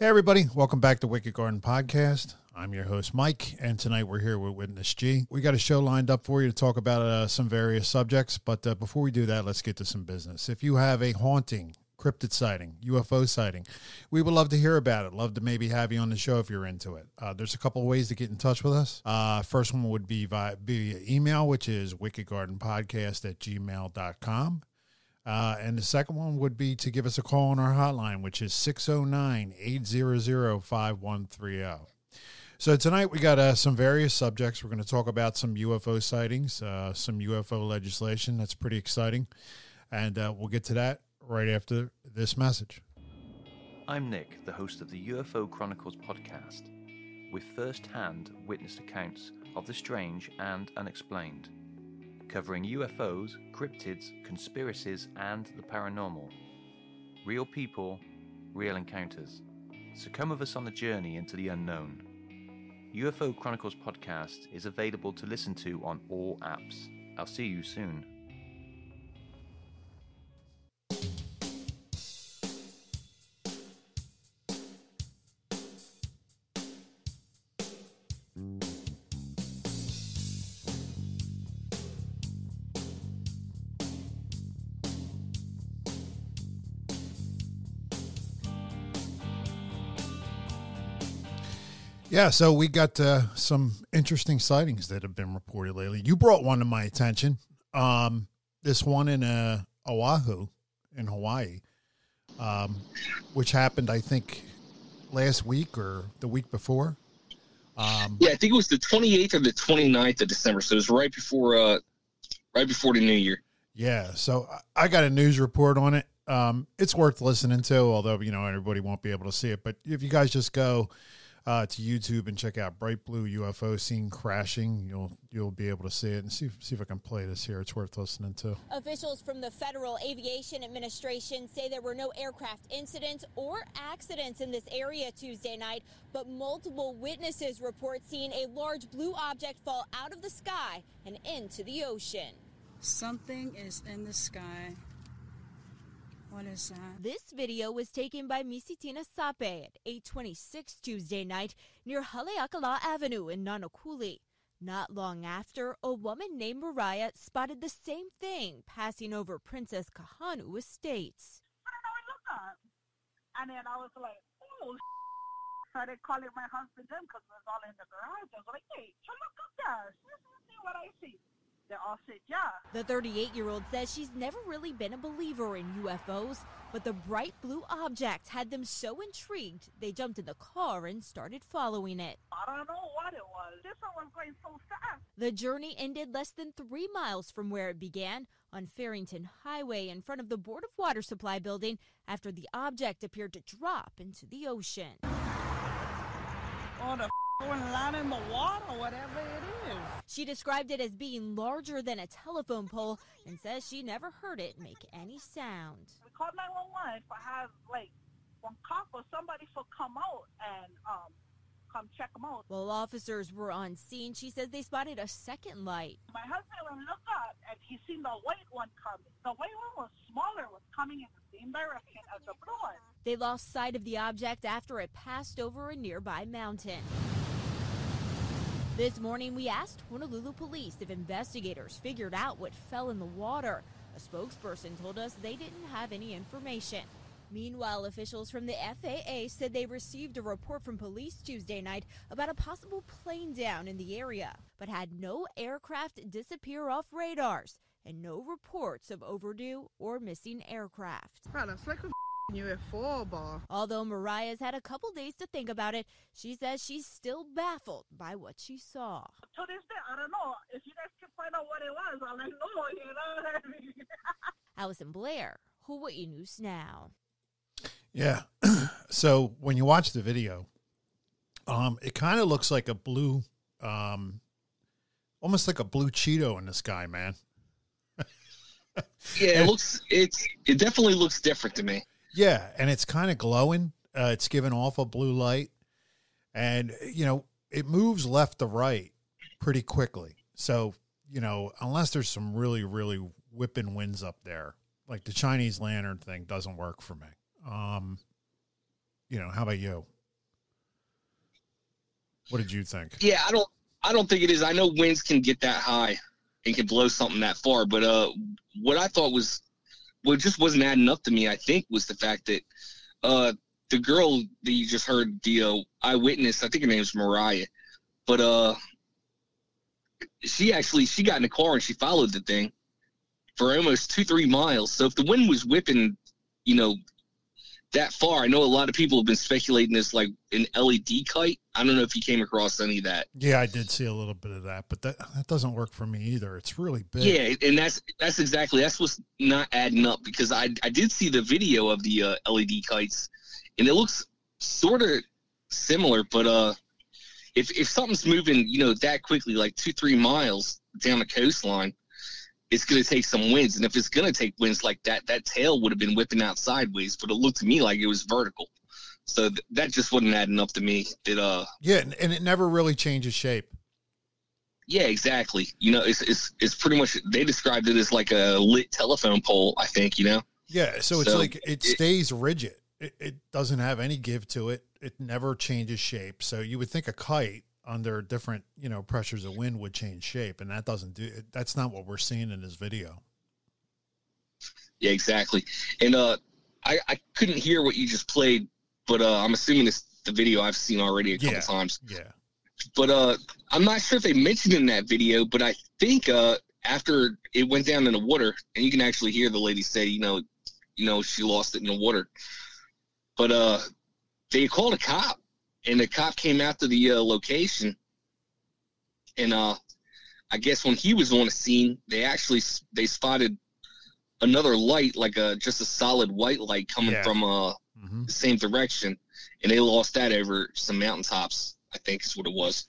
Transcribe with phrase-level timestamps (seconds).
[0.00, 0.46] Hey, everybody.
[0.54, 2.36] Welcome back to Wicked Garden Podcast.
[2.56, 5.26] I'm your host, Mike, and tonight we're here with Witness G.
[5.28, 8.38] We got a show lined up for you to talk about uh, some various subjects,
[8.38, 10.48] but uh, before we do that, let's get to some business.
[10.48, 13.66] If you have a haunting, cryptid sighting, UFO sighting,
[14.10, 15.12] we would love to hear about it.
[15.12, 17.06] Love to maybe have you on the show if you're into it.
[17.18, 19.02] Uh, there's a couple ways to get in touch with us.
[19.04, 24.62] Uh, first one would be via, via email, which is wickedgardenpodcast at gmail.com.
[25.26, 28.22] Uh, and the second one would be to give us a call on our hotline,
[28.22, 31.86] which is 609 800 5130.
[32.58, 34.62] So tonight we got uh, some various subjects.
[34.62, 38.36] We're going to talk about some UFO sightings, uh, some UFO legislation.
[38.36, 39.26] That's pretty exciting.
[39.90, 42.82] And uh, we'll get to that right after this message.
[43.88, 46.62] I'm Nick, the host of the UFO Chronicles podcast,
[47.32, 51.48] with first hand witness accounts of the strange and unexplained
[52.30, 56.28] covering UFOs, cryptids, conspiracies, and the paranormal.
[57.26, 57.98] Real people,
[58.54, 59.42] real encounters.
[59.96, 62.02] So come with us on the journey into the unknown.
[62.94, 66.86] UFO Chronicles podcast is available to listen to on all apps.
[67.18, 68.04] I'll see you soon.
[92.20, 96.02] Yeah, so we got uh, some interesting sightings that have been reported lately.
[96.04, 97.38] You brought one to my attention.
[97.72, 98.28] Um,
[98.62, 100.48] this one in uh, Oahu,
[100.94, 101.60] in Hawaii,
[102.38, 102.76] um,
[103.32, 104.42] which happened, I think,
[105.10, 106.94] last week or the week before.
[107.78, 110.60] Um, yeah, I think it was the 28th or the 29th of December.
[110.60, 111.78] So it was right before, uh,
[112.54, 113.40] right before the new year.
[113.74, 114.12] Yeah.
[114.12, 116.04] So I got a news report on it.
[116.28, 119.64] Um, it's worth listening to, although you know everybody won't be able to see it.
[119.64, 120.90] But if you guys just go
[121.46, 124.84] uh, to YouTube and check out Bright Blue UFO Seen Crashing.
[124.86, 127.44] You'll you'll be able to see it and see see if I can play this
[127.44, 127.60] here.
[127.60, 128.56] It's worth listening to.
[128.70, 134.50] Officials from the Federal Aviation Administration say there were no aircraft incidents or accidents in
[134.50, 140.12] this area Tuesday night, but multiple witnesses report seeing a large blue object fall out
[140.12, 142.34] of the sky and into the ocean.
[142.80, 144.74] Something is in the sky.
[146.30, 147.02] What is that?
[147.02, 153.44] This video was taken by Misitina Sape at 826 Tuesday night near Haleakala Avenue in
[153.44, 154.22] Nanakuli.
[154.60, 160.56] Not long after, a woman named Mariah spotted the same thing passing over Princess Kahanu
[160.56, 161.42] Estates.
[161.66, 162.58] I don't know, I looked up.
[163.42, 164.22] And then I was like,
[164.62, 164.76] oh,
[165.74, 168.30] started calling my husband in because it was all in the garage.
[168.30, 169.98] I was like, hey, look up there.
[170.46, 171.18] See what I see
[171.70, 172.36] they all said yeah.
[172.72, 176.38] The 38 year old says she's never really been a believer in UFOs,
[176.72, 181.02] but the bright blue object had them so intrigued they jumped in the car and
[181.02, 182.18] started following it.
[182.32, 183.60] I don't know what it was.
[183.62, 185.00] This one was going so fast.
[185.16, 190.02] The journey ended less than three miles from where it began on Farrington Highway in
[190.02, 194.26] front of the Board of Water Supply building after the object appeared to drop into
[194.26, 194.98] the ocean.
[196.82, 197.08] Oh, the
[197.40, 199.76] going land in the water, whatever it is.
[200.06, 204.40] She described it as being larger than a telephone pole and says she never heard
[204.40, 205.88] it make any sound.
[206.04, 207.90] We called 911 if I have like
[208.42, 211.12] one cop or somebody to come out and um
[211.72, 212.44] come check them out.
[212.48, 215.98] While officers were on scene, she says they spotted a second light.
[216.12, 219.06] My husband went look up and he seen the white one coming.
[219.24, 222.74] The white one was smaller, was coming in the same direction as the blue one.
[223.04, 226.82] They lost sight of the object after it passed over a nearby mountain.
[228.76, 233.62] This morning, we asked Honolulu police if investigators figured out what fell in the water.
[233.96, 236.80] A spokesperson told us they didn't have any information.
[237.32, 242.28] Meanwhile, officials from the FAA said they received a report from police Tuesday night about
[242.28, 248.02] a possible plane down in the area, but had no aircraft disappear off radars and
[248.02, 251.20] no reports of overdue or missing aircraft.
[252.32, 257.24] UFO Although Mariah's had a couple days to think about it, she says she's still
[257.34, 259.00] baffled by what she saw.
[259.34, 260.34] To this day, I don't know.
[260.52, 263.22] If you guys can find out what it was, I'll let you know, you know
[263.22, 263.74] what I mean?
[264.56, 266.90] Allison Blair, Hawaii News Now.
[267.92, 268.22] Yeah.
[268.90, 270.46] so when you watch the video,
[271.46, 273.22] um, it kind of looks like a blue,
[273.60, 274.20] um,
[275.20, 277.14] almost like a blue Cheeto in the sky, man.
[279.20, 281.82] yeah, it looks it's it definitely looks different to me.
[282.14, 283.72] Yeah, and it's kind of glowing.
[283.94, 285.50] Uh, it's giving off a blue light,
[286.34, 288.92] and you know it moves left to right
[289.40, 290.14] pretty quickly.
[290.34, 290.74] So
[291.10, 293.00] you know, unless there's some really really
[293.32, 294.54] whipping winds up there,
[294.88, 297.08] like the Chinese lantern thing doesn't work for me.
[297.48, 297.98] Um,
[299.08, 299.84] you know, how about you?
[302.30, 302.96] What did you think?
[303.00, 303.48] Yeah, I don't
[303.82, 304.42] I don't think it is.
[304.42, 305.98] I know winds can get that high
[306.46, 308.10] and can blow something that far, but uh
[308.62, 309.42] what I thought was
[310.02, 312.42] what just wasn't adding up to me, I think, was the fact that
[313.02, 313.32] uh
[313.70, 317.46] the girl that you just heard the uh, eyewitness, I think her name's Mariah,
[318.06, 318.54] but uh
[320.22, 322.52] she actually she got in the car and she followed the thing
[323.36, 324.70] for almost two, three miles.
[324.70, 325.96] So if the wind was whipping,
[326.44, 326.76] you know,
[327.72, 328.22] that far.
[328.22, 331.38] I know a lot of people have been speculating this like an LED kite.
[331.54, 333.06] I don't know if you came across any of that.
[333.14, 335.86] Yeah, I did see a little bit of that, but that that doesn't work for
[335.86, 336.36] me either.
[336.36, 337.02] It's really big.
[337.02, 341.08] Yeah, and that's that's exactly that's what's not adding up because I I did see
[341.08, 343.08] the video of the uh, LED kites,
[343.58, 344.06] and it looks
[344.40, 344.90] sort of
[345.50, 346.54] similar, but uh,
[347.34, 351.72] if if something's moving, you know, that quickly, like two three miles down the coastline,
[352.50, 353.56] it's going to take some winds.
[353.56, 356.22] And if it's going to take winds like that, that tail would have been whipping
[356.22, 358.48] out sideways, but it looked to me like it was vertical.
[359.04, 360.86] So th- that just wasn't adding up to me.
[361.04, 363.46] That uh, yeah, and it never really changes shape.
[364.66, 365.48] Yeah, exactly.
[365.58, 369.20] You know, it's it's it's pretty much they described it as like a lit telephone
[369.20, 369.54] pole.
[369.58, 370.22] I think you know.
[370.46, 372.54] Yeah, so it's so like it stays it, rigid.
[372.80, 374.64] It, it doesn't have any give to it.
[374.80, 376.22] It never changes shape.
[376.22, 380.02] So you would think a kite under different you know pressures of wind would change
[380.02, 383.02] shape and that doesn't do that's not what we're seeing in this video.
[384.80, 385.44] Yeah exactly.
[385.80, 386.16] And uh
[386.64, 388.48] i i couldn't hear what you just played
[388.86, 391.40] but uh i'm assuming it's the video i've seen already a couple yeah.
[391.40, 391.80] times.
[391.88, 392.00] yeah.
[392.76, 393.16] But uh
[393.52, 397.48] i'm not sure if they mentioned in that video but i think uh after it
[397.48, 400.20] went down in the water and you can actually hear the lady say you know
[400.76, 402.08] you know she lost it in the water.
[403.16, 403.58] But uh
[404.30, 405.19] they called a cop
[405.66, 407.76] and the cop came out to the uh, location,
[409.16, 409.56] and uh,
[410.30, 412.40] I guess when he was on the scene, they actually
[412.72, 413.36] they spotted
[414.20, 417.02] another light, like a just a solid white light coming yeah.
[417.02, 418.04] from uh mm-hmm.
[418.04, 418.98] the same direction,
[419.42, 421.56] and they lost that over some mountaintops.
[421.72, 422.68] I think is what it was.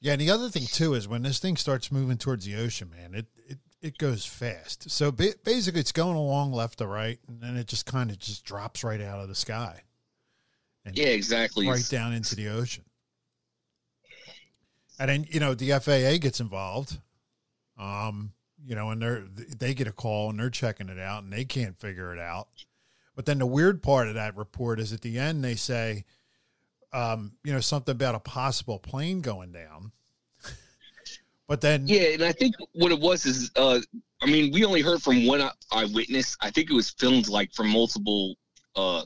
[0.00, 2.90] Yeah, and the other thing too is when this thing starts moving towards the ocean,
[2.90, 4.90] man, it it, it goes fast.
[4.90, 8.44] So basically, it's going along left to right, and then it just kind of just
[8.44, 9.82] drops right out of the sky
[10.92, 11.68] yeah, exactly.
[11.68, 12.84] Right down into the ocean.
[14.98, 16.98] And then, you know, the FAA gets involved.
[17.78, 18.32] Um,
[18.64, 19.24] you know, and they're
[19.58, 22.48] they get a call and they're checking it out and they can't figure it out.
[23.16, 26.04] But then the weird part of that report is at the end they say,
[26.92, 29.92] um, you know, something about a possible plane going down.
[31.48, 33.80] but then, yeah, and I think what it was is, uh,
[34.22, 36.36] I mean, we only heard from one eyewitness.
[36.40, 38.36] I think it was filmed like from multiple
[38.76, 39.04] uh,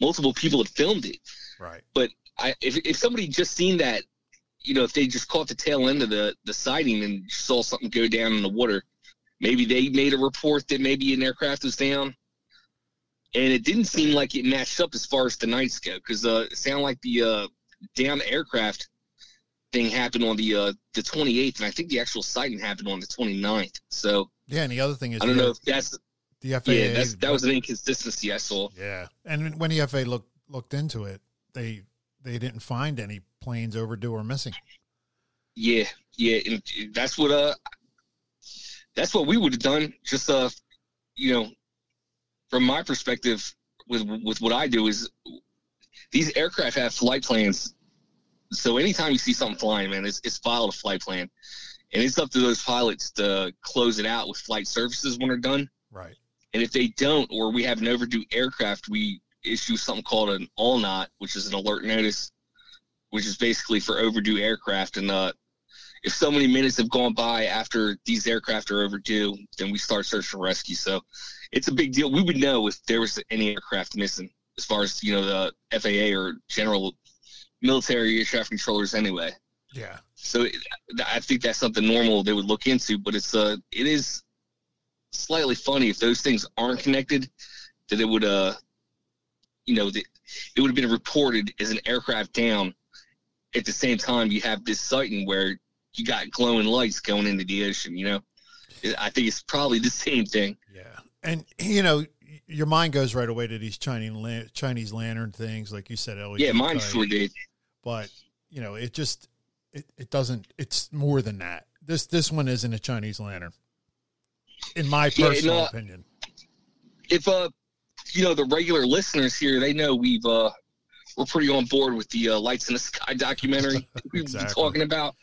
[0.00, 1.18] multiple people had filmed it.
[1.58, 1.82] Right.
[1.94, 4.02] But I, if if somebody just seen that,
[4.60, 7.62] you know, if they just caught the tail end of the the sighting and saw
[7.62, 8.82] something go down in the water,
[9.40, 12.14] maybe they made a report that maybe an aircraft was down.
[13.34, 16.24] And it didn't seem like it matched up as far as the nights go, because
[16.24, 17.48] uh, it sounded like the uh,
[17.94, 18.88] down aircraft
[19.72, 23.00] thing happened on the uh, the 28th, and I think the actual sighting happened on
[23.00, 23.80] the 29th.
[23.90, 25.98] So yeah, and the other thing is, I don't know if that's
[26.46, 26.72] the FAA.
[26.72, 28.68] Yeah, that's, that was an inconsistency I saw.
[28.76, 31.20] Yeah, and when the FAA looked looked into it,
[31.52, 31.82] they
[32.22, 34.54] they didn't find any planes overdue or missing.
[35.54, 35.84] Yeah,
[36.16, 36.62] yeah, and
[36.94, 37.54] that's what uh,
[38.94, 39.92] that's what we would have done.
[40.04, 40.48] Just uh,
[41.14, 41.50] you know,
[42.50, 43.54] from my perspective,
[43.88, 45.10] with with what I do is
[46.12, 47.74] these aircraft have flight plans.
[48.52, 51.28] So anytime you see something flying, man, it's it's filed a flight plan,
[51.92, 55.36] and it's up to those pilots to close it out with flight services when they're
[55.38, 55.68] done.
[55.90, 56.14] Right.
[56.56, 60.48] And if they don't, or we have an overdue aircraft, we issue something called an
[60.58, 62.32] ALNOT, which is an alert notice,
[63.10, 64.96] which is basically for overdue aircraft.
[64.96, 65.34] And uh,
[66.02, 70.06] if so many minutes have gone by after these aircraft are overdue, then we start
[70.06, 70.74] search and rescue.
[70.74, 71.02] So
[71.52, 72.10] it's a big deal.
[72.10, 75.78] We would know if there was any aircraft missing, as far as you know, the
[75.78, 76.94] FAA or general
[77.60, 79.30] military air traffic controllers, anyway.
[79.74, 79.98] Yeah.
[80.14, 80.56] So it,
[81.06, 84.22] I think that's something normal they would look into, but it's uh, it is
[85.18, 87.30] slightly funny if those things aren't connected,
[87.88, 88.54] that it would uh,
[89.66, 90.04] you know, that
[90.56, 92.74] it would have been reported as an aircraft down.
[93.54, 95.58] At the same time, you have this sighting where
[95.94, 97.96] you got glowing lights going into the ocean.
[97.96, 98.20] You know,
[98.98, 100.56] I think it's probably the same thing.
[100.74, 100.82] Yeah,
[101.22, 102.04] and you know,
[102.46, 106.18] your mind goes right away to these Chinese Chinese lantern things, like you said.
[106.18, 107.32] LED yeah, mine sure did.
[107.82, 108.10] But
[108.50, 109.28] you know, it just
[109.72, 110.52] it, it doesn't.
[110.58, 111.66] It's more than that.
[111.80, 113.52] This this one isn't a Chinese lantern
[114.74, 116.04] in my personal yeah, uh, opinion.
[117.08, 117.48] If uh,
[118.12, 120.50] you know, the regular listeners here, they know we've uh,
[121.16, 124.46] we're pretty on board with the uh, Lights in the Sky documentary we've exactly.
[124.46, 125.14] been talking about.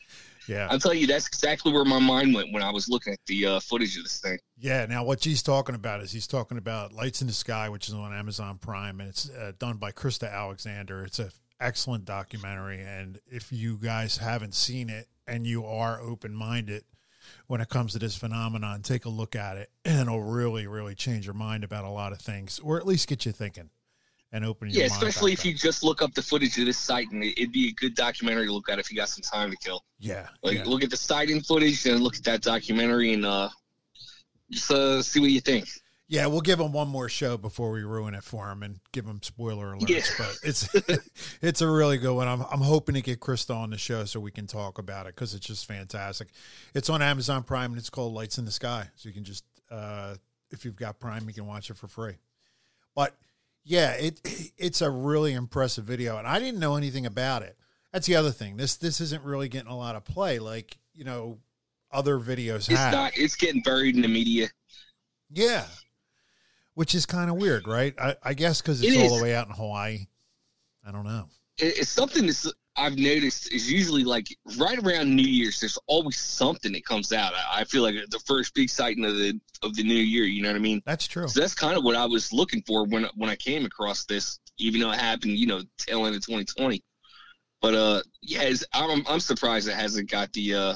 [0.48, 0.68] Yeah.
[0.70, 3.46] I'll tell you, that's exactly where my mind went when I was looking at the
[3.46, 4.38] uh, footage of this thing.
[4.58, 4.86] Yeah.
[4.86, 7.94] Now, what G's talking about is he's talking about Lights in the Sky, which is
[7.94, 11.06] on Amazon Prime, and it's uh, done by Krista Alexander.
[11.06, 11.32] It's a
[11.62, 16.84] excellent documentary, and if you guys haven't seen it and you are open minded
[17.54, 20.96] when it comes to this phenomenon, take a look at it, and it'll really, really
[20.96, 23.70] change your mind about a lot of things, or at least get you thinking
[24.32, 27.12] and open your Yeah, especially if you just look up the footage of this site,
[27.12, 29.52] and it- it'd be a good documentary to look at if you got some time
[29.52, 29.84] to kill.
[30.00, 30.64] yeah, Like, yeah.
[30.64, 33.50] look at the sighting footage and look at that documentary, and uh,
[34.50, 35.70] just uh, see what you think.
[36.08, 39.06] Yeah, we'll give him one more show before we ruin it for him and give
[39.06, 39.90] him spoiler alerts.
[39.90, 40.02] Yeah.
[40.18, 40.70] But it's
[41.42, 42.28] it's a really good one.
[42.28, 45.16] I'm I'm hoping to get Krista on the show so we can talk about it
[45.16, 46.28] because it's just fantastic.
[46.74, 48.90] It's on Amazon Prime and it's called Lights in the Sky.
[48.96, 50.16] So you can just uh,
[50.52, 52.16] if you've got Prime, you can watch it for free.
[52.96, 53.16] But
[53.64, 54.22] yeah, it
[54.58, 57.58] it's a really impressive video, and I didn't know anything about it.
[57.92, 58.58] That's the other thing.
[58.58, 61.40] This this isn't really getting a lot of play, like you know
[61.92, 62.94] other videos It's have.
[62.94, 63.12] not.
[63.16, 64.50] It's getting buried in the media.
[65.32, 65.66] Yeah.
[66.75, 67.94] Which is kind of weird, right?
[68.00, 70.08] I, I guess because it's It all the way out in Hawaii.
[70.86, 71.27] I don't know.
[71.58, 74.27] It- It's something that's I've noticed is usually like
[74.58, 75.60] right around New Year's.
[75.60, 77.34] There's always something that comes out.
[77.36, 80.24] I, I feel like the first big sighting of the of the new year.
[80.24, 80.82] You know what I mean?
[80.86, 81.27] That's true.
[81.27, 84.39] So that's kind of what I was looking for when when I came across this,
[84.58, 86.84] even though it happened, you know, tail end of 2020.
[87.62, 90.75] But uh, yeah, I'm I'm surprised it hasn't got the uh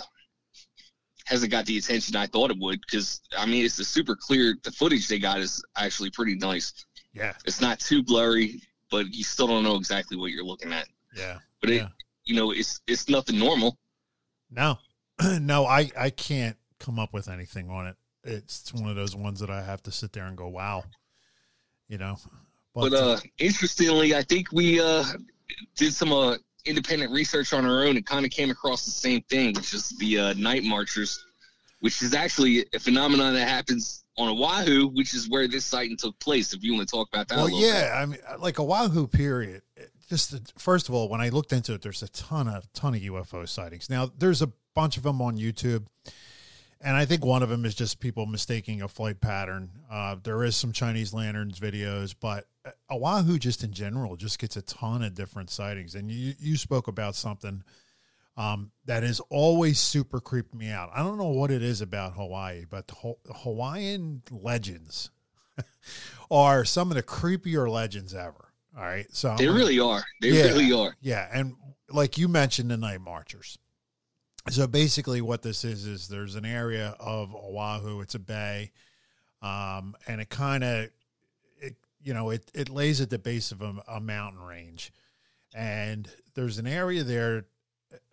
[1.28, 4.56] hasn't got the attention I thought it would because I mean it's a super clear.
[4.64, 6.86] The footage they got is actually pretty nice.
[7.14, 7.34] Yeah.
[7.46, 10.88] It's not too blurry, but you still don't know exactly what you're looking at.
[11.16, 11.40] Yeah.
[11.60, 11.88] But it,
[12.26, 13.78] you know, it's it's nothing normal.
[14.50, 14.78] No.
[15.42, 17.96] no, I, I can't come up with anything on it.
[18.24, 20.84] It's one of those ones that I have to sit there and go, wow.
[21.90, 22.18] You know?
[22.74, 25.04] But, But uh, interestingly, I think we uh,
[25.76, 29.22] did some uh, independent research on our own and kind of came across the same
[29.24, 31.24] thing, which is the uh, night marchers,
[31.80, 36.18] which is actually a phenomenon that happens on Oahu, which is where this sighting took
[36.20, 36.54] place.
[36.54, 38.00] If you want to talk about that, well, yeah.
[38.02, 39.62] I mean, like Oahu period.
[40.10, 42.96] Just the- first of all, when I looked into it, there's a ton of ton
[42.96, 43.90] of UFO sightings.
[43.90, 45.86] Now, there's a bunch of them on YouTube,
[46.82, 49.70] and I think one of them is just people mistaking a flight pattern.
[49.90, 54.56] Uh, there is some Chinese lanterns videos, but uh, Oahu just in general just gets
[54.58, 55.96] a ton of different sightings.
[55.96, 57.64] And you you spoke about something
[58.38, 60.92] um, that has always super creeped me out.
[60.94, 65.10] I don't know what it is about Hawaii, but Ho- Hawaiian legends
[66.32, 68.46] are some of the creepier legends ever.
[68.78, 70.04] All right, so I'm They gonna- really are.
[70.22, 70.44] They Yeah.
[70.50, 70.96] really are.
[71.02, 71.56] yeah, and
[71.90, 73.58] like you mentioned, the night marchers.
[74.50, 78.02] So basically, what this is is there's an area of Oahu.
[78.02, 78.72] It's a bay,
[79.42, 80.90] um, and it kind of,
[81.60, 84.94] it you know, it it lays at the base of a, a mountain range,
[85.54, 87.46] and there's an area there,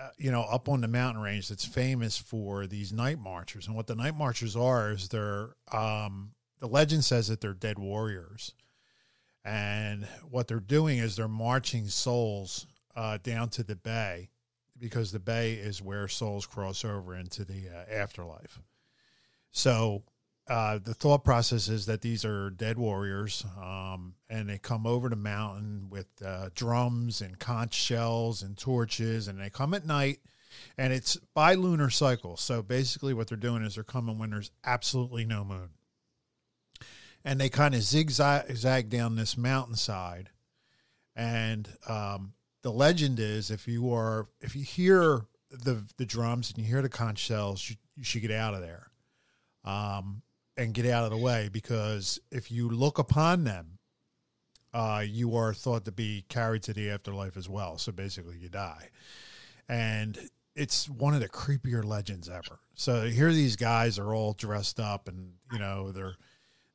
[0.00, 3.66] uh, you know, up on the mountain range that's famous for these night marchers.
[3.66, 7.78] And what the night marchers are is they're, um, the legend says that they're dead
[7.78, 8.54] warriors
[9.44, 14.30] and what they're doing is they're marching souls uh, down to the bay
[14.78, 18.60] because the bay is where souls cross over into the uh, afterlife.
[19.50, 20.02] So
[20.48, 25.08] uh, the thought process is that these are dead warriors, um, and they come over
[25.08, 30.18] the mountain with uh, drums and conch shells and torches, and they come at night.
[30.78, 32.36] And it's by lunar cycle.
[32.36, 35.70] So basically, what they're doing is they're coming when there's absolutely no moon
[37.24, 40.30] and they kind of zigzag down this mountainside.
[41.16, 42.34] And um,
[42.64, 46.82] the legend is, if you are, if you hear the the drums and you hear
[46.82, 48.88] the conch shells, you, you should get out of there,
[49.64, 50.22] um,
[50.56, 53.78] and get out of the way because if you look upon them,
[54.72, 57.76] uh, you are thought to be carried to the afterlife as well.
[57.76, 58.88] So basically, you die,
[59.68, 60.18] and
[60.56, 62.60] it's one of the creepier legends ever.
[62.74, 66.14] So here, these guys are all dressed up, and you know they're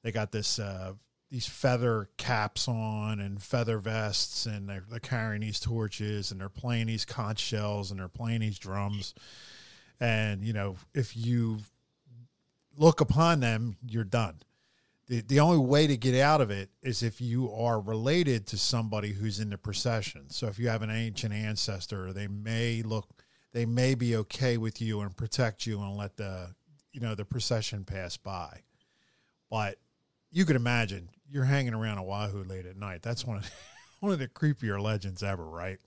[0.04, 0.94] they got this uh,
[1.30, 6.50] these feather caps on and feather vests, and they're, they're carrying these torches, and they're
[6.50, 9.14] playing these conch shells, and they're playing these drums.
[10.00, 11.60] And you know, if you
[12.78, 14.42] look upon them, you're done.
[15.08, 18.58] The, the only way to get out of it is if you are related to
[18.58, 20.30] somebody who's in the procession.
[20.30, 23.08] So if you have an ancient ancestor, they may look,
[23.52, 26.54] they may be okay with you and protect you and let the,
[26.92, 28.62] you know, the procession pass by.
[29.50, 29.80] But
[30.32, 33.02] you could imagine you're hanging around Oahu late at night.
[33.02, 33.52] That's one of
[34.00, 35.78] one of the creepier legends ever, right?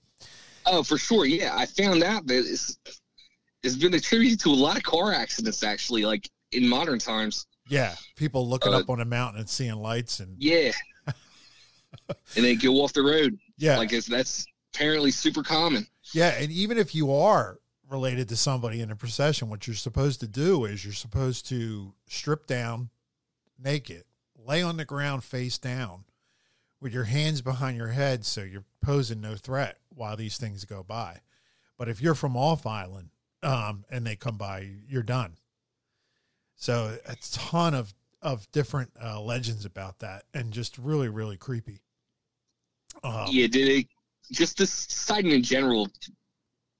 [0.67, 1.25] Oh, for sure.
[1.25, 2.79] Yeah, I found out that it's,
[3.65, 7.47] it's been attributed to a lot of car accidents, actually, like in modern times.
[7.69, 10.73] Yeah, people looking Uh, up on a mountain and seeing lights and Yeah.
[12.09, 13.39] and they go off the road.
[13.59, 15.87] yeah, Like it's, that's apparently super common.
[16.13, 17.59] yeah, and even if you are
[17.89, 21.95] related to somebody in a procession, what you're supposed to do is you're supposed to
[22.09, 22.89] strip down
[23.59, 24.05] naked,
[24.47, 26.05] lay on the ground face down
[26.81, 30.83] with your hands behind your head so you're posing no threat while these things go
[30.83, 31.21] by.
[31.79, 33.11] But if you're from off island
[33.43, 35.37] um, and they come by, you're done.
[36.57, 41.81] So a ton of of different uh, legends about that, and just really really creepy.
[43.03, 43.87] Um, yeah, did it
[44.31, 45.89] just this sighting in general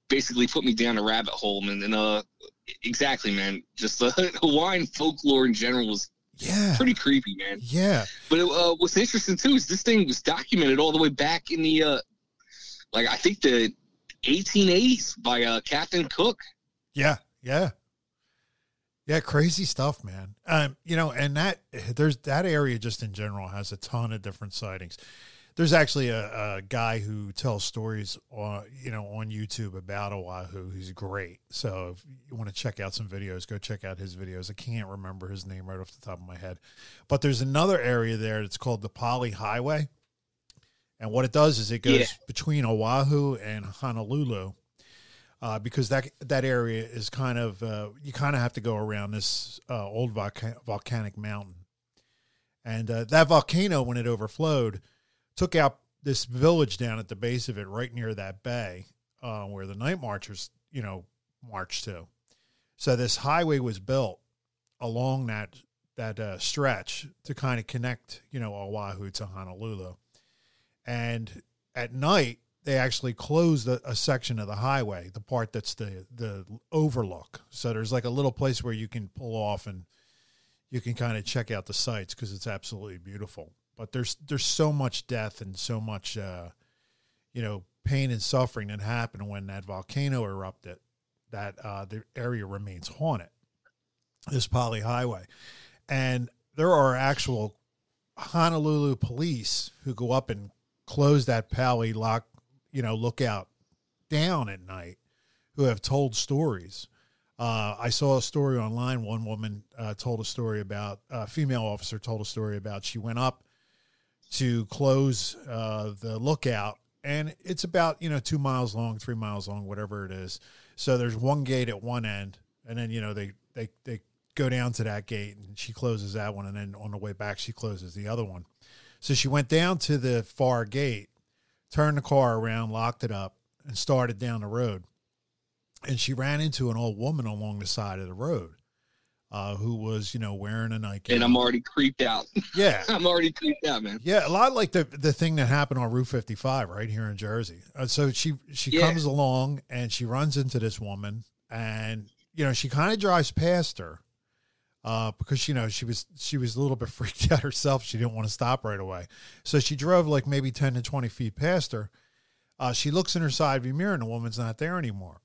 [0.09, 2.23] basically put me down a rabbit hole, and uh,
[2.83, 3.61] exactly, man.
[3.75, 7.59] Just uh, Hawaiian folklore in general was yeah, pretty creepy, man.
[7.61, 11.51] Yeah, but uh, what's interesting too is this thing was documented all the way back
[11.51, 11.99] in the uh,
[12.91, 13.73] like I think the
[14.23, 16.39] 1880s by uh, Captain Cook.
[16.93, 17.71] Yeah, yeah.
[19.05, 20.35] Yeah, crazy stuff, man.
[20.45, 21.59] Um, you know, and that
[21.93, 24.97] there's that area just in general has a ton of different sightings.
[25.55, 30.71] There's actually a, a guy who tells stories on you know on YouTube about Oahu.
[30.71, 31.39] He's great.
[31.51, 34.49] So if you want to check out some videos, go check out his videos.
[34.49, 36.57] I can't remember his name right off the top of my head,
[37.07, 39.89] but there's another area there that's called the Pali Highway,
[40.99, 42.05] and what it does is it goes Yeah.
[42.27, 44.53] between Oahu and Honolulu
[45.41, 48.75] uh, because that that area is kind of uh, you kind of have to go
[48.75, 51.55] around this uh, old volca- volcanic mountain,
[52.65, 54.81] and uh, that volcano when it overflowed
[55.35, 58.87] took out this village down at the base of it, right near that bay
[59.21, 61.05] uh, where the night marchers you know
[61.41, 62.07] marched to.
[62.75, 64.19] So this highway was built
[64.79, 65.55] along that
[65.95, 69.95] that uh, stretch to kind of connect you know Oahu to Honolulu,
[70.85, 71.41] and
[71.73, 76.05] at night they actually closed a, a section of the highway, the part that's the
[76.13, 77.41] the overlook.
[77.49, 79.85] So there's like a little place where you can pull off and
[80.69, 83.53] you can kind of check out the sights because it's absolutely beautiful.
[83.77, 86.49] But there's there's so much death and so much uh,
[87.33, 90.77] you know pain and suffering that happened when that volcano erupted
[91.31, 93.29] that uh, the area remains haunted.
[94.31, 95.25] This Pali Highway,
[95.89, 97.57] and there are actual
[98.17, 100.51] Honolulu police who go up and
[100.85, 102.25] close that Pali lock,
[102.71, 103.49] you know, lookout
[104.09, 104.97] down at night,
[105.55, 106.87] who have told stories.
[107.39, 109.03] Uh, I saw a story online.
[109.03, 112.99] One woman uh, told a story about a female officer told a story about she
[112.99, 113.43] went up
[114.33, 119.47] to close uh, the lookout, and it's about you know two miles long, three miles
[119.47, 120.39] long, whatever it is.
[120.75, 124.01] So there's one gate at one end, and then you know they they they
[124.35, 127.13] go down to that gate, and she closes that one, and then on the way
[127.13, 128.45] back she closes the other one.
[128.99, 131.09] So she went down to the far gate,
[131.71, 133.35] turned the car around, locked it up,
[133.67, 134.85] and started down the road.
[135.87, 138.51] And she ran into an old woman along the side of the road,
[139.33, 141.11] uh, who was, you know, wearing a Nike.
[141.13, 142.25] And I'm already creeped out.
[142.55, 143.99] yeah, I'm already creeped out, man.
[144.03, 147.17] yeah, a lot like the the thing that happened on Route 55 right here in
[147.17, 147.59] Jersey.
[147.75, 148.81] Uh, so she she Yeah.
[148.87, 153.31] comes along and she runs into this woman, and you know she kind of drives
[153.31, 154.01] past her,
[154.83, 157.83] uh, because you know she was she was a little bit freaked out herself.
[157.83, 159.07] She didn't want to stop right away,
[159.43, 161.89] so she drove like maybe 10 to 20 feet past her.
[162.59, 165.21] Uh, she looks in her side view mirror, and the woman's not there anymore.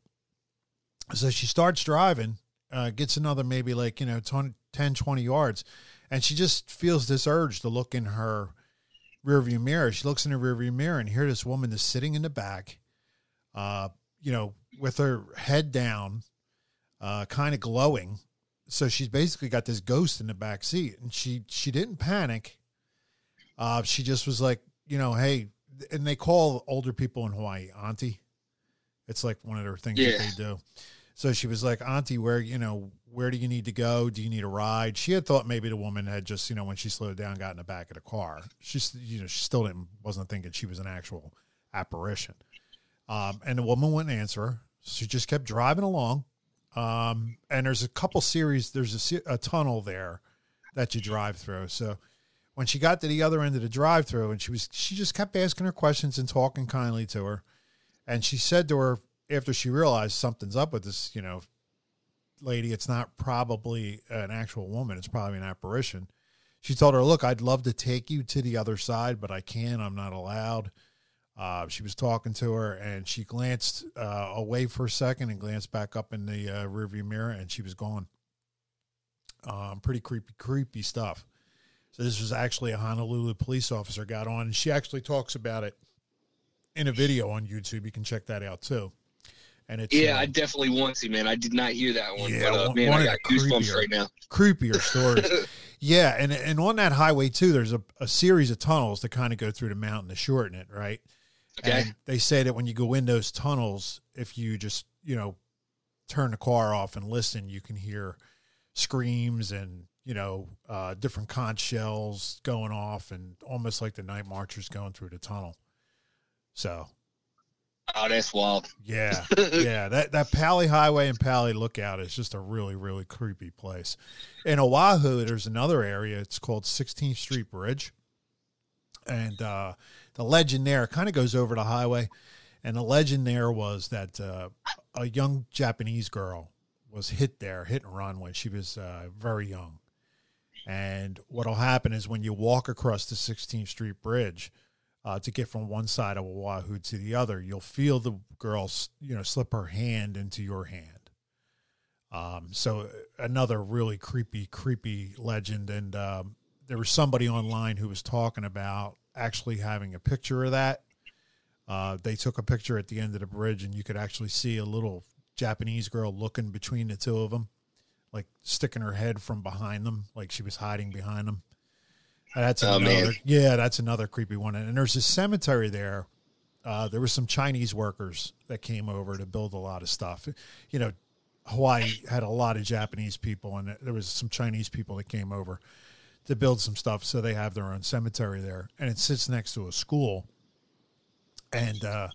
[1.13, 2.39] So she starts driving,
[2.73, 5.65] uh, gets another maybe like, you know, 20, 10, 20 yards,
[6.11, 8.51] and she just feels this urge to look in her
[9.27, 9.93] rearview mirror.
[9.93, 12.79] She looks in her rearview mirror and here this woman is sitting in the back,
[13.55, 13.89] uh,
[14.21, 16.23] you know, with her head down,
[17.01, 18.19] uh, kind of glowing.
[18.69, 22.59] So she's basically got this ghost in the back seat, and she she didn't panic.
[23.57, 25.49] Uh, she just was like, you know, hey,
[25.91, 28.21] and they call older people in Hawaii auntie.
[29.09, 30.13] It's like one of their things Yeah.
[30.13, 30.59] that they do.
[31.19, 34.09] So she was like, Auntie, where you know, where do you need to go?
[34.09, 34.97] Do you need a ride?
[34.97, 37.51] She had thought maybe the woman had just, you know, when she slowed down, got
[37.51, 38.41] in the back of the car.
[38.61, 41.33] She's, you know, she still didn't wasn't thinking she was an actual
[41.75, 42.37] apparition.
[43.09, 44.61] Um, and the woman wouldn't answer her.
[44.83, 46.23] She just kept driving along.
[46.77, 48.71] Um, and there's a couple series.
[48.71, 50.21] There's a, a tunnel there
[50.77, 51.67] that you drive through.
[51.67, 51.99] So
[52.55, 54.95] when she got to the other end of the drive through, and she was, she
[54.95, 57.43] just kept asking her questions and talking kindly to her.
[58.07, 58.99] And she said to her
[59.31, 61.41] after she realized something's up with this, you know,
[62.41, 66.09] lady, it's not probably an actual woman, it's probably an apparition.
[66.61, 69.41] She told her, Look, I'd love to take you to the other side, but I
[69.41, 69.81] can't.
[69.81, 70.71] I'm not allowed.
[71.37, 75.39] Uh, she was talking to her and she glanced uh, away for a second and
[75.39, 78.09] glanced back up in the uh, rearview mirror and she was gone.
[79.45, 81.25] Um, pretty creepy, creepy stuff.
[81.93, 85.63] So this was actually a Honolulu police officer got on and she actually talks about
[85.63, 85.77] it
[86.75, 87.85] in a video on YouTube.
[87.85, 88.91] You can check that out too.
[89.69, 91.29] And it's Yeah, uh, I definitely want to, man.
[91.29, 93.77] I did not hear that one, Yeah, but uh, man, one I got goosebumps creepier.
[93.77, 94.09] right now.
[94.31, 95.31] creepier stories.
[95.81, 99.33] yeah, and and on that highway too, there's a, a series of tunnels that kind
[99.33, 101.01] of go through the mountain to shorten it, right?
[101.65, 101.81] Okay.
[101.81, 105.37] And they say that when you go in those tunnels, if you just you know
[106.09, 108.17] turn the car off and listen, you can hear
[108.75, 114.25] screams and you know uh, different conch shells going off, and almost like the night
[114.25, 115.57] marchers going through the tunnel.
[116.55, 116.87] So
[117.95, 118.73] Oh, that's wild.
[118.85, 119.89] yeah, yeah.
[119.89, 123.97] That that Pali Highway and Pali Lookout is just a really really creepy place.
[124.45, 126.19] In Oahu, there's another area.
[126.19, 127.93] It's called 16th Street Bridge,
[129.07, 129.73] and uh,
[130.15, 132.09] the legend there kind of goes over the highway.
[132.65, 134.49] And the legend there was that uh,
[134.95, 136.51] a young Japanese girl
[136.91, 139.79] was hit there, hit and run when she was uh, very young.
[140.67, 144.53] And what'll happen is when you walk across the 16th Street Bridge
[145.05, 148.71] uh, to get from one side of Oahu to the other, you'll feel the girl,
[149.01, 151.11] you know, slip her hand into your hand.
[152.11, 155.71] Um, so another really creepy, creepy legend.
[155.71, 160.53] And um, there was somebody online who was talking about actually having a picture of
[160.53, 160.83] that.
[161.67, 164.31] Uh, they took a picture at the end of the bridge, and you could actually
[164.31, 165.05] see a little
[165.37, 167.49] Japanese girl looking between the two of them,
[168.11, 171.43] like sticking her head from behind them, like she was hiding behind them.
[172.35, 173.15] And that's Oh, another, man.
[173.25, 174.55] yeah, that's another creepy one.
[174.55, 176.07] And there's a cemetery there.
[176.65, 180.29] Uh, there were some Chinese workers that came over to build a lot of stuff.
[180.71, 180.93] You know,
[181.47, 185.33] Hawaii had a lot of Japanese people, and there was some Chinese people that came
[185.33, 185.61] over
[186.27, 187.05] to build some stuff.
[187.05, 190.27] So they have their own cemetery there, and it sits next to a school.
[191.53, 192.09] And uh,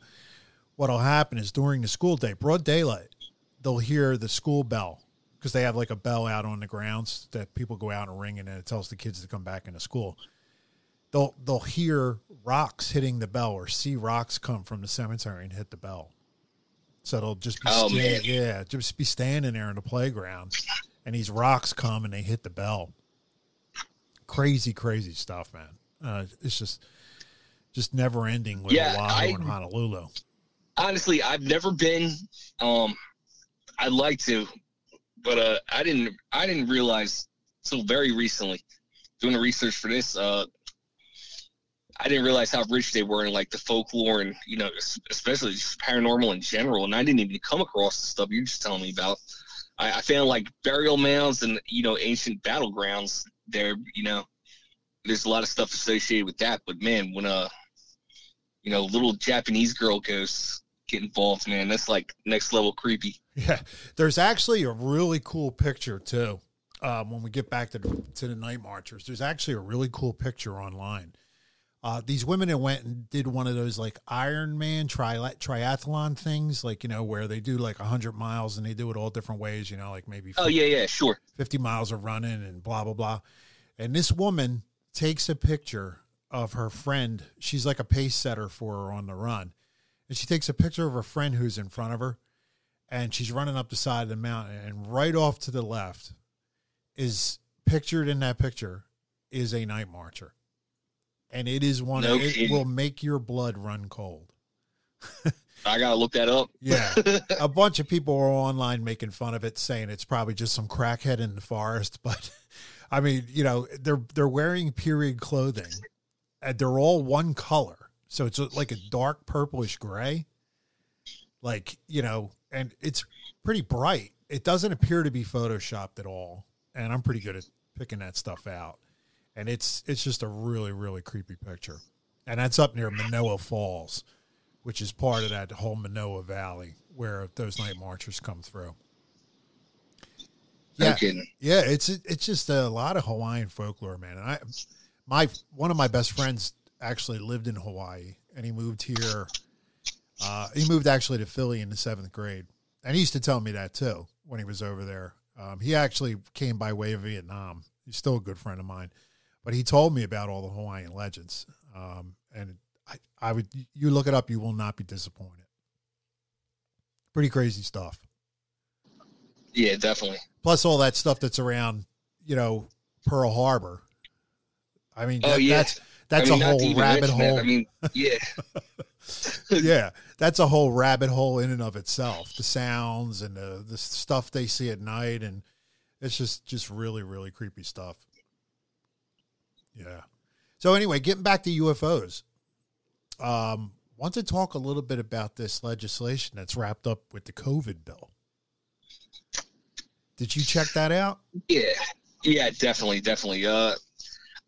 [0.76, 3.08] what'll happen is during the school day, broad daylight,
[3.63, 5.02] they'll hear the school bell
[5.43, 8.17] because they have like a bell out on the grounds that people go out and
[8.17, 10.17] ring, and it tells the kids to come back into school.
[11.12, 15.51] They'll they'll hear rocks hitting the bell or see rocks come from the cemetery and
[15.51, 16.12] hit the bell.
[17.03, 20.53] So they'll just be Oh, sta- yeah, just be standing there in the playground,
[21.06, 22.93] and these rocks come and they hit the bell.
[24.25, 25.67] Crazy, crazy stuff, man.
[26.01, 26.86] Uh, it's just
[27.73, 30.08] just never ending with Yeah, Oahu and Honolulu.
[30.77, 32.12] Honestly, I've never been.
[32.62, 32.95] Um,
[33.77, 34.47] I'd like to,
[35.23, 36.15] but uh, I didn't.
[36.31, 37.27] I didn't realize
[37.65, 38.62] until very recently,
[39.21, 40.17] doing the research for this.
[40.17, 40.45] Uh,
[41.99, 44.69] I didn't realize how rich they were in like the folklore and you know,
[45.12, 46.86] especially just paranormal in general.
[46.86, 49.17] And I didn't even come across the stuff you're just telling me about.
[49.77, 53.75] I, I found like burial mounds and you know ancient battlegrounds there.
[53.95, 54.25] You know,
[55.05, 56.62] there's a lot of stuff associated with that.
[56.65, 57.47] But man, when uh,
[58.63, 63.15] you know, little Japanese girl ghosts get involved, man, that's like next level creepy.
[63.36, 63.62] Yeah,
[63.96, 66.39] there's actually a really cool picture too.
[66.82, 69.89] Um, when we get back to the, to the night marchers, there's actually a really
[69.91, 71.13] cool picture online.
[71.82, 76.63] Uh, these women that went and did one of those like Ironman tri- triathlon things,
[76.63, 79.41] like you know where they do like hundred miles and they do it all different
[79.41, 79.72] ways.
[79.72, 81.19] You know, like maybe Oh yeah, yeah, sure.
[81.38, 83.19] 50 miles of running and blah blah blah
[83.78, 88.76] and this woman takes a picture of her friend she's like a pace setter for
[88.76, 89.52] her on the run
[90.13, 92.19] and she takes a picture of her friend who's in front of her
[92.88, 96.13] and she's running up the side of the mountain and right off to the left
[96.95, 98.84] is pictured in that picture
[99.32, 100.36] is a night marcher
[101.32, 104.32] and it is one No it will make your blood run cold
[105.65, 106.52] I gotta look that up.
[106.62, 106.93] yeah.
[107.39, 110.67] a bunch of people are online making fun of it, saying it's probably just some
[110.67, 111.99] crackhead in the forest.
[112.04, 112.30] But
[112.91, 115.71] I mean, you know, they're they're wearing period clothing,
[116.41, 117.83] and they're all one color,
[118.13, 120.26] so it's like a dark purplish gray.
[121.41, 123.06] Like you know, and it's
[123.43, 124.12] pretty bright.
[124.30, 127.45] It doesn't appear to be photoshopped at all, and I'm pretty good at
[127.78, 128.80] picking that stuff out.
[129.36, 131.78] And it's it's just a really really creepy picture,
[132.26, 134.04] and that's up near Manoa Falls
[134.63, 138.76] which is part of that whole Manoa Valley where those night marchers come through.
[140.76, 140.97] Yeah,
[141.39, 144.17] yeah, it's it's just a lot of Hawaiian folklore, man.
[144.17, 144.39] And I,
[145.06, 149.28] my one of my best friends actually lived in Hawaii, and he moved here.
[150.22, 152.46] Uh, he moved actually to Philly in the seventh grade,
[152.84, 155.13] and he used to tell me that too when he was over there.
[155.39, 157.63] Um, he actually came by way of Vietnam.
[157.86, 158.91] He's still a good friend of mine,
[159.43, 161.46] but he told me about all the Hawaiian legends.
[161.76, 162.56] Um, and
[162.88, 165.46] I, I would you look it up, you will not be disappointed.
[167.13, 168.00] Pretty crazy stuff.
[169.54, 170.17] Yeah, definitely.
[170.41, 171.86] Plus all that stuff that's around,
[172.26, 172.69] you know,
[173.06, 173.84] Pearl Harbor.
[174.96, 175.58] I mean, Oh, that- yeah.
[175.58, 177.39] that's that's I mean, a whole rabbit hole.
[177.39, 178.18] I mean, yeah,
[179.50, 182.36] yeah, that's a whole rabbit hole in and of itself.
[182.36, 185.44] The sounds and the the stuff they see at night, and
[186.02, 187.98] it's just just really really creepy stuff.
[189.76, 190.02] Yeah.
[190.60, 192.24] So anyway, getting back to UFOs,
[193.20, 197.34] um, want to talk a little bit about this legislation that's wrapped up with the
[197.34, 198.12] COVID bill.
[200.16, 201.20] Did you check that out?
[201.50, 201.74] yeah,
[202.24, 203.46] yeah, definitely, definitely.
[203.46, 203.74] Uh,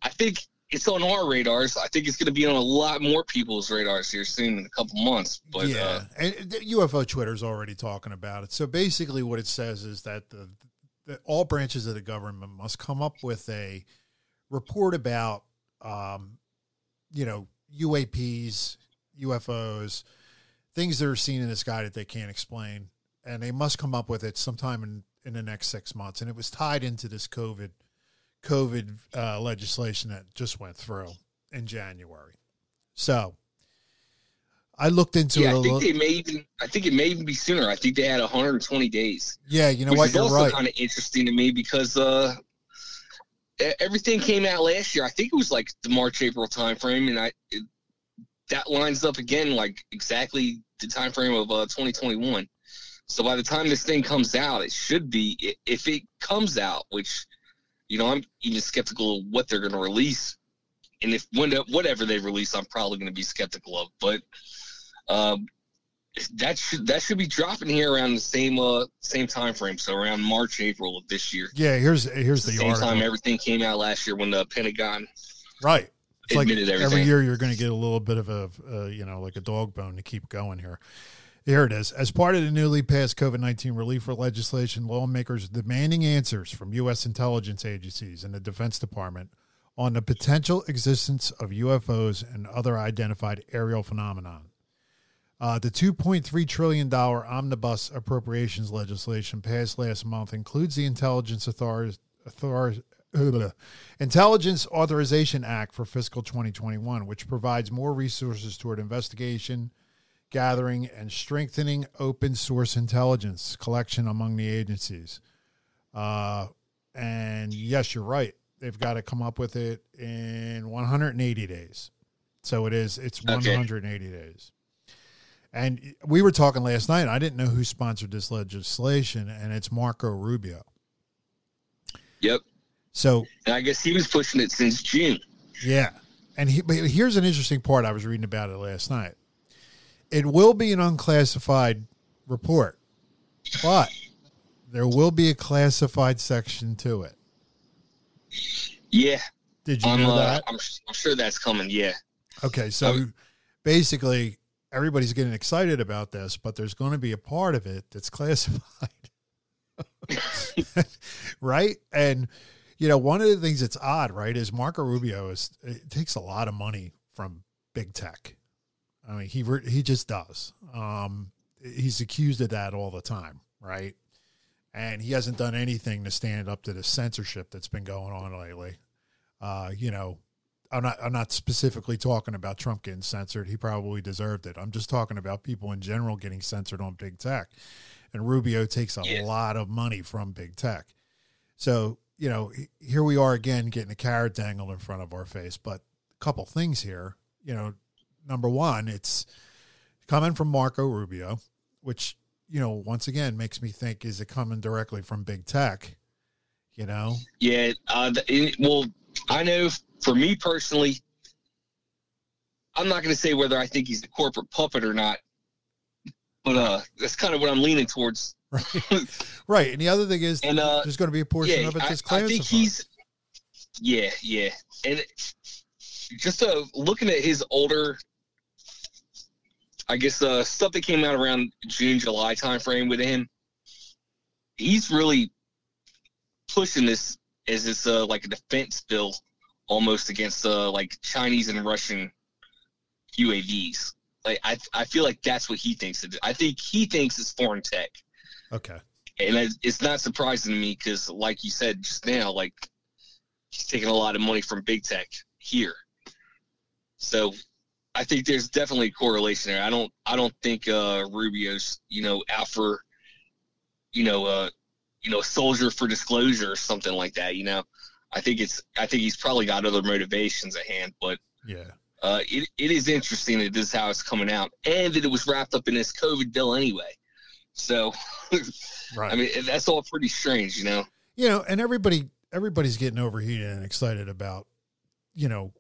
[0.02, 0.38] I think
[0.76, 1.78] it's on our radars.
[1.78, 4.66] I think it's going to be on a lot more people's radars here soon in
[4.66, 5.42] a couple months.
[5.50, 8.52] But yeah, uh, and the UFO Twitter's already talking about it.
[8.52, 10.50] So basically, what it says is that the,
[11.08, 13.86] the all branches of the government must come up with a
[14.50, 15.44] report about,
[15.82, 16.38] um,
[17.12, 17.48] you know,
[17.80, 18.76] UAPs,
[19.22, 20.04] UFOs,
[20.76, 22.90] things that are seen in the sky that they can't explain,
[23.26, 26.20] and they must come up with it sometime in in the next six months.
[26.22, 27.72] And it was tied into this COVID
[28.46, 31.12] COVID uh, legislation that just went through
[31.52, 32.36] in January.
[32.94, 33.36] So
[34.78, 35.50] I looked into yeah, it.
[35.50, 35.80] I think little.
[35.80, 36.46] they may even.
[36.62, 37.70] I think it may even be sooner.
[37.70, 39.38] I think they had 120 days.
[39.48, 40.08] Yeah, you know which what?
[40.10, 40.52] is You're also right.
[40.52, 42.36] kind of interesting to me because uh,
[43.80, 45.06] everything came out last year.
[45.06, 47.64] I think it was like the March April timeframe, and I it,
[48.50, 52.48] that lines up again like exactly the timeframe of uh, 2021.
[53.08, 56.86] So by the time this thing comes out, it should be if it comes out,
[56.90, 57.26] which
[57.88, 60.38] you know I'm even skeptical of what they're going to release,
[61.02, 64.22] and if when whatever they release, I'm probably going to be skeptical of, but.
[65.08, 65.46] Um,
[66.36, 69.94] that should that should be dropping here around the same uh same time frame, so
[69.94, 71.50] around March April of this year.
[71.54, 72.88] Yeah, here's here's the the, same article.
[72.88, 75.08] time everything came out last year when the Pentagon
[75.62, 75.90] right.
[76.28, 78.86] It's like admitted every year you're going to get a little bit of a, uh,
[78.86, 80.80] you know, like a dog bone to keep going here.
[81.46, 81.92] Here it is.
[81.92, 86.74] As part of the newly passed COVID 19 relief legislation, lawmakers are demanding answers from
[86.74, 87.06] U.S.
[87.06, 89.30] intelligence agencies and the Defense Department
[89.78, 94.46] on the potential existence of UFOs and other identified aerial phenomenon.
[95.40, 101.48] Uh, the $2.3 trillion omnibus appropriations legislation passed last month includes the Intelligence
[104.00, 109.70] Intelligence Authorization Act for fiscal 2021, which provides more resources toward investigation,
[110.36, 115.22] gathering, and strengthening open source intelligence collection among the agencies.
[115.94, 116.48] Uh,
[116.94, 118.34] and yes, you're right.
[118.60, 121.90] They've got to come up with it in 180 days.
[122.44, 123.56] So it is, it's Okay.
[123.56, 124.52] 180 days.
[125.54, 127.08] And we were talking last night.
[127.08, 130.64] I didn't know who sponsored this legislation, and it's Marco Rubio.
[132.20, 132.42] Yep.
[132.92, 135.18] So I guess he was pushing it since June.
[135.64, 135.92] yeah,
[136.36, 137.86] and he, but here's an interesting part.
[137.86, 139.14] I was reading about it last night.
[140.16, 141.88] It will be an unclassified
[142.26, 142.80] report,
[143.62, 143.90] but
[144.72, 147.16] there will be a classified section to it.
[148.92, 149.20] Yeah.
[149.66, 150.44] Did you I'm, know uh, that?
[150.48, 151.92] I'm I'm sure that's coming, yeah.
[152.46, 153.14] Okay, so Um,
[153.64, 154.38] basically,
[154.72, 158.10] everybody's getting excited about this, but there's going to be a part of it that's
[158.20, 158.90] classified.
[161.42, 161.76] right?
[161.92, 162.30] And,
[162.78, 166.16] you know, one of the things that's odd, right, is Marco Rubio is, it takes
[166.16, 168.38] a lot of money from big tech.
[169.08, 170.54] I mean, he, re- he just does.
[170.74, 171.32] Um,
[171.64, 173.96] he's accused of that all the time, right?
[174.74, 178.38] And he hasn't done anything to stand up to the censorship that's been going on
[178.38, 178.78] lately.
[179.40, 180.18] Uh, you know,
[180.72, 183.48] I'm not I'm not specifically talking about Trump getting censored.
[183.48, 184.58] He probably deserved it.
[184.58, 187.50] I'm just talking about people in general getting censored on big tech.
[188.12, 189.22] And Rubio takes a Yeah.
[189.22, 190.88] lot of money from big tech.
[191.56, 195.26] So, you know, here we are again getting a carrot dangled in front of our
[195.26, 195.56] face.
[195.58, 197.76] But a couple things here, you know,
[198.28, 199.26] number one, it's
[200.08, 201.40] coming from Marco Rubio,
[201.82, 202.18] which,
[202.50, 205.96] you know, once again makes me think is it coming directly from big tech?
[206.76, 207.16] You know?
[207.40, 207.72] Yeah.
[207.88, 208.86] Uh, the, well,
[209.30, 209.70] I know
[210.04, 210.98] for me personally,
[212.76, 215.20] I'm not going to say whether I think he's the corporate puppet or not,
[216.44, 218.36] but uh, that's kind of what I'm leaning towards.
[218.52, 219.34] Right.
[219.48, 219.72] right.
[219.72, 221.76] And the other thing is And, uh, there's going to be a portion yeah, of
[221.76, 222.30] it I, that's I classified.
[222.30, 222.88] think he's.
[223.82, 224.52] Yeah, yeah,
[224.86, 225.04] and
[226.18, 228.00] just uh, looking at his older,
[229.88, 233.30] I guess uh, stuff that came out around June, July timeframe with him,
[234.58, 235.32] he's really
[236.54, 237.18] pushing this
[237.48, 239.14] as it's uh, like a defense bill
[239.68, 242.12] almost against uh, like Chinese and Russian
[243.20, 243.94] UAVs.
[244.24, 246.04] Like I, I feel like that's what he thinks.
[246.04, 246.20] It is.
[246.24, 247.90] I think he thinks it's foreign tech
[248.52, 248.78] okay.
[249.20, 252.54] and it's- it's not surprising to me because, like you said just now, like
[253.52, 255.76] he's taking a lot of money from big tech here.
[256.98, 257.34] So
[257.96, 259.64] I think there's definitely a correlation there.
[259.64, 262.82] I don't, I don't think uh, Rubio's, you know, out for,
[263.94, 264.50] you know, uh,
[265.02, 267.36] you know, soldier for disclosure or something like that.
[267.38, 267.64] You know,
[268.14, 271.72] I think it's, I think he's probably got other motivations at hand, but Yeah.
[272.04, 275.12] uh, it, it is interesting that this is how it's coming out and that it
[275.12, 276.92] was wrapped up in this COVID bill anyway.
[277.54, 277.94] So,
[278.98, 279.14] Right.
[279.14, 280.84] I mean, that's all pretty strange, you know.
[281.16, 284.48] you know, and everybody everybody's getting overheated and excited about,
[285.14, 285.54] you know,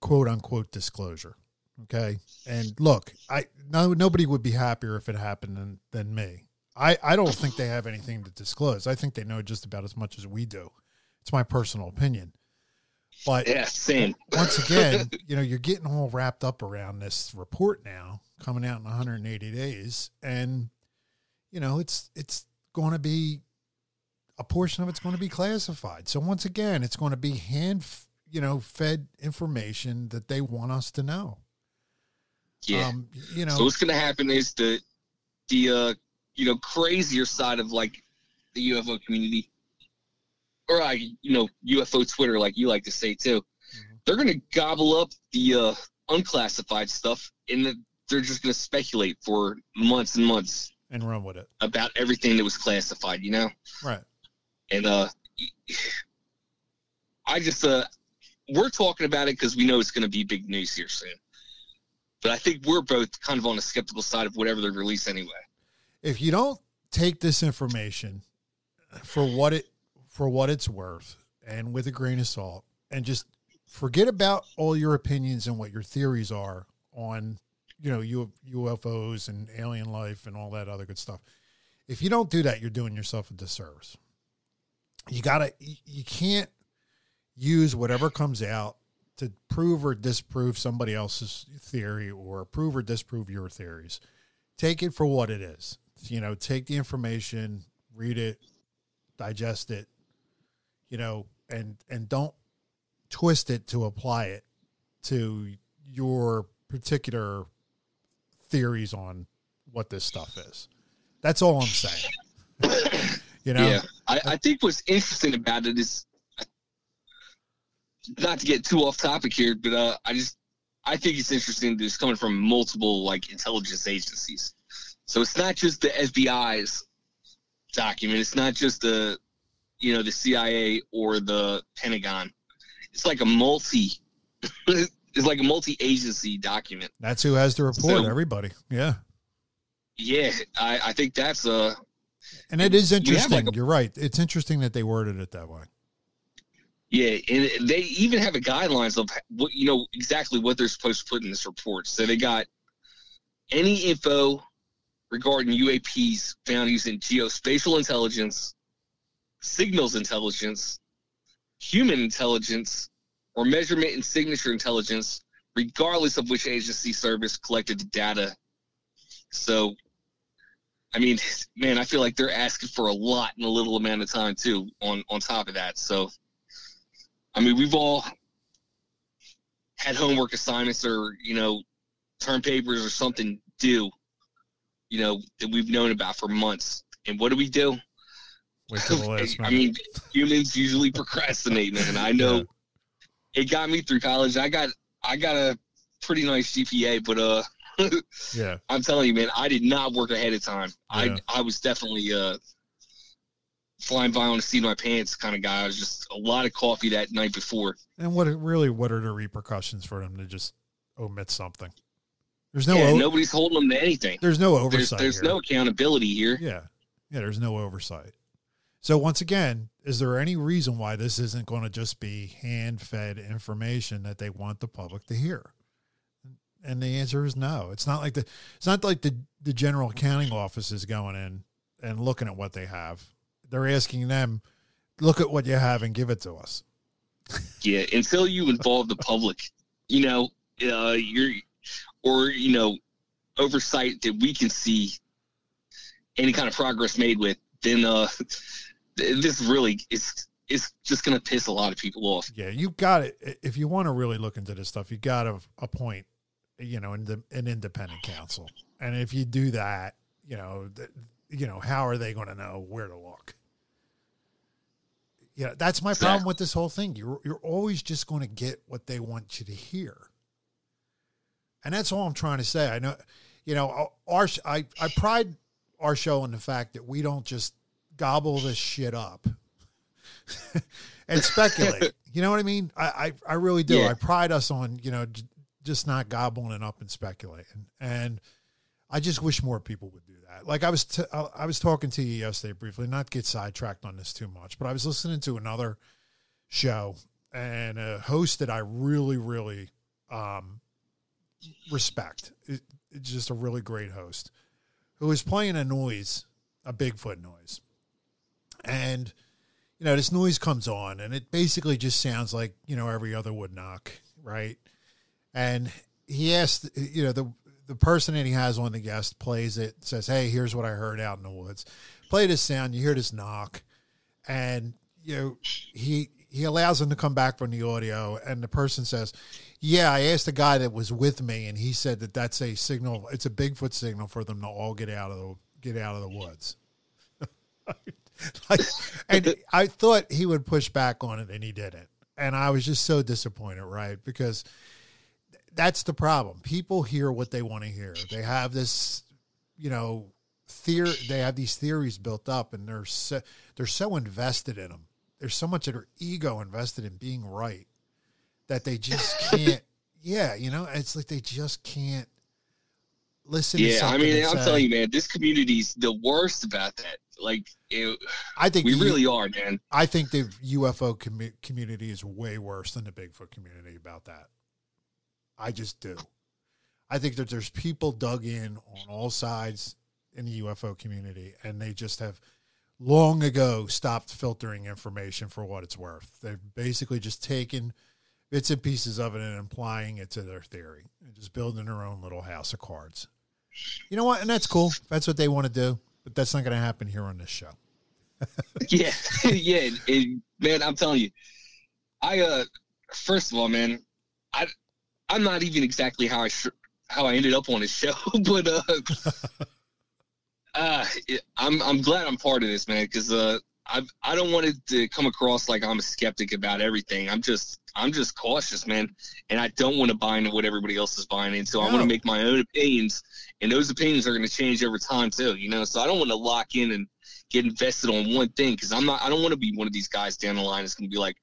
[0.00, 1.36] quote unquote disclosure.
[1.84, 2.18] Okay.
[2.46, 6.44] And look, I no nobody would be happier if it happened than, than me.
[6.76, 8.86] I, I don't think they have anything to disclose.
[8.86, 10.70] I think they know just about as much as we do.
[11.20, 12.32] It's my personal opinion.
[13.26, 14.14] But Yeah, same.
[14.32, 18.78] once again, you know, you're getting all wrapped up around this report now coming out
[18.78, 20.70] in 180 days, and
[21.50, 23.40] you know, it's it's going to be
[24.38, 26.08] a portion of it's going to be classified.
[26.08, 27.86] So once again, it's going to be hand,
[28.30, 31.38] you know, fed information that they want us to know.
[32.66, 32.88] Yeah.
[32.88, 34.80] Um, you know, So what's gonna happen is the
[35.48, 35.94] the uh
[36.34, 38.02] you know crazier side of like
[38.54, 39.50] the UFO community,
[40.68, 43.40] or like you know UFO Twitter, like you like to say too.
[43.40, 43.98] Mhm.
[44.06, 45.74] They're gonna gobble up the uh,
[46.08, 47.74] unclassified stuff, and the,
[48.08, 51.48] they're just gonna speculate for months and months and run with it.
[51.60, 53.22] about everything that was classified.
[53.22, 53.50] You know,
[53.82, 54.02] Right.
[54.70, 55.08] and uh,
[57.26, 57.84] I just uh,
[58.54, 61.14] we're talking about it because we know it's gonna be big news here soon.
[62.22, 65.08] But I think we're both kind of on the skeptical side of whatever they release
[65.08, 65.30] anyway.
[66.02, 66.58] if you don't
[66.90, 68.22] take this information
[69.02, 69.66] for what it
[70.08, 73.24] for what it's worth and with a grain of salt and just
[73.66, 77.38] forget about all your opinions and what your theories are on
[77.80, 81.20] you know UFOs and alien life and all that other good stuff
[81.88, 83.96] if you don't do that you're doing yourself a disservice
[85.08, 86.50] you got to you can't
[87.34, 88.76] use whatever comes out
[89.16, 94.00] to prove or disprove somebody else's theory or prove or disprove your theories
[94.62, 95.78] take it for what it is.
[96.04, 98.38] You know, take the information, read it,
[99.16, 99.88] digest it,
[100.88, 102.34] you know, and and don't
[103.08, 104.44] twist it to apply it
[105.04, 105.48] to
[105.84, 107.44] your particular
[108.48, 109.26] theories on
[109.70, 110.68] what this stuff is.
[111.20, 112.12] That's all I'm saying.
[113.44, 116.06] you know, Yeah, I, I think what's interesting about it is
[118.18, 120.36] not to get too off topic here, but uh, I just
[120.84, 124.54] I think it's interesting that it's coming from multiple like intelligence agencies.
[125.06, 126.84] So it's not just the FBI's
[127.72, 128.20] document.
[128.20, 129.18] It's not just the
[129.78, 132.32] you know the CIA or the Pentagon.
[132.92, 133.92] It's like a multi.
[134.66, 136.90] it's like a multi-agency document.
[137.00, 138.02] that's who has the report.
[138.02, 138.94] So- everybody, yeah.
[139.98, 141.74] Yeah, I, I think that's uh
[142.50, 143.44] And it is interesting.
[143.44, 143.92] like, a- You're right.
[143.96, 145.62] It's interesting that they worded it that way.
[146.92, 151.00] Yeah, and they even have a guidelines of what you know exactly what they're supposed
[151.00, 151.86] to put in this report.
[151.86, 152.46] So they got
[153.50, 154.42] any info
[155.10, 158.54] regarding UAPs found using geospatial intelligence,
[159.42, 160.80] signals intelligence,
[161.60, 162.90] human intelligence,
[163.34, 165.22] or measurement and signature intelligence,
[165.56, 168.36] regardless of which agency service collected the data.
[169.30, 169.76] So,
[170.94, 171.18] I mean,
[171.56, 174.34] man, I feel like they're asking for a lot in a little amount of time
[174.34, 174.68] too.
[174.82, 176.10] On on top of that, so.
[177.34, 178.04] I mean, we've all
[179.78, 181.62] had homework assignments or, you know,
[182.20, 183.90] term papers or something due,
[184.90, 186.84] you know, that we've known about for months.
[187.06, 187.78] And what do we do?
[188.70, 189.74] Wait till the last I mean,
[190.12, 191.96] humans usually procrastinate, man.
[191.96, 192.42] I know Yeah.
[193.34, 194.36] it got me through college.
[194.36, 194.68] I got
[195.02, 195.58] I got a
[196.02, 197.42] pretty nice GPA, but uh
[198.34, 198.58] yeah.
[198.68, 200.70] I'm telling you, man, I did not work ahead of time.
[200.94, 201.16] Yeah.
[201.28, 202.36] I I was definitely uh
[203.82, 205.62] flying by on the seat of my pants kind of guy.
[205.62, 207.76] I was just a lot of coffee that night before.
[207.98, 210.54] And what really what are the repercussions for them to just
[210.98, 211.70] omit something?
[212.52, 214.18] There's no yeah, o- nobody's holding them to anything.
[214.22, 214.98] there's no There's oversight.
[215.00, 215.30] there's here.
[215.30, 216.38] no accountability here.
[216.40, 216.60] yeah.
[217.10, 218.12] Yeah, there's no oversight.
[218.80, 223.18] So once again, is there any reason why this isn't going to just be hand-fed
[223.18, 225.52] information that they want the public to hear?
[226.64, 227.70] And the answer is no.
[227.72, 228.24] It's not like the
[228.56, 231.44] it's not like the the general accounting office is going in
[231.82, 233.02] and looking at what they have.
[233.52, 234.40] They're asking them,
[234.98, 236.64] look at what you have and give it to us.
[237.60, 239.42] Yeah, until you involve the public,
[239.88, 240.30] you know,
[240.62, 241.32] uh, you're
[242.02, 242.78] or you know,
[243.38, 244.94] oversight that we can see
[246.16, 248.08] any kind of progress made with, then uh,
[248.96, 252.30] this really is is just gonna piss a lot of people off.
[252.34, 253.38] Yeah, you got it.
[253.42, 256.06] If you want to really look into this stuff, you got to appoint,
[256.58, 258.48] you know, an, an independent counsel.
[258.80, 259.94] And if you do that,
[260.26, 260.88] you know, th-
[261.28, 263.34] you know, how are they going to know where to look?
[265.34, 266.94] Yeah, that's my problem with this whole thing.
[266.94, 269.96] You're you're always just going to get what they want you to hear,
[271.64, 272.68] and that's all I'm trying to say.
[272.68, 272.96] I know,
[273.46, 275.34] you know, our I I pride
[275.80, 277.54] our show in the fact that we don't just
[277.96, 279.26] gobble this shit up
[281.08, 281.92] and speculate.
[282.12, 282.70] you know what I mean?
[282.76, 283.78] I I, I really do.
[283.78, 283.88] Yeah.
[283.88, 285.24] I pride us on you know j-
[285.64, 287.66] just not gobbling it up and speculating.
[287.80, 288.20] And
[288.92, 290.46] I just wish more people would do that.
[290.46, 293.96] Like I was t- I was talking to you yesterday briefly, not get sidetracked on
[293.96, 295.78] this too much, but I was listening to another
[296.48, 296.96] show
[297.32, 299.70] and a host that I really really
[300.10, 300.60] um,
[301.72, 302.32] respect.
[302.46, 304.30] It, it's just a really great host
[304.98, 306.26] who was playing a noise,
[306.64, 307.62] a Bigfoot noise,
[308.62, 309.12] and
[309.82, 313.16] you know, this noise comes on and it basically just sounds like, you know, every
[313.16, 313.90] other wood knock,
[314.22, 314.56] right?
[315.34, 315.72] And
[316.06, 317.32] he asked, you know, the
[317.72, 320.70] the person that he has on the guest plays it, says, Hey, here's what I
[320.70, 321.64] heard out in the woods.
[322.10, 323.62] Play this sound, you hear this knock,
[324.28, 328.48] and you know, he he allows him to come back from the audio and the
[328.48, 329.12] person says,
[329.60, 332.54] Yeah, I asked the guy that was with me and he said that that's a
[332.54, 335.94] signal, it's a Bigfoot signal for them to all get out of the get out
[335.94, 336.56] of the woods.
[338.50, 338.60] like,
[339.08, 341.88] and I thought he would push back on it, and he didn't.
[342.18, 343.96] And I was just so disappointed, right?
[344.04, 344.44] Because
[345.54, 346.40] that's the problem.
[346.42, 347.94] People hear what they want to hear.
[348.10, 349.02] They have this,
[349.56, 350.12] you know,
[350.48, 350.94] theory.
[351.08, 353.20] They have these theories built up, and they're so,
[353.56, 354.86] they're so invested in them.
[355.18, 357.66] There's so much of their ego invested in being right
[358.48, 359.62] that they just can't.
[360.02, 362.08] yeah, you know, it's like they just can't
[363.24, 363.60] listen.
[363.60, 366.96] Yeah, I mean, I'm telling you, man, this community's the worst about that.
[367.20, 367.98] Like, it,
[368.36, 369.60] I think we the- really are, man.
[369.70, 374.26] I think the UFO commu- community is way worse than the Bigfoot community about that.
[375.42, 375.96] I just do.
[376.88, 379.76] I think that there's people dug in on all sides
[380.14, 382.20] in the UFO community, and they just have
[382.78, 386.18] long ago stopped filtering information for what it's worth.
[386.22, 387.72] They've basically just taken
[388.30, 391.82] bits and pieces of it and applying it to their theory and just building their
[391.82, 393.08] own little house of cards.
[393.90, 394.20] You know what?
[394.20, 394.72] And that's cool.
[394.88, 397.28] That's what they want to do, but that's not going to happen here on this
[397.28, 397.50] show.
[398.68, 398.92] yeah,
[399.24, 400.62] yeah, and, man.
[400.62, 401.10] I'm telling you,
[402.00, 402.44] I uh,
[402.94, 403.82] first of all, man,
[404.32, 404.46] I
[405.08, 406.48] I'm not even exactly how I sh-
[406.88, 407.92] how I ended up on this show,
[408.24, 408.62] but uh,
[410.54, 410.84] uh,
[411.36, 414.56] I'm I'm glad I'm part of this, man, because uh, I I don't want it
[414.68, 417.08] to come across like I'm a skeptic about everything.
[417.08, 418.88] I'm just I'm just cautious, man,
[419.30, 421.58] and I don't want to buy into what everybody else is buying into.
[421.58, 421.80] I want No.
[421.80, 423.02] to make my own opinions,
[423.40, 425.34] and those opinions are going to change over time too.
[425.36, 426.86] You know, so I don't want to lock in and
[427.30, 429.00] get invested on one thing because I'm not.
[429.02, 430.94] I don't want to be one of these guys down the line that's going to
[430.94, 431.16] be like,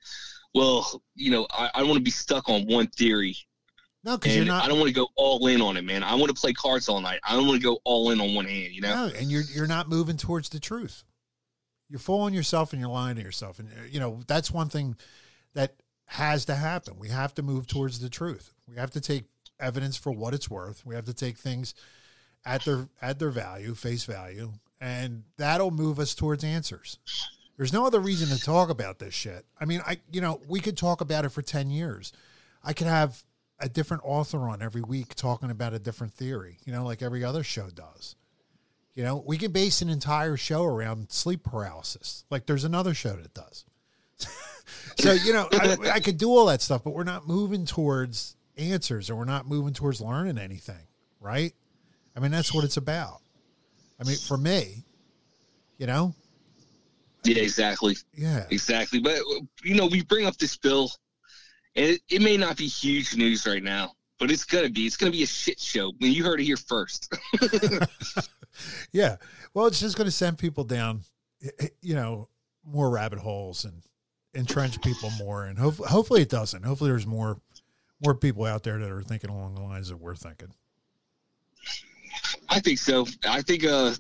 [0.55, 3.37] well, you know, I, I want to be stuck on one theory,
[4.03, 4.63] No, because you're not.
[4.63, 6.03] I don't want to go all in on it, man.
[6.03, 7.19] I want to play cards all night.
[7.27, 8.73] I don't want to go all in on one hand.
[8.73, 9.07] You know?
[9.07, 11.03] No, and you're you're not moving towards the truth.
[11.89, 14.95] You're fooling yourself and you're lying to yourself, and uh, you know that's one thing
[15.53, 15.75] that
[16.05, 16.95] has to happen.
[16.97, 18.53] We have to move towards the truth.
[18.67, 19.25] We have to take
[19.59, 20.85] evidence for what it's worth.
[20.85, 21.73] We have to take things
[22.45, 26.99] at their at their value, face value, and that'll move us towards answers.
[27.57, 29.45] There's no other reason to talk about this shit.
[29.59, 32.13] I mean, I you know we could talk about it for ten years.
[32.63, 33.23] I could have
[33.59, 36.57] a different author on every week talking about a different theory.
[36.65, 38.15] You know, like every other show does.
[38.95, 42.25] You know, we can base an entire show around sleep paralysis.
[42.29, 43.65] Like there's another show that does.
[44.99, 48.35] so, you know, I, I could do all that stuff, but we're not moving towards
[48.57, 50.87] answers or we're not moving towards learning anything,
[51.21, 51.53] right?
[52.15, 53.21] I mean, that's what it's about.
[53.99, 54.83] I mean, for me,
[55.77, 56.13] you know,
[57.23, 57.95] Yeah, exactly.
[58.15, 58.45] yeah.
[58.49, 58.99] Exactly.
[58.99, 59.19] But
[59.63, 60.91] you know, we bring up this bill,
[61.79, 64.85] it, it may not be huge news right now, but it's gonna be.
[64.85, 65.89] It's gonna be a shit show.
[65.89, 67.13] I mean, you heard it here first.
[68.91, 69.17] Yeah.
[69.53, 71.01] Well, it's just going to send people down,
[71.81, 72.29] you know,
[72.65, 73.81] more rabbit holes and
[74.35, 75.45] entrench people more.
[75.45, 76.63] And hope, hopefully it doesn't.
[76.63, 77.39] Hopefully there's more,
[78.03, 80.49] more people out there that are thinking along the lines that we're thinking.
[82.49, 83.05] I think so.
[83.27, 83.93] I think uh,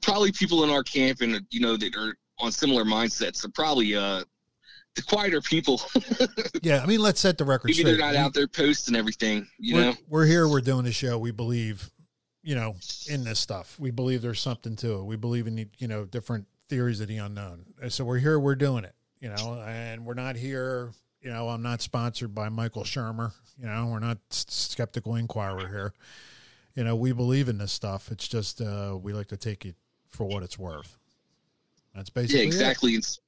[0.00, 3.94] probably people in our camp and you know that are on similar mindsets are probably
[3.94, 4.24] uh,
[4.96, 5.80] the quieter people.
[6.62, 6.82] Yeah.
[6.82, 9.46] I mean, let's set the record Maybe they're not We- out there posting everything.
[9.58, 9.94] You we're, know.
[10.08, 10.48] we're here.
[10.48, 11.18] We're doing the show.
[11.18, 11.90] We believe,
[12.42, 12.74] you know,
[13.08, 13.78] in this stuff.
[13.78, 15.04] We believe there's something to it.
[15.04, 17.66] We believe in the, you know different theories of the unknown.
[17.88, 18.40] So we're here.
[18.40, 18.94] We're doing it.
[19.20, 20.92] You know, and we're not here.
[21.20, 23.32] You know, I'm not sponsored by Michael Shermer.
[23.58, 25.92] You know, we're not skeptical inquirer here.
[26.74, 28.10] You know, we believe in this stuff.
[28.10, 29.76] It's just uh, we like to take it
[30.08, 30.98] for what it's worth.
[31.94, 32.94] That's basically Yeah, exactly.
[32.96, 33.18] And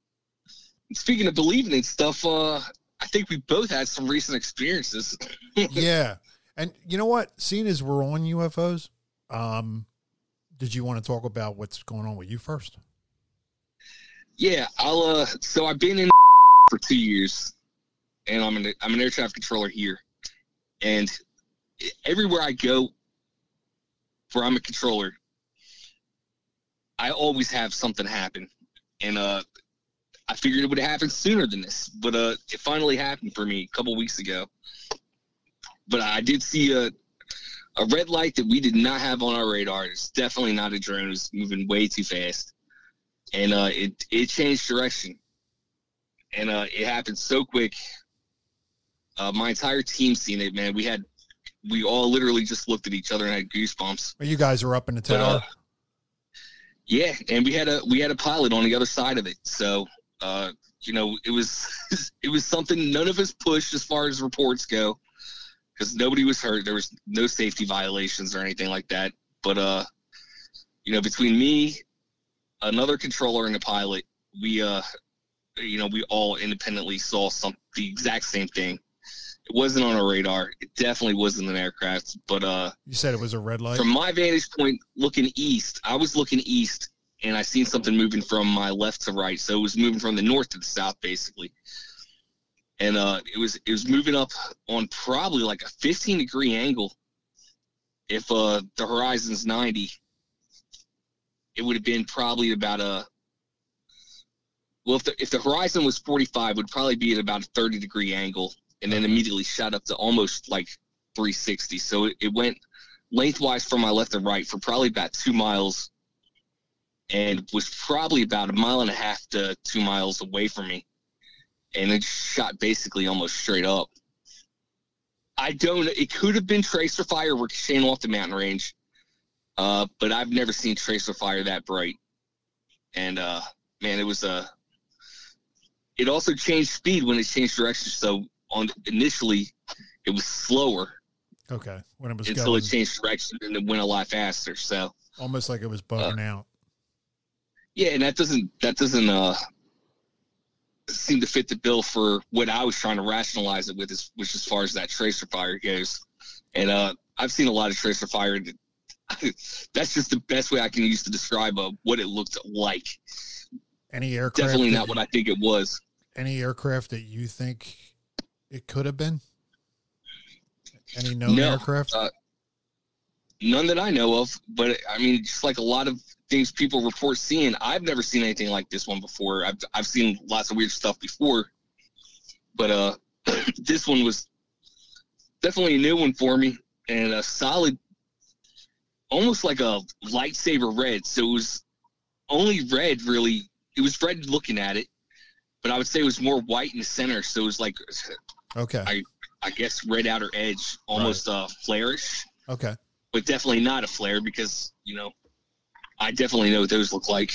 [0.93, 2.61] speaking of believing in stuff, uh,
[3.01, 5.17] I think we both had some recent experiences.
[5.55, 6.17] yeah.
[6.57, 7.31] And you know what?
[7.37, 8.89] Seeing as we're on UFOs,
[9.31, 9.87] um,
[10.57, 12.79] did you want to talk about what's going on with you first?
[14.37, 15.03] Yeah, I'll.
[15.03, 16.11] Uh, so I've been in
[16.71, 17.55] for two years,
[18.27, 19.99] and I'm an I'm an air traffic controller here,
[20.83, 21.11] and
[22.05, 22.89] everywhere I go,
[24.33, 25.13] where I'm a controller,
[26.99, 28.49] I always have something happen,
[29.01, 29.43] and uh,
[30.29, 33.63] I figured it would happen sooner than this, but uh, it finally happened for me
[33.63, 34.47] a couple weeks ago.
[35.89, 36.91] But I did see a
[37.77, 39.85] a red light that we did not have on our radar.
[39.87, 41.11] It's definitely not a drone.
[41.11, 42.53] It's moving way too fast
[43.35, 45.19] and uh, it it changed direction,
[46.37, 47.75] and uh, it happened so quick.
[49.19, 50.75] Uh, my entire team seen it, man.
[50.75, 51.05] We had
[51.71, 54.15] we all literally just looked at each other and had goosebumps.
[54.19, 55.37] Well, you guys are up in the But, tower.
[55.37, 55.41] uh,
[56.87, 59.37] yeah, and we had a we had a pilot on the other side of it,
[59.43, 59.87] so
[60.21, 60.51] Uh,
[60.81, 61.69] you know, it was
[62.23, 64.99] it was something none of us pushed as far as reports go,
[65.75, 66.65] because nobody was hurt.
[66.65, 69.13] There was no safety violations or anything like that.
[69.43, 69.85] But uh,
[70.85, 71.77] you know, between me,
[72.63, 74.05] another controller, and a pilot,
[74.41, 74.83] we uh,
[75.59, 78.79] you know, we all independently saw some the exact same thing.
[79.51, 80.51] It wasn't on our radar.
[80.61, 82.19] It definitely wasn't an aircraft.
[82.27, 83.79] But uh, You said it was a red light.
[83.79, 86.91] from my vantage point, looking east, I was looking east,
[87.23, 89.39] and I seen something moving from my left to right.
[89.39, 91.53] So it was moving from the north to the south, basically.
[92.81, 94.31] And uh, it was it was moving up
[94.69, 96.95] on probably like a 15 degree angle.
[98.09, 99.91] If uh, the horizon's 90,
[101.57, 103.07] it would have been probably about a
[104.87, 107.49] well, if the if the horizon was 45, it would probably be at about a
[107.55, 110.69] 30 degree angle, and then immediately shot up to almost like
[111.17, 111.79] 360.
[111.79, 112.57] So it, it went
[113.11, 115.91] lengthwise from my left to right for probably about two miles
[117.11, 120.85] and was probably about a mile and a half to two miles away from me.
[121.75, 123.89] And it shot basically almost straight up.
[125.37, 128.75] I don't it could have been tracer fire ricocheting off the mountain range.
[129.57, 131.97] Uh, but I've never seen tracer fire that bright.
[132.95, 133.41] And uh
[133.81, 134.45] man, it was a uh,
[135.97, 137.91] it also changed speed when it changed direction.
[137.91, 139.47] So on initially
[140.07, 140.95] it was slower
[141.51, 144.57] okay, when it was until going, it changed direction and it went a lot faster.
[144.57, 146.47] So almost like it was bugging out.
[147.79, 149.35] Yeah, and that doesn't that doesn't uh
[150.89, 154.11] seem to fit the bill for what I was trying to rationalize it with, is,
[154.17, 156.05] which as far as that tracer fire goes.
[156.55, 158.37] And uh I've seen a lot of tracer fire.
[159.75, 162.87] That's just the best way I can use to describe uh, what it looked like.
[163.93, 164.49] Any aircraft?
[164.49, 165.81] Definitely not what I think it was.
[166.17, 167.77] Any aircraft that you think
[168.51, 169.21] it could have been?
[170.97, 171.95] Any known No, aircraft?
[171.95, 172.11] uh,
[173.41, 176.83] None that I know of, but I mean, just like a lot of things people
[176.83, 179.45] report seeing, I've never seen anything like this one before.
[179.45, 181.47] I've I've seen lots of weird stuff before,
[182.57, 182.95] but uh,
[183.59, 184.27] this one was
[185.41, 186.59] definitely a new one for me
[186.89, 187.79] and a solid,
[189.11, 191.07] almost like a lightsaber red.
[191.07, 191.63] So it was
[192.29, 193.43] only red, really.
[193.77, 194.89] It was red looking at it,
[195.63, 197.23] but I would say it was more white in the center.
[197.23, 197.77] So it was like,
[198.57, 199.03] okay, I-
[199.41, 202.75] I guess, red outer edge, almost uh, flarish okay.
[203.13, 205.11] But definitely not a flare because you know
[205.99, 207.33] I definitely know what those look like.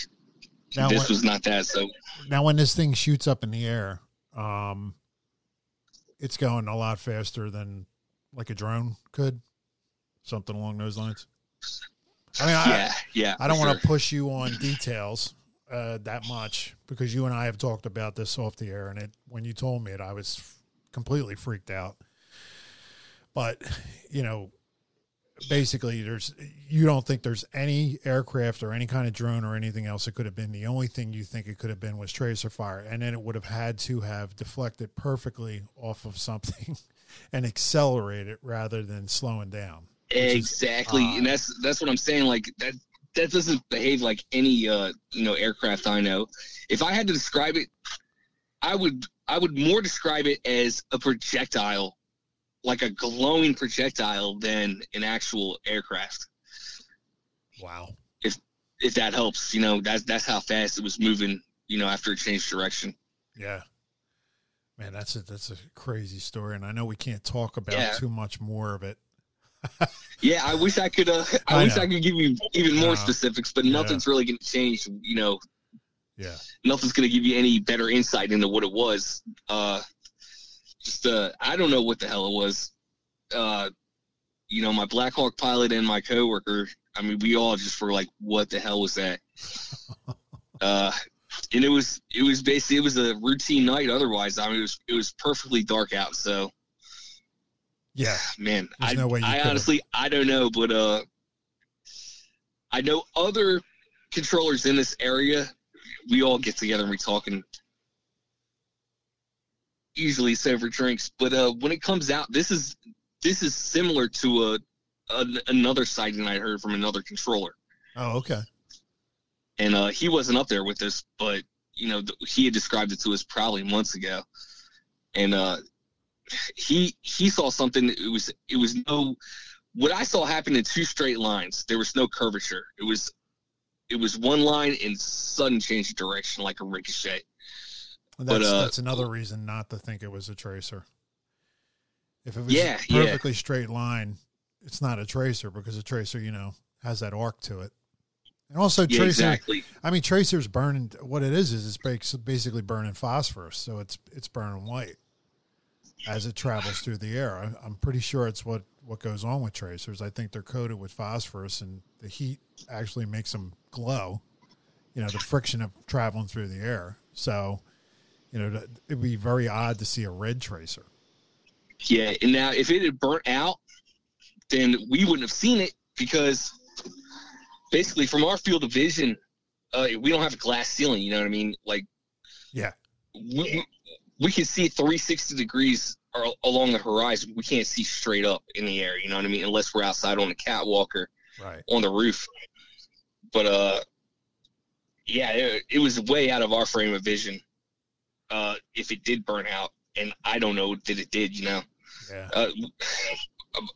[0.75, 1.65] Now, this what- was not that.
[1.65, 1.89] So
[2.29, 3.99] Now, when this thing shoots up in the air,
[4.35, 4.95] um,
[6.19, 7.85] it's going a lot faster than
[8.33, 9.41] like a drone could,
[10.23, 11.27] something along those lines.
[12.39, 13.35] I mean, I, yeah, yeah.
[13.39, 13.87] I don't want to sure.
[13.95, 15.35] push you on details
[15.71, 18.97] uh, that much because you and I have talked about this off the air, and
[18.97, 20.55] it when you told me it, I was f-
[20.91, 21.97] completely freaked out.
[23.35, 23.61] But
[24.09, 24.51] you know,
[25.49, 26.33] basically, there's
[26.67, 30.15] you don't think there's any aircraft or any kind of drone or anything else that
[30.15, 30.51] could have been.
[30.51, 33.21] The only thing you think it could have been was tracer fire, and then it
[33.21, 36.77] would have had to have deflected perfectly off of something
[37.33, 39.87] and accelerated rather than slowing down.
[40.09, 42.25] is exactly, and that's that's what I'm saying.
[42.25, 42.73] Like that
[43.15, 46.27] that doesn't behave like any uh you know aircraft I know.
[46.69, 47.67] If I had to describe it,
[48.61, 51.97] I would I would more describe it as a projectile,
[52.63, 56.27] like a glowing projectile, than an actual aircraft.
[57.61, 57.89] Wow.
[58.23, 58.37] If
[58.79, 61.41] if that helps, you know that's that's how fast it was moving.
[61.67, 62.95] You know after it changed direction.
[63.37, 63.61] Yeah.
[64.77, 67.91] Man, that's a that's a crazy story, and I know we can't talk about Yeah.
[67.93, 68.97] too much more of it.
[70.21, 71.09] Yeah, I wish I could.
[71.09, 71.81] Uh, I, I wish know.
[71.81, 72.95] I could give you even more No.
[72.95, 73.73] specifics, but Yeah.
[73.73, 74.87] nothing's really going to change.
[75.01, 75.39] You know,
[76.17, 79.21] Yeah, nothing's going to give you any better insight into what it was.
[79.49, 79.81] Uh,
[80.83, 82.71] just uh, I don't know what the hell it was.
[83.33, 83.69] Uh,
[84.49, 86.67] you know, my Black Hawk pilot and my coworker.
[86.95, 89.19] I mean, we all just were like, "What the hell was that?"
[90.61, 90.91] uh,
[91.53, 93.89] and it was it was basically it was a routine night.
[93.89, 96.15] Otherwise, I mean, it was it was perfectly dark out.
[96.15, 96.51] So
[97.95, 101.01] yeah, man i, no I honestly i don't know but uh
[102.71, 103.61] i know other
[104.11, 105.45] controllers in this area
[106.09, 107.43] we all get together and we talking usually
[109.95, 111.11] it's over drinks.
[111.19, 112.75] But uh when it comes out this is
[113.21, 114.59] this is similar to a,
[115.13, 117.55] a another sighting i heard from another controller.
[117.95, 118.41] Oh, okay.
[119.59, 121.43] and uh he wasn't up there with us but
[121.75, 124.21] you know th- he had described it to us probably months ago.
[125.15, 125.57] And uh
[126.55, 129.15] he he saw something it was it was no
[129.75, 131.65] what i saw happen in two straight lines.
[131.67, 132.65] There was no curvature.
[132.79, 133.11] It was
[133.89, 137.21] it was one line and sudden change of direction like a ricochet
[138.19, 140.85] That's But, uh, that's another reason not to think it was a tracer.
[142.25, 143.03] If it was Yeah, a yeah.
[143.05, 144.17] perfectly straight line,
[144.61, 146.53] it's not a tracer because a tracer, you know,
[146.83, 147.71] has that arc to it.
[148.49, 149.23] And also Yeah, tracer.
[149.23, 149.63] exactly.
[149.83, 150.91] I mean, tracer's burning.
[151.01, 154.97] What it is is it's basically burning phosphorus, so it's it's burning white
[156.05, 157.55] as it travels through the air.
[157.63, 160.01] I'm pretty sure it's what what goes on with tracers.
[160.01, 162.39] I think they're coated with phosphorus, and the heat
[162.69, 164.21] actually makes them glow.
[164.93, 166.97] You know, the friction of traveling through the air.
[167.13, 167.61] So,
[168.33, 170.85] you know, it'd be very odd to see a red tracer.
[171.85, 173.57] Yeah, and now if it had burnt out,
[174.49, 176.51] then we wouldn't have seen it because
[177.71, 179.15] basically from our field of vision,
[179.73, 181.03] uh, we don't have a glass ceiling.
[181.03, 181.55] You know what I mean?
[181.65, 181.85] Like,
[182.53, 182.71] Yeah.
[183.13, 183.63] we,
[184.19, 185.97] we- can see 360 degrees
[186.43, 187.33] along the horizon.
[187.35, 188.97] We can't see straight up in the air.
[188.97, 189.43] You know what I mean?
[189.43, 191.09] Unless we're outside on the catwalk or
[191.43, 191.61] Right.
[191.69, 192.25] on the roof.
[193.33, 193.79] But uh,
[195.07, 197.39] yeah, it, it was way out of our frame of vision.
[198.33, 201.37] Uh, if it did burn out, and I don't know that it did.
[201.37, 201.61] You know
[202.11, 202.29] Yeah.
[202.33, 202.49] uh,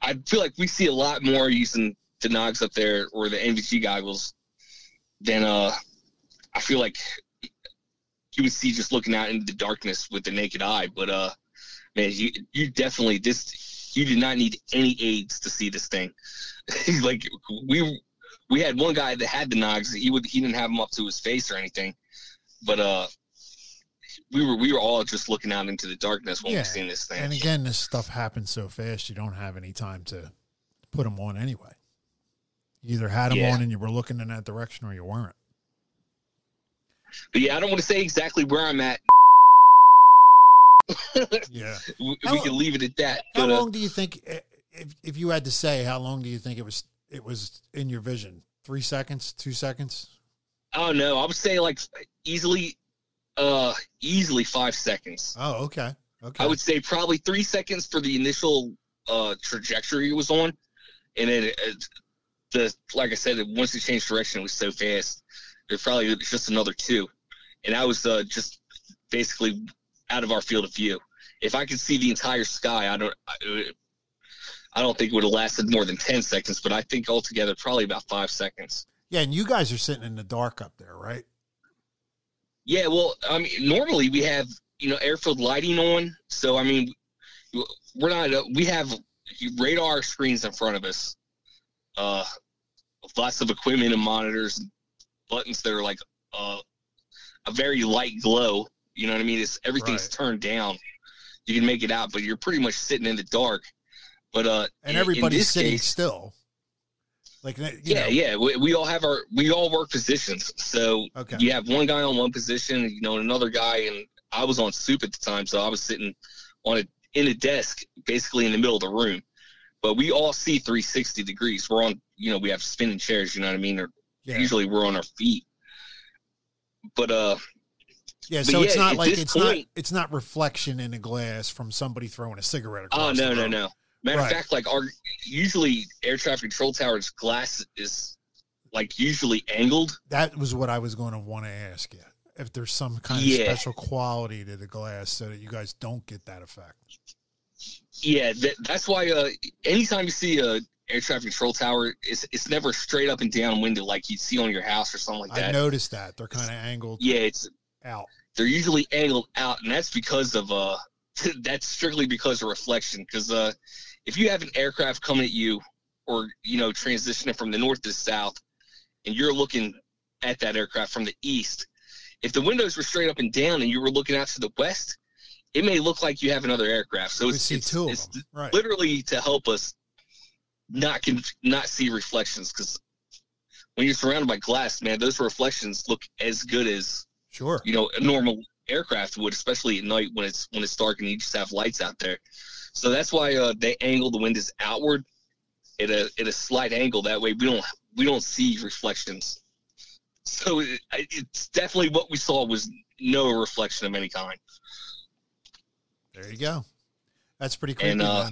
[0.01, 3.37] I feel like we see a lot more using the Nogs up there or the
[3.37, 4.33] NVG goggles
[5.21, 5.71] than uh,
[6.55, 6.97] I feel like
[8.35, 10.87] you would see just looking out into the darkness with the naked eye.
[10.87, 11.29] But uh,
[11.95, 16.11] man, you you definitely this you did not need any aids to see this thing.
[17.03, 17.21] like
[17.67, 18.01] we
[18.49, 19.93] we had one guy that had the Nogs.
[19.95, 21.93] He would he didn't have them up to his face or anything,
[22.65, 23.05] but uh.
[24.31, 26.87] We were we were all just looking out into the darkness when Yeah, we seen
[26.87, 27.19] this thing.
[27.21, 30.31] And again, this stuff happens so fast, you don't have any time to
[30.91, 31.71] put them on anyway.
[32.83, 33.53] You either had them Yeah.
[33.53, 35.35] on and you were looking in that direction or you weren't.
[37.33, 38.99] But yeah, I don't want to say exactly where I'm at.
[41.51, 41.77] Yeah.
[41.99, 43.23] we, How we can leave it at that.
[43.35, 44.21] How But, uh, long do you think,
[44.71, 47.61] if, if you had to say, how long do you think it was, it was
[47.73, 48.43] in your vision?
[48.63, 50.07] Three seconds, two seconds?
[50.73, 51.17] Oh don't.
[51.17, 51.79] I would say like
[52.25, 52.75] easily,
[53.37, 55.35] uh, easily five seconds.
[55.39, 55.95] Oh, okay.
[56.23, 56.43] Okay.
[56.43, 58.73] I would say probably three seconds for the initial
[59.07, 60.51] uh, trajectory it was on,
[61.15, 61.85] and then it, it-
[62.53, 65.21] the like I said, once it changed direction, it was so fast.
[65.69, 67.05] It probably was just another two,
[67.65, 68.61] and I was uh, just
[69.11, 69.65] basically
[70.09, 70.97] out of our field of view.
[71.41, 73.13] If I could see the entire sky, I don't.
[73.27, 73.63] I,
[74.73, 77.53] I don't think it would have lasted more than ten seconds, but I think altogether
[77.57, 78.87] probably about five seconds.
[79.09, 79.21] yeah.
[79.21, 81.25] And you guys are sitting in the dark up there, right?
[82.67, 84.45] Yeah, well, I mean, normally we have
[84.79, 86.93] you know airfield lighting on, so I mean,
[87.95, 88.33] we're not.
[88.33, 88.93] Uh, we have
[89.57, 91.15] radar screens in front of us,
[91.95, 92.25] uh,
[93.17, 94.69] lots of equipment and monitors, and
[95.29, 95.97] buttons that are like
[96.37, 96.57] uh,
[97.47, 98.67] a very light glow.
[98.95, 99.39] You know what I mean?
[99.39, 100.11] It's everything's Right.
[100.11, 100.77] turned down.
[101.45, 103.63] You can make it out, but you're pretty much sitting in the dark.
[104.33, 106.33] But uh, And everybody's sitting case- still.
[107.47, 108.35] Like, you yeah, know, yeah.
[108.35, 110.51] We, we all have our we all work positions.
[110.57, 111.37] So Okay.
[111.39, 114.59] you have one guy on one position, you know, and another guy, and I was
[114.59, 116.13] on soup at the time, so I was sitting
[116.65, 116.83] on a
[117.13, 119.21] in a desk, basically in the middle of the room.
[119.81, 121.69] But we all see 360 degrees.
[121.69, 123.33] We're on, you know, we have spinning chairs.
[123.33, 123.79] You know what I mean?
[123.79, 123.89] Or
[124.25, 124.39] yeah.
[124.39, 125.45] usually we're on our feet.
[126.97, 127.37] But uh,
[128.27, 132.07] Yeah, so it's not like it's not it's not reflection in a glass from somebody
[132.07, 133.17] throwing a cigarette across.
[133.17, 133.69] oh no, no, no.
[134.03, 134.31] Matter Right.
[134.31, 134.83] of fact, like our
[135.25, 138.17] usually air traffic control towers glass is
[138.73, 139.97] like usually angled.
[140.09, 142.01] That was what I was going to want to ask you.
[142.35, 143.39] If there's some kind Yeah.
[143.39, 146.75] of special quality to the glass so that you guys don't get that effect.
[148.01, 149.09] Yeah, that, that's why.
[149.09, 149.29] Uh,
[149.65, 153.59] anytime you see a air traffic control tower, it's it's never straight up and down
[153.61, 155.49] window like you see on your house or something like that.
[155.49, 156.15] I noticed that.
[156.15, 157.49] They're kind of angled Yeah, it's
[157.83, 158.05] out.
[158.35, 160.77] they're usually angled out, and that's because of uh,
[161.41, 163.01] that's strictly because of reflection.
[163.01, 163.51] Because uh,
[164.07, 165.61] if you have an aircraft coming at you,
[166.07, 168.35] or you know transitioning from the north to the south,
[169.05, 169.73] and you're looking
[170.23, 171.67] at that aircraft from the east,
[172.23, 174.49] if the windows were straight up and down, and you were looking out to the
[174.57, 174.97] west,
[175.53, 177.11] it may look like you have another aircraft.
[177.11, 178.09] So it's, it's, it's.
[178.33, 178.53] Right.
[178.53, 179.75] literally to help us
[180.69, 182.79] not con- not see reflections because
[183.75, 187.61] when you're surrounded by glass, man, those reflections look as good as Sure.
[187.65, 191.09] you know a normal aircraft would, especially at night when it's when it's dark and
[191.09, 192.17] you just have lights out there.
[192.77, 195.03] So that's why uh, they angle the windows outward
[195.79, 197.01] at a at a slight angle.
[197.01, 197.65] That way we don't
[197.95, 199.41] we don't see reflections.
[200.25, 202.69] So it, it's definitely what we saw was
[202.99, 204.37] no reflection of any kind.
[206.13, 206.65] There you go.
[207.39, 208.29] That's pretty creepy, And, uh.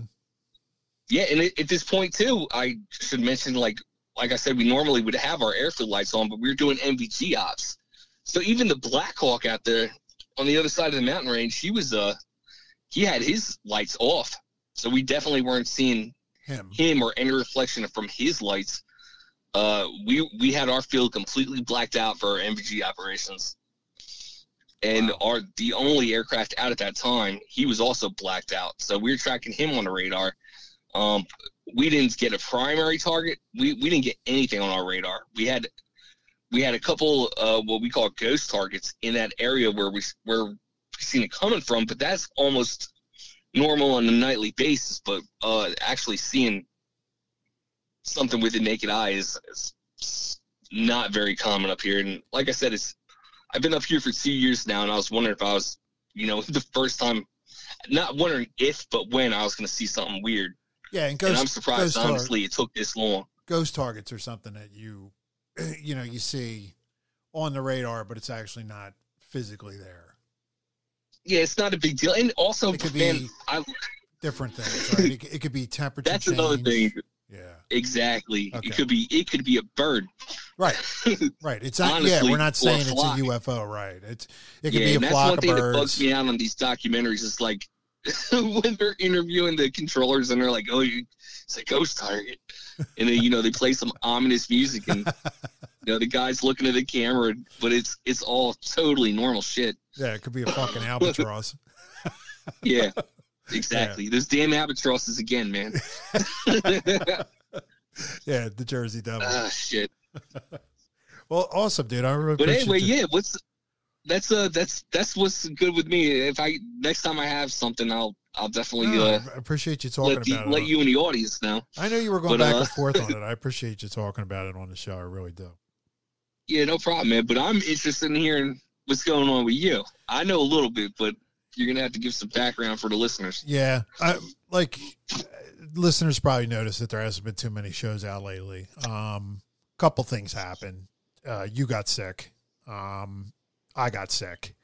[1.09, 3.79] Yeah, and at, at this point too, I should mention like
[4.15, 6.77] like I said, we normally would have our airfield lights on, but we were doing
[6.77, 7.77] NVG ops.
[8.23, 9.89] So even the Blackhawk out there
[10.37, 12.13] on the other side of the mountain range, he was uh
[12.95, 14.33] he had his lights off.
[14.73, 16.13] So we definitely weren't seeing
[16.45, 16.69] Him.
[16.71, 18.83] him or any reflection from his lights.
[19.53, 23.57] Uh, we we had our field completely blacked out for our NVG operations,
[24.81, 25.17] and Wow.
[25.21, 28.73] our the only aircraft out at that time, he was also blacked out.
[28.79, 30.33] So we were tracking him on the radar.
[30.93, 31.25] Um,
[31.75, 33.39] we didn't get a primary target.
[33.59, 35.21] We we didn't get anything on our radar.
[35.35, 35.67] We had
[36.51, 40.01] we had a couple uh, what we call ghost targets in that area where we
[40.23, 40.55] where
[40.99, 42.93] seen it coming from, but that's almost
[43.53, 45.01] normal on a nightly basis.
[45.03, 46.65] But uh, actually seeing
[48.03, 49.39] something with the naked eye is,
[49.99, 50.39] is
[50.71, 51.99] not very common up here.
[51.99, 52.95] And like I said, it's
[53.53, 55.77] I've been up here for two years now, and I was wondering if I was,
[56.13, 57.25] you know, the first time,
[57.89, 60.53] not wondering if, but when I was going to see something weird.
[60.91, 63.25] Yeah, and, ghost, and I'm surprised, honestly, it took this long.
[63.47, 65.11] Ghost targets are something that you,
[65.81, 66.75] you know, you see
[67.33, 70.14] on the radar, but it's actually not physically there.
[71.25, 73.63] Yeah, it's not a big deal, and also, It could man, be- I,
[74.21, 75.11] Different things, right?
[75.11, 76.09] It, it could be temperature.
[76.09, 76.93] that's another thing.
[77.29, 78.67] Yeah, Exactly, Okay.
[78.69, 80.05] it could be it could be a bird.
[80.57, 80.75] right,
[81.43, 81.61] right.
[81.63, 82.03] It's not.
[82.03, 82.95] yeah, we're not or a saying it's a.
[83.23, 83.99] UFO, right?
[84.07, 84.27] It's
[84.63, 86.37] it could yeah, be and a that's one of thing that bugs me out on
[86.37, 87.23] these documentaries.
[87.23, 87.67] Is like
[88.31, 91.05] when they're interviewing the controllers and they're like, "Oh, you,
[91.43, 92.37] it's a ghost target,"
[92.99, 95.11] and then you know they play some ominous music and
[95.85, 99.77] you know the guy's looking at the camera, but it's it's all totally normal shit.
[99.95, 101.55] Yeah, it could be a fucking albatross.
[102.63, 102.91] Yeah,
[103.51, 104.09] exactly.
[104.09, 105.73] Those damn albatrosses again, man.
[108.25, 109.27] yeah, the Jersey Devil.
[109.29, 109.91] ah, shit.
[111.29, 112.05] well, awesome, dude.
[112.05, 113.03] I really But anyway, yeah.
[113.09, 113.37] What's
[114.05, 116.27] that's uh that's that's what's good with me.
[116.27, 119.91] If I next time I have something, I'll I'll definitely No, uh, I appreciate you
[119.91, 120.49] talking let the, about it.
[120.49, 121.61] let you in the audience know.
[121.77, 123.23] I know you were going but, back uh, and forth on it.
[123.23, 124.97] I appreciate you talking about it on the show.
[124.97, 125.51] I really do.
[126.47, 127.25] Yeah, no problem, man.
[127.25, 129.83] But I'm interested in hearing what's going on with you.
[130.07, 131.15] I know a little bit, but
[131.55, 133.43] you're gonna have to give some background for the listeners.
[133.47, 134.17] Yeah, I,
[134.51, 134.77] like
[135.73, 138.67] listeners probably noticed that there hasn't been too many shows out lately.
[138.87, 139.41] Um,
[139.77, 140.87] couple things happened.
[141.27, 142.31] Uh, you got sick.
[142.67, 143.33] Um,
[143.75, 144.55] I got sick.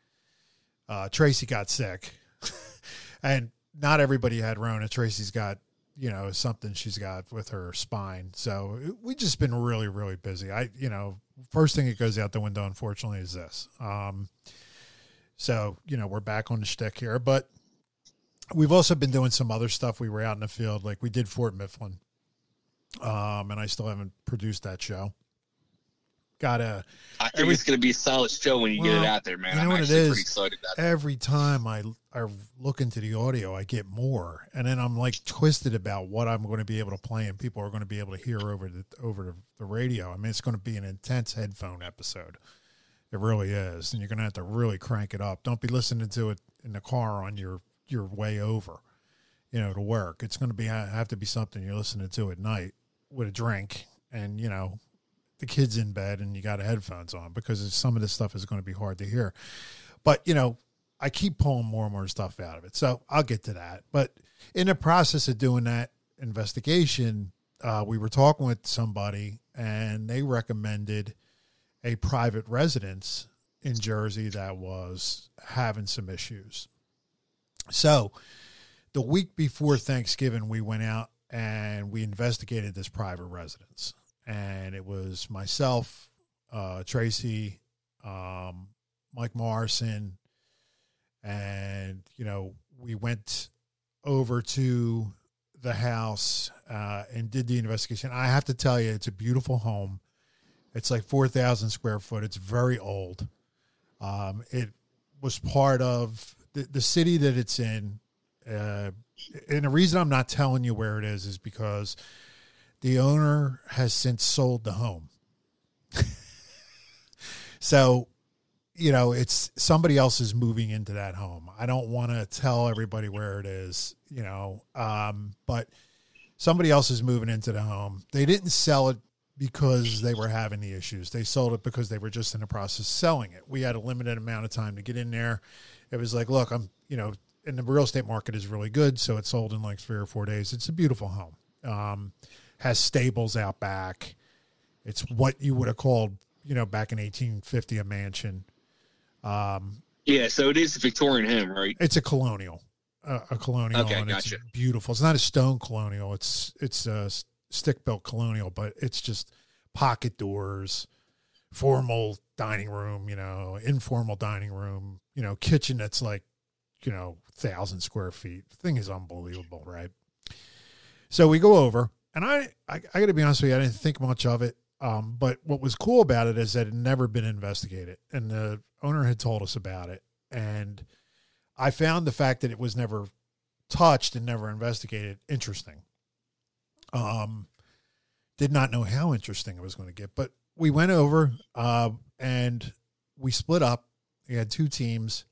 [0.88, 2.14] Uh, Tracy got sick,
[3.24, 4.88] and not everybody had Rona.
[4.88, 5.58] Tracy's got
[5.98, 8.32] you know something she's got with her spine.
[8.34, 10.52] So we just been really really busy.
[10.52, 11.20] I you know
[11.50, 13.68] first thing that goes out the window unfortunately is this.
[13.80, 14.30] Um,
[15.38, 17.50] so you know we're back on the shtick here, but
[18.54, 20.00] we've also been doing some other stuff.
[20.00, 22.00] We were out in the field, like we did Fort Mifflin,
[23.02, 25.14] um, and I still haven't produced that show.
[26.40, 26.84] Got to
[27.20, 29.38] I think Every- it's gonna be a solid show when you get it out there,
[29.38, 29.52] man.
[29.52, 30.90] you know I'm what it actually pretty excited about it.
[30.90, 31.84] every time I
[32.14, 32.26] I
[32.60, 36.44] look into the audio, I get more, and then I'm like twisted about what I'm
[36.44, 38.40] going to be able to play, and people are going to be able to hear
[38.40, 40.12] over the over the, the radio.
[40.12, 42.38] I mean, it's going to be an intense headphone episode.
[43.14, 45.44] It really is, and you're going to have to really crank it up.
[45.44, 48.80] Don't be listening to it in the car on your your way over,
[49.52, 50.22] you know, to work.
[50.22, 52.74] It's going to be have to be something you're listening to at night
[53.10, 54.80] with a drink, and you know,
[55.40, 58.46] the kids in bed, and you got headphones on because some of this stuff is
[58.46, 59.34] going to be hard to hear.
[60.04, 60.58] But you know,
[61.02, 62.76] I keep pulling more and more stuff out of it.
[62.76, 63.84] So I'll get to that.
[63.92, 64.14] But
[64.54, 67.32] in the process of doing that investigation,
[67.64, 71.16] uh, we were talking with somebody and they recommended
[71.84, 73.28] a private residence
[73.64, 76.68] in Jersey that was having some issues.
[77.70, 78.12] So
[78.94, 83.94] the week before Thanksgiving, we went out and we investigated this private residence.
[84.28, 86.10] And it was myself,
[86.52, 87.60] uh, Tracy,
[88.04, 88.68] um,
[89.14, 90.18] Mike Morrison,
[91.24, 93.50] and you know we went
[94.04, 95.14] over to
[95.62, 98.10] the house uh, and did the investigation.
[98.12, 100.00] I have to tell you, it's a beautiful home.
[100.74, 102.24] It's like four thousand square foot.
[102.24, 103.28] It's very old.
[104.00, 104.70] Um, it
[105.22, 108.00] was part of the, the city that it's in.
[108.50, 108.92] Uh,
[109.48, 111.96] and the reason I'm not telling you where it is is because
[112.82, 115.10] the owner has since sold the home.
[117.60, 118.08] so
[118.76, 121.50] you know, it's somebody else is moving into that home.
[121.60, 125.68] I don't want to tell everybody where it is, you know, um, but
[126.38, 128.04] somebody else is moving into the home.
[128.12, 128.98] They didn't sell it
[129.38, 131.10] because they were having the issues.
[131.10, 133.44] They sold it because they were just in the process of selling it.
[133.48, 135.42] We had a limited amount of time to get in there.
[135.90, 137.14] It was like, look, I'm, you know,
[137.46, 140.06] and the real estate market is really good, so it sold in like three or
[140.06, 140.54] four days.
[140.54, 141.36] It's a beautiful home.
[141.64, 142.12] Um,
[142.60, 144.16] has stables out back.
[144.86, 148.46] It's what you would have called, you know, back in 1850 a mansion.
[149.24, 151.78] Um, Yeah, so it is a Victorian home, right?
[151.80, 152.62] it's a colonial,
[153.06, 154.36] uh, a colonial, Okay, and gotcha.
[154.36, 154.92] it's beautiful.
[154.94, 156.14] It's not a stone colonial.
[156.14, 157.10] It's it's a
[157.50, 159.32] stick built colonial, but it's just
[159.74, 160.88] pocket doors,
[161.54, 166.24] formal dining room, you know, informal dining room, you know, kitchen that's like,
[166.84, 168.44] you know, thousand square feet.
[168.50, 169.90] The thing is unbelievable, right?
[171.10, 173.60] So we go over, and I I, I got to be honest with you, I
[173.60, 174.56] didn't think much of it.
[174.82, 178.32] Um, but what was cool about it is that it had never been investigated, and
[178.32, 180.02] the owner had told us about it,
[180.32, 180.84] and
[181.56, 183.06] I found the fact that it was never
[183.70, 185.84] touched and never investigated interesting.
[186.94, 187.48] Um,
[188.38, 191.92] did not know how interesting it was going to get, but we went over uh,
[192.20, 192.74] and
[193.18, 193.86] we split up.
[194.28, 195.26] We had two teams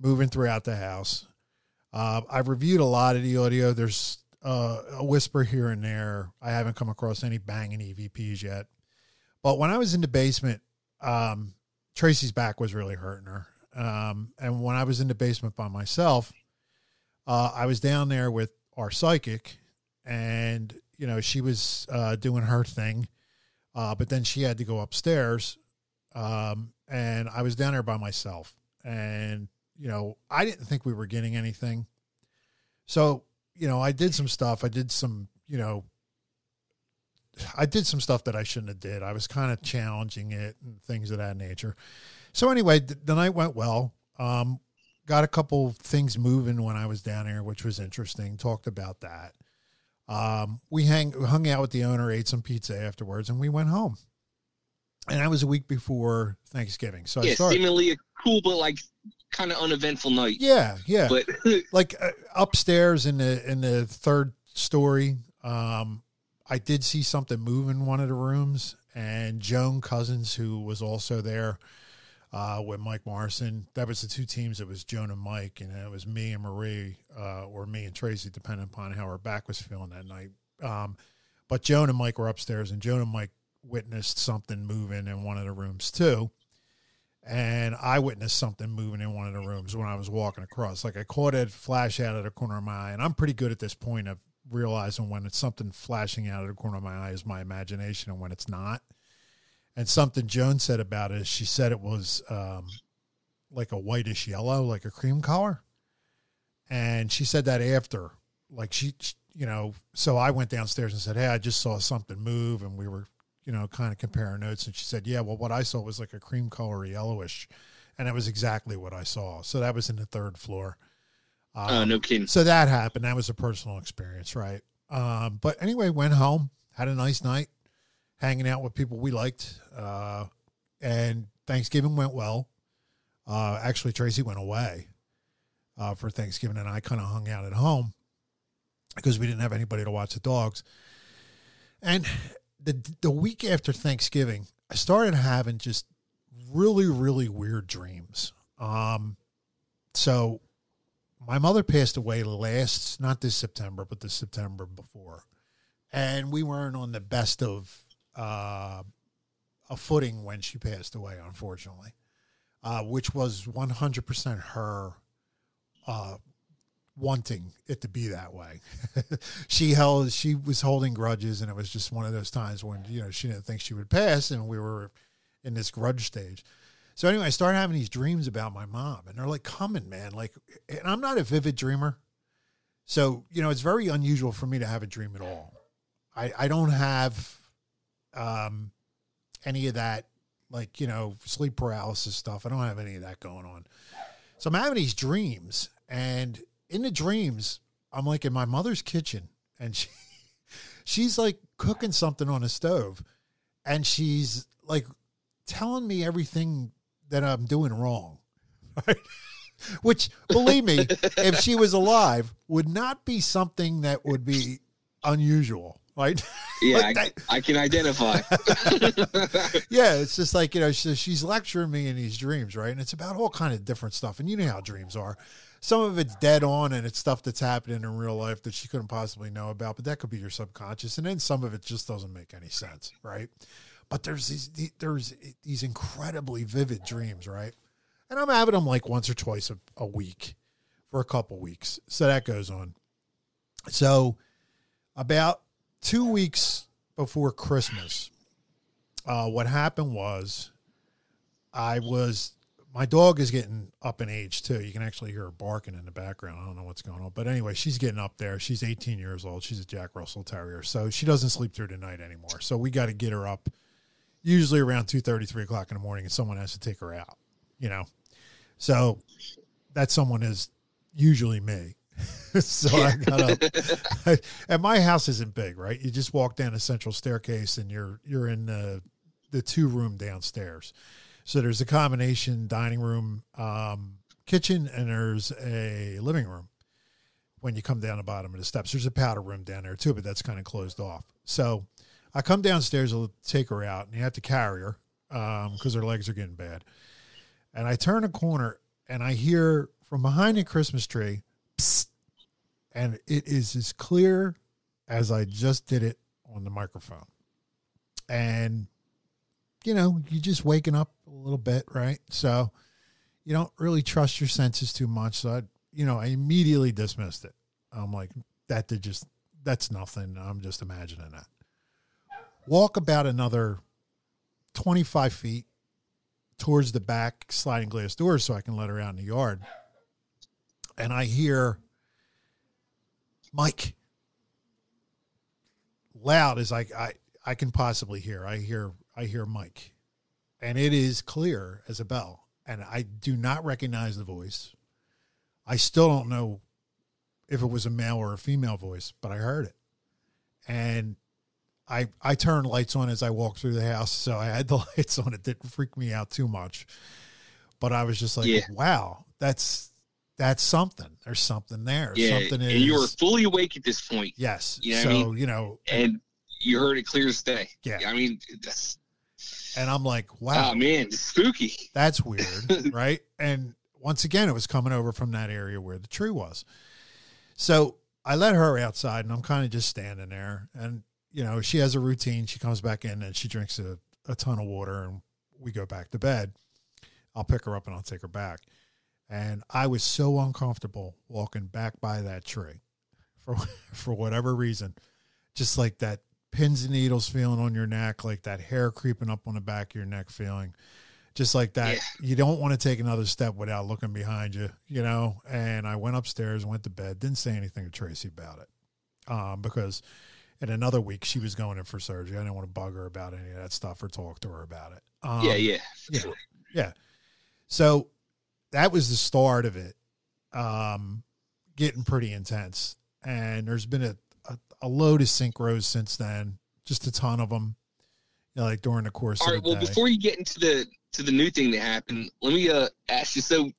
[0.00, 1.26] moving throughout the house.
[1.92, 3.72] Uh, I've reviewed a lot of the audio.
[3.72, 6.30] There's uh, a whisper here and there.
[6.40, 8.66] I haven't come across any banging EVPs yet.
[9.46, 10.60] But when I was in the basement,
[11.00, 11.54] um,
[11.94, 13.46] Tracy's back was really hurting her.
[13.76, 16.32] Um, and when I was in the basement by myself,
[17.28, 19.58] uh, I was down there with our psychic,
[20.04, 23.06] and you know she was uh, doing her thing,
[23.72, 25.58] uh, but then she had to go upstairs,
[26.16, 29.46] um, and I was down there by myself, and
[29.78, 31.86] you know I didn't think we were getting anything,
[32.86, 33.22] so
[33.54, 34.64] you know I did some stuff.
[34.64, 35.84] I did some you know
[37.56, 39.02] I did some stuff that I shouldn't have did.
[39.02, 41.76] I was kind of challenging it and things of that nature.
[42.32, 43.94] So anyway, the, the night went well.
[44.18, 44.60] Um,
[45.06, 48.36] got a couple things moving when I was down there, which was interesting.
[48.36, 49.34] Talked about that.
[50.08, 53.68] Um, we hang hung out with the owner, ate some pizza afterwards, and we went
[53.68, 53.96] home.
[55.08, 57.06] And that was a week before Thanksgiving.
[57.06, 57.56] So I yeah, started.
[57.56, 58.78] seemingly a cool but like
[59.30, 60.36] kind of uneventful night.
[60.40, 61.08] Yeah, yeah.
[61.08, 61.26] But
[61.72, 66.02] like uh, upstairs in the in the third story um
[66.48, 70.80] i did see something move in one of the rooms and joan cousins who was
[70.82, 71.58] also there
[72.32, 74.60] uh with mike morrison that was the two teams.
[74.60, 77.94] It was joan and mike and it was me and marie uh or me and
[77.94, 80.30] tracy depending upon how her back was feeling that night.
[80.62, 80.96] Um
[81.48, 83.30] but joan and mike were upstairs and joan and mike
[83.68, 86.30] witnessed something moving in one of the rooms too.
[87.28, 90.84] And I witnessed something moving in one of the rooms when I was walking across.
[90.84, 93.32] Like I caught it flash out of the corner of my eye, and I'm pretty
[93.32, 94.18] good at this point of
[94.50, 98.12] realizing when it's something flashing out of the corner of my eye is my imagination,
[98.12, 98.82] and when it's not.
[99.76, 102.66] And something Joan said about it, she said it was um,
[103.50, 105.60] like a whitish yellow, like a cream color,
[106.70, 108.10] and she said that after,
[108.50, 108.94] like she,
[109.34, 109.74] you know.
[109.94, 113.06] So I went downstairs and said, "Hey, I just saw something move," and we were
[113.46, 114.66] you know, kind of comparing notes.
[114.66, 117.48] And she said, Yeah, well, what I saw was like a cream color yellowish.
[117.98, 119.40] And it was exactly what I saw.
[119.40, 120.76] So that was in the third floor.
[121.56, 122.26] Um, uh, no kidding.
[122.26, 123.04] So that happened.
[123.04, 124.60] That was a personal experience, right?
[124.90, 127.48] Um, but anyway, went home, had a nice night,
[128.18, 129.58] hanging out with people we liked.
[129.76, 130.26] Uh,
[130.80, 132.48] and Thanksgiving went well.
[133.26, 134.88] Uh, actually, Tracy went away
[135.78, 137.94] uh, for Thanksgiving, and I kind of hung out at home
[138.94, 140.62] because we didn't have anybody to watch the dogs.
[141.82, 142.06] And
[142.62, 145.86] the the week after Thanksgiving, I started having just
[146.52, 148.32] really really weird dreams.
[148.58, 149.16] Um,
[149.94, 150.40] so
[151.24, 155.24] my mother passed away last not this September, but the September before,
[155.92, 157.84] and we weren't on the best of
[158.16, 158.82] uh,
[159.70, 161.94] a footing when she passed away, unfortunately,
[162.62, 164.92] uh, which was one hundred percent her.
[165.86, 166.16] Uh,
[166.98, 168.60] wanting it to be that way.
[169.48, 172.84] she held she was holding grudges and it was just one of those times when
[172.88, 174.90] you know she didn't think she would pass and we were
[175.44, 176.44] in this grudge stage.
[176.96, 180.12] So anyway, I started having these dreams about my mom and they're like coming, man.
[180.12, 180.32] Like
[180.66, 181.98] and I'm not a vivid dreamer.
[182.86, 185.52] So, you know, it's very unusual for me to have a dream at all.
[186.16, 187.36] I I don't have
[188.14, 188.70] um
[189.44, 190.06] any of that
[190.50, 192.46] like, you know, sleep paralysis stuff.
[192.46, 193.66] I don't have any of that going on.
[194.38, 196.40] So I'm having these dreams and
[196.70, 197.60] in the dreams,
[197.92, 199.28] I'm like in my mother's kitchen
[199.60, 199.90] and she
[200.84, 203.02] she's like cooking something on a stove
[203.66, 204.86] and she's like
[205.46, 206.72] telling me everything
[207.10, 208.18] that I'm doing wrong.
[208.86, 208.96] Right?
[209.82, 210.86] Which believe me,
[211.16, 214.60] if she was alive, would not be something that would be
[215.02, 215.80] unusual.
[215.96, 216.22] Right?
[216.62, 218.14] Yeah, Like I, I can identify.
[219.68, 222.70] yeah, it's just like you know, she, she's lecturing me in these dreams, right?
[222.70, 224.20] And it's about all kind of different stuff.
[224.20, 225.18] And you know how dreams are.
[225.60, 228.68] Some of it's dead on, and it's stuff that's happening in real life that she
[228.68, 229.76] couldn't possibly know about.
[229.76, 232.48] But that could be your subconscious, and then some of it just doesn't make any
[232.48, 233.28] sense, right?
[233.88, 235.14] But there's these there's
[235.44, 237.54] these incredibly vivid dreams, right?
[238.10, 240.34] And I'm having them like once or twice a, a week
[240.90, 241.78] for a couple weeks.
[241.88, 242.74] So that goes on.
[243.68, 244.16] So
[244.94, 245.42] about
[245.80, 246.66] two weeks
[246.96, 248.10] before Christmas,
[249.06, 250.50] uh, what happened was
[251.52, 252.32] I was
[252.74, 254.62] my dog is getting up in age too.
[254.62, 256.38] You can actually hear her barking in the background.
[256.40, 258.38] I don't know what's going on, but anyway, she's getting up there.
[258.38, 259.42] She's 18 years old.
[259.42, 262.40] She's a Jack Russell Terrier, so she doesn't sleep through the night anymore.
[262.40, 263.48] So we got to get her up
[264.26, 267.16] usually around 2 3 o'clock in the morning, and someone has to take her out.
[267.58, 267.84] You know,
[268.58, 268.98] so
[269.74, 270.50] that someone is
[270.94, 271.74] usually me.
[272.40, 274.18] so I got up.
[274.48, 275.80] and my house isn't big, right?
[275.80, 278.82] You just walk down a central staircase, and you're you're in the
[279.30, 280.72] the two room downstairs.
[281.24, 286.48] So there's a combination dining room, um, kitchen, and there's a living room.
[287.40, 289.76] When you come down the bottom of the steps, there's a powder room down there
[289.76, 291.04] too, but that's kind of closed off.
[291.24, 291.66] So
[292.16, 294.78] I come downstairs to take her out, and you have to carry her
[295.10, 296.64] um, because her legs are getting bad.
[297.52, 298.56] And I turn a corner,
[298.88, 301.24] and I hear from behind the Christmas tree,
[301.58, 301.88] Psst,
[302.72, 304.34] and it is as clear
[304.88, 305.98] as I just did it
[306.34, 307.04] on the microphone.
[308.08, 308.68] And
[309.64, 311.98] you know, you're just waking up a little bit, right?
[312.08, 312.50] So
[313.26, 315.16] you don't really trust your senses too much.
[315.16, 315.42] So I,
[315.74, 317.34] you know, I immediately dismissed it.
[317.72, 318.08] I'm like,
[318.48, 319.04] that did just
[319.44, 320.16] that's nothing.
[320.18, 321.26] I'm just imagining that.
[322.46, 323.58] Walk about another
[324.54, 325.46] 25 feet
[326.38, 329.40] towards the back sliding glass doors so I can let her out in the yard.
[330.78, 331.58] And I hear
[333.32, 333.74] Mike
[335.94, 336.92] loud as I, I
[337.24, 338.24] I can possibly hear.
[338.24, 339.72] I hear I hear Mike.
[340.40, 342.24] And it is clear as a bell.
[342.46, 344.54] And I do not recognize the voice.
[345.46, 346.40] I still don't know
[347.28, 349.56] if it was a male or a female voice, but I heard it.
[350.46, 350.96] And
[351.68, 354.56] I I turned lights on as I walked through the house, so I had the
[354.76, 355.12] lights on.
[355.14, 356.66] It didn't freak me out too much,
[357.60, 358.40] but I was just like, Yeah.
[358.50, 359.70] "Wow, that's
[360.18, 360.96] that's something.
[361.04, 361.92] There's something there.
[361.96, 364.58] Yeah, something and you were fully awake at this point, yes.
[364.62, 365.16] You know so I mean?
[365.18, 366.00] you know, and
[366.40, 367.50] you heard it clear as day.
[367.62, 367.78] Yeah.
[367.86, 368.78] I mean, that's
[369.56, 371.54] and I'm like, "Wow, oh man, spooky.
[371.74, 373.00] That's weird, right?
[373.18, 376.44] And once again, it was coming over from that area where the tree was.
[377.36, 380.48] So I let her outside, and I'm kind of just standing there.
[380.54, 380.82] And
[381.16, 382.26] you know, she has a routine.
[382.26, 385.00] She comes back in and she drinks a, a ton of water, and
[385.40, 386.32] we go back to bed.
[387.14, 388.40] I'll pick her up and I'll take her back.
[389.08, 392.60] And I was so uncomfortable walking back by that tree
[393.24, 393.34] for
[393.72, 394.74] for whatever reason,
[395.34, 396.00] just like that
[396.32, 399.70] pins and needles feeling on your neck, like that hair creeping up on the back
[399.70, 400.54] of your neck feeling,
[401.14, 401.76] just like that.
[401.76, 402.08] Yeah.
[402.08, 405.22] You don't want to take another step without looking behind you, you know.
[405.26, 409.40] And I went upstairs, went to bed, didn't say anything to Tracy about it, um,
[409.40, 409.80] because
[410.40, 412.16] in another week she was going in for surgery.
[412.16, 414.42] I didn't want to bug her about any of that stuff or talk to her
[414.42, 414.82] about it.
[415.02, 415.58] Um, yeah, yeah,
[415.90, 416.00] yeah.
[416.00, 416.14] sure.
[416.54, 416.72] yeah.
[417.48, 417.88] So
[418.52, 419.74] that was the start of it,
[420.32, 421.02] um,
[421.56, 422.76] getting pretty intense.
[423.04, 423.96] And there's been a,
[424.28, 427.54] a, a load of synchros since then, just a ton of them,
[428.34, 429.42] you know, like during the course All of right.
[429.42, 429.66] the Well, day.
[429.66, 433.14] before you get into the to the new thing that happened, let me uh ask
[433.16, 433.22] you.
[433.22, 433.50] So,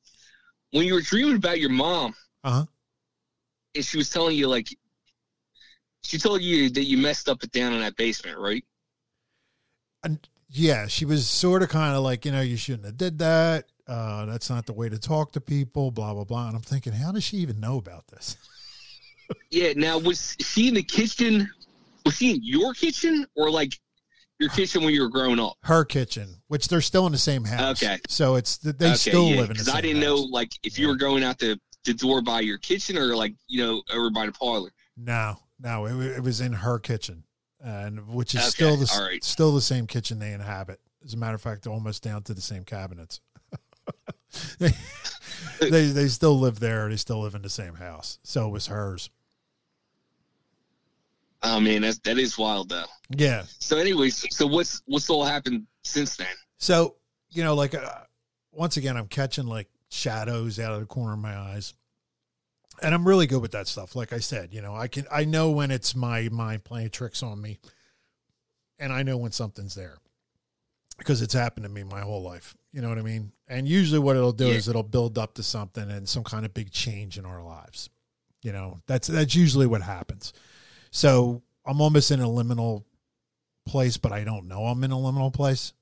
[0.72, 2.14] when you were dreaming about your mom,
[2.44, 2.66] Uh-huh.
[3.76, 4.68] and she was telling you like,
[6.04, 8.64] she told you that you messed up it down in that basement, right?
[10.50, 13.66] yeah, she was sort of kind of like, you know, you shouldn't have did that.
[13.88, 16.48] Uh, that's not the way to talk to people, blah, blah, blah.
[16.48, 18.38] And I'm thinking, how does she even know about this?
[19.52, 19.74] Yeah.
[19.76, 21.50] Now, was she in the kitchen?
[22.06, 23.74] Was she in your kitchen or like
[24.40, 25.58] your kitchen when you were growing up?
[25.64, 27.84] Her kitchen, which they're still in the same house.
[27.84, 27.98] Okay.
[28.08, 30.06] So it's, they okay, still yeah, live in the Because same I didn't house.
[30.06, 33.34] know like if you were going out the the door by your kitchen or like
[33.50, 34.72] you know over by the parlor.
[34.96, 37.24] No, no, it, it was in her kitchen,
[37.62, 39.24] and which is Okay, still the right.
[39.24, 40.80] still the same kitchen they inhabit.
[41.04, 43.22] As a matter of fact, almost down to the same cabinets.
[44.60, 44.72] they,
[45.62, 46.90] they they still live there.
[46.90, 48.20] They still live in the same house.
[48.24, 49.10] So it was hers.
[51.42, 52.86] I mean, that's that is wild though.
[53.16, 53.44] Yeah.
[53.60, 56.28] So, anyways, so what's what's all happened since then?
[56.58, 56.96] So
[57.30, 57.88] you know, like uh,
[58.52, 61.74] once again, I'm catching like shadows out of the corner of my eyes,
[62.82, 63.96] and I'm really good with that stuff.
[63.96, 67.24] Like I said, you know, I can I know when it's my mind playing tricks
[67.24, 67.60] on me,
[68.80, 69.98] and I know when something's there
[70.98, 72.56] because it's happened to me my whole life.
[72.72, 73.32] You know what I mean?
[73.48, 74.56] And usually, what it'll do Yeah.
[74.56, 77.90] is it'll build up to something and some kind of big change in our lives.
[78.42, 80.34] You know, that's that's usually what happens.
[80.92, 82.84] So I'm almost in a liminal
[83.66, 85.74] place, but I don't know I'm in a liminal place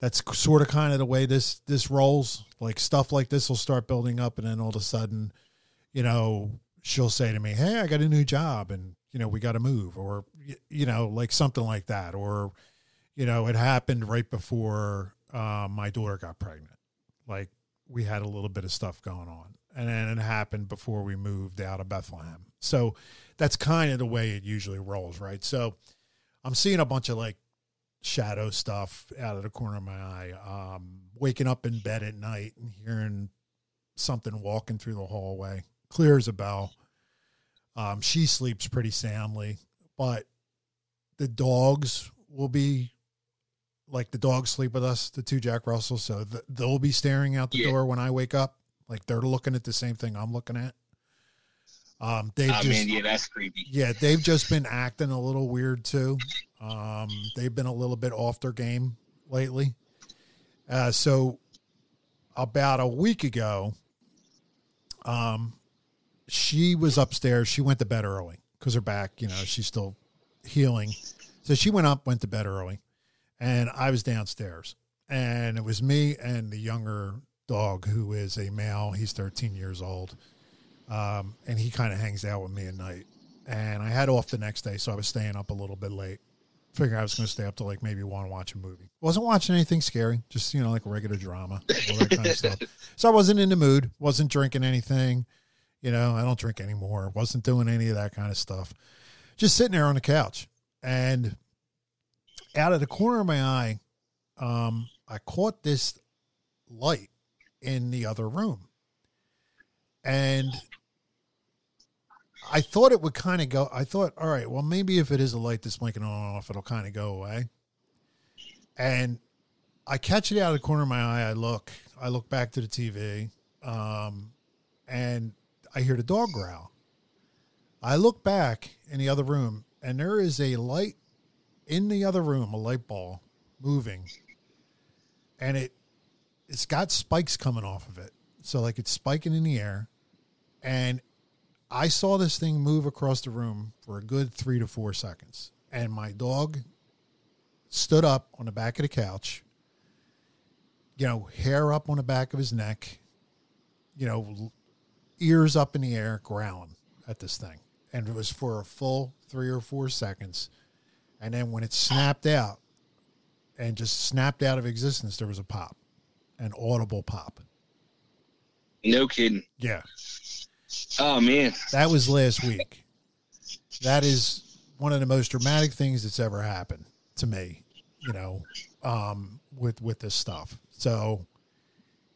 [0.00, 2.44] that's sort of kind of the way this this rolls.
[2.58, 5.32] Like stuff like this will start building up, and then all of a sudden,
[5.92, 9.28] you know, she'll say to me, "Hey, I got a new job, and you know,
[9.28, 10.24] we got to move," or
[10.68, 12.52] you know, like something like that, or
[13.14, 16.78] you know, it happened right before uh, my daughter got pregnant.
[17.28, 17.50] Like
[17.88, 21.16] we had a little bit of stuff going on, and then it happened before we
[21.16, 22.46] moved out of Bethlehem.
[22.60, 22.94] So
[23.36, 25.42] that's kind of the way it usually rolls, right?
[25.42, 25.76] So
[26.44, 27.36] I'm seeing a bunch of like
[28.02, 30.32] shadow stuff out of the corner of my eye.
[30.46, 33.30] Um, waking up in bed at night and hearing
[33.96, 35.62] something walking through the hallway,
[35.92, 36.72] clear as a bell.
[37.76, 39.58] Um, she sleeps pretty soundly,
[39.96, 40.24] but
[41.18, 42.92] the dogs will be
[43.88, 47.36] like the dogs sleep with us, the two Jack Russells, so th- they'll be staring
[47.36, 47.70] out the Yeah.
[47.70, 48.56] door when I wake up,
[48.88, 50.74] like they're looking at the same thing I'm looking at.
[52.00, 53.66] Um, they've Oh just man, yeah, that's creepy.
[53.70, 56.18] yeah, they've just been acting a little weird too.
[56.60, 58.96] Um, they've been a little bit off their game
[59.28, 59.74] lately.
[60.68, 61.38] Uh, so
[62.34, 63.74] about a week ago,
[65.04, 65.52] um,
[66.32, 67.46] she was upstairs.
[67.46, 69.96] She went to bed early because her back, you know, she's still
[70.44, 70.90] healing.
[71.42, 72.80] So she went up, went to bed early,
[73.38, 74.74] and I was downstairs,
[75.10, 77.16] and it was me and the younger
[77.48, 78.92] dog who is a male.
[78.92, 80.16] He's 13 years old,
[80.88, 83.04] um, and he kind of hangs out with me at night.
[83.46, 85.92] And I had off the next day, so I was staying up a little bit
[85.92, 86.20] late.
[86.72, 88.88] Figuring I was going to stay up to like maybe want to watch a movie.
[89.02, 91.60] Wasn't watching anything scary, just you know like regular drama,
[91.90, 92.58] all that kind of stuff.
[92.96, 93.90] So I wasn't in the mood.
[93.98, 95.26] Wasn't drinking anything.
[95.82, 97.10] You know, I don't drink anymore.
[97.14, 98.72] Wasn't doing any of that kind of stuff.
[99.36, 100.48] Just sitting there on the couch,
[100.82, 101.36] and
[102.56, 103.80] out of the corner of my eye,
[104.38, 105.98] um, I caught this
[106.70, 107.10] light
[107.60, 108.68] in the other room,
[110.04, 110.52] and
[112.50, 113.68] I thought it would kind of go.
[113.72, 116.36] I thought, all right, well, maybe if it is a light that's blinking on and
[116.36, 117.48] off, it'll kind of go away.
[118.76, 119.18] And
[119.86, 121.22] I catch it out of the corner of my eye.
[121.22, 123.30] I look, I look back to the TV,
[123.64, 124.32] um,
[124.86, 125.32] and
[125.74, 126.70] I hear the dog growl.
[127.82, 130.96] I look back in the other room, and there is a light
[131.66, 133.22] in the other room, a light ball
[133.60, 134.08] moving,
[135.40, 135.72] and it
[136.48, 138.12] it's got spikes coming off of it.
[138.42, 139.88] So like it's spiking in the air,
[140.62, 141.00] and
[141.70, 145.52] I saw this thing move across the room for a good three to four seconds,
[145.72, 146.58] and my dog
[147.68, 149.42] stood up on the back of the couch.
[150.96, 153.00] You know, hair up on the back of his neck.
[153.96, 154.52] You know,
[155.22, 157.60] ears up in the air, growling at this thing,
[157.92, 160.50] and it was for a full three or four seconds.
[161.20, 162.58] And then when it snapped out
[163.58, 165.76] and just snapped out of existence, there was a pop,
[166.38, 167.40] an audible pop.
[168.84, 169.44] No kidding.
[169.58, 169.82] Yeah.
[170.98, 171.52] Oh man.
[171.70, 172.84] That was last week.
[173.82, 176.84] That is one of the most dramatic things that's ever happened
[177.16, 177.62] to me,
[178.00, 178.42] you know,
[178.82, 180.58] um, with with this stuff.
[180.72, 181.26] So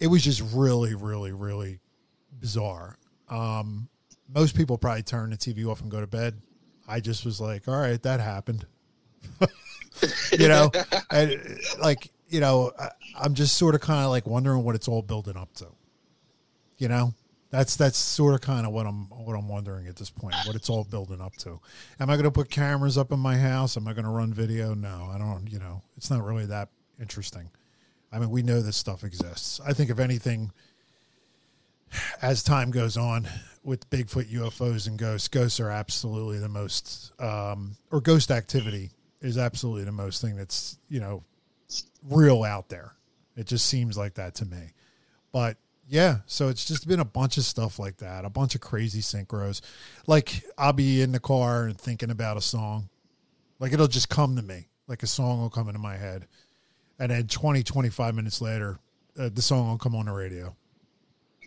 [0.00, 1.80] it was just really, really, really
[2.40, 2.98] bizarre.
[3.28, 3.88] Um,
[4.32, 6.40] most people probably turn the TV off and go to bed.
[6.88, 8.66] I just was like, all right, that happened.
[10.32, 10.70] you know,
[11.10, 14.88] and like you know, I, I'm just sort of kind of like wondering what it's
[14.88, 15.66] all building up to.
[16.78, 17.14] You know,
[17.50, 20.34] that's that's sort of kind of what I'm what I'm wondering at this point.
[20.44, 21.60] What it's all building up to.
[22.00, 23.76] Am I going to put cameras up in my house?
[23.76, 24.74] Am I going to run video?
[24.74, 25.46] No, I don't.
[25.50, 26.68] You know, it's not really that
[27.00, 27.50] interesting.
[28.12, 29.60] I mean, we know this stuff exists.
[29.66, 30.52] I think if anything,
[32.22, 33.28] as time goes on
[33.62, 39.38] with Bigfoot, UFOs, and ghosts, ghosts are absolutely the most, um, or ghost activity is
[39.38, 41.24] absolutely the most thing that's you know
[42.08, 42.92] real out there.
[43.36, 44.72] It just seems like that to me.
[45.32, 45.58] But
[45.88, 49.00] yeah, so it's just been a bunch of stuff like that, a bunch of crazy
[49.00, 49.60] synchros.
[50.06, 52.88] Like I'll be in the car and thinking about a song.
[53.58, 54.68] Like it'll just come to me.
[54.88, 56.26] Like a song will come into my head.
[56.98, 58.78] And then 20, 25 minutes later,
[59.18, 60.56] uh, the song will come on the radio.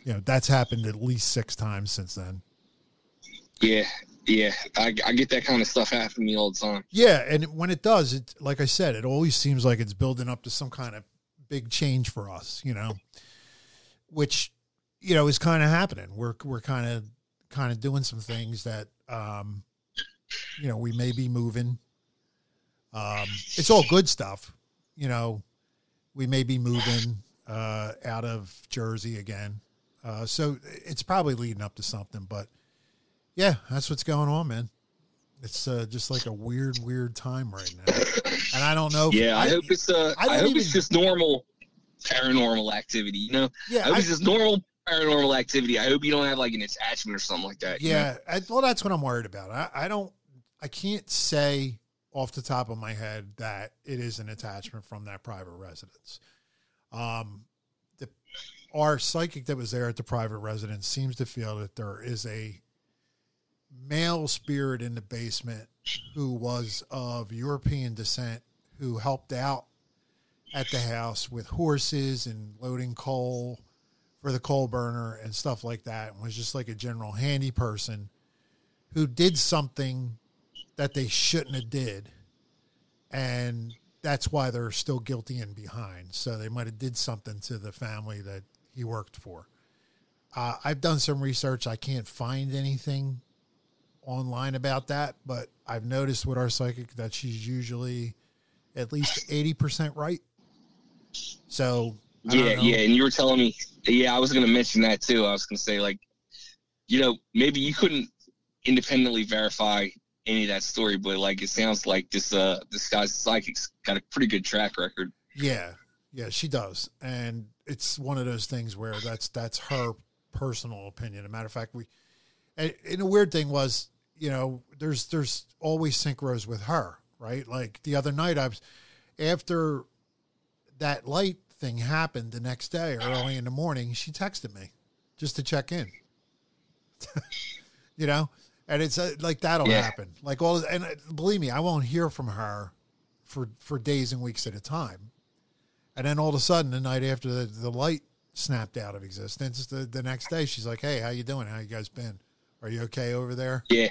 [0.03, 2.41] You know, that's happened at least six times since then.
[3.61, 3.85] Yeah,
[4.25, 4.51] yeah.
[4.77, 6.83] I, I get that kind of stuff happening to me all the time.
[6.89, 10.29] Yeah, and when it does, it like I said, it always seems like it's building
[10.29, 11.03] up to some kind of
[11.49, 12.93] big change for us, you know,
[14.09, 14.51] which
[15.01, 16.15] you know is kind of happening.
[16.15, 17.03] We're we're kind of
[17.49, 19.63] kind of doing some things that um,
[20.61, 21.77] you know we may be moving.
[22.93, 24.53] Um, it's all good stuff,
[24.95, 25.43] you know.
[26.15, 27.17] We may be moving
[27.47, 29.61] uh, out of Jersey again,
[30.03, 32.25] uh, so it's probably leading up to something.
[32.29, 32.47] But
[33.35, 34.69] yeah, that's what's going on, man.
[35.41, 37.93] It's uh, just like a weird, weird time right now,
[38.55, 39.07] and I don't know.
[39.07, 41.45] if- Yeah, I, hope it's uh, I I, hope even- it's just normal
[42.03, 43.19] paranormal activity.
[43.19, 45.79] You know, yeah, I hope I- it's just normal paranormal activity.
[45.79, 47.81] I hope you don't have like an attachment or something like that.
[47.81, 47.95] you know?
[47.95, 49.51] Yeah, I, well, that's what I'm worried about.
[49.51, 50.11] I, I don't,
[50.61, 51.79] I can't say
[52.11, 56.19] off the top of my head that it is an attachment from that private residence.
[56.91, 57.45] Um,
[58.73, 62.25] our psychic that was there at the private residence seems to feel that there is
[62.25, 62.61] a
[63.87, 65.67] male spirit in the basement
[66.13, 68.41] who was of European descent
[68.79, 69.65] who helped out
[70.53, 73.59] at the house with horses and loading coal
[74.21, 77.51] for the coal burner and stuff like that and was just like a general handy
[77.51, 78.09] person
[78.93, 80.17] who did something
[80.75, 82.09] that they shouldn't have did
[83.11, 86.13] and that's why they're still guilty and behind.
[86.13, 88.43] So they might have did something to the family that
[88.75, 89.47] he worked for
[90.35, 93.21] uh, i've done some research i can't find anything
[94.05, 98.15] online about that but i've noticed with our psychic that she's usually
[98.75, 100.21] at least 80% right
[101.47, 102.77] so Yeah, yeah.
[102.77, 103.55] And you were telling me,
[103.87, 105.25] yeah, I was going to mention that too.
[105.25, 105.99] I was going to say, like,
[106.87, 108.09] you know, maybe you couldn't
[108.65, 109.87] independently verify
[110.25, 113.97] any of that story, but like, it sounds like this, uh, this guy's psychic's got
[113.97, 115.11] a pretty good track record.
[115.35, 115.71] Yeah,
[116.13, 119.93] yeah, she does, and it's one of those things where that's that's her
[120.33, 121.23] personal opinion.
[121.23, 121.85] As a matter of fact, we
[122.57, 127.47] and, and the weird thing was, you know, there's there's always synchros with her, right?
[127.47, 128.61] Like the other night, I was
[129.17, 129.83] after
[130.79, 133.93] that light thing happened the next day, early in the morning.
[133.93, 134.71] She texted me
[135.17, 135.91] just to check in.
[137.97, 138.29] you know,
[138.67, 139.81] and it's uh, like that'll Yeah.
[139.83, 140.13] happen.
[140.21, 142.71] Like all, and uh, believe me, I won't hear from her
[143.23, 145.11] for for days and weeks at a time.
[145.99, 148.03] And then all of a sudden, the night after the, the light
[148.33, 151.45] snapped out of existence, the, the next day she's like, "Hey, how you doing?
[151.45, 152.17] How you guys been?
[152.61, 153.89] Are you okay over there?" Yeah.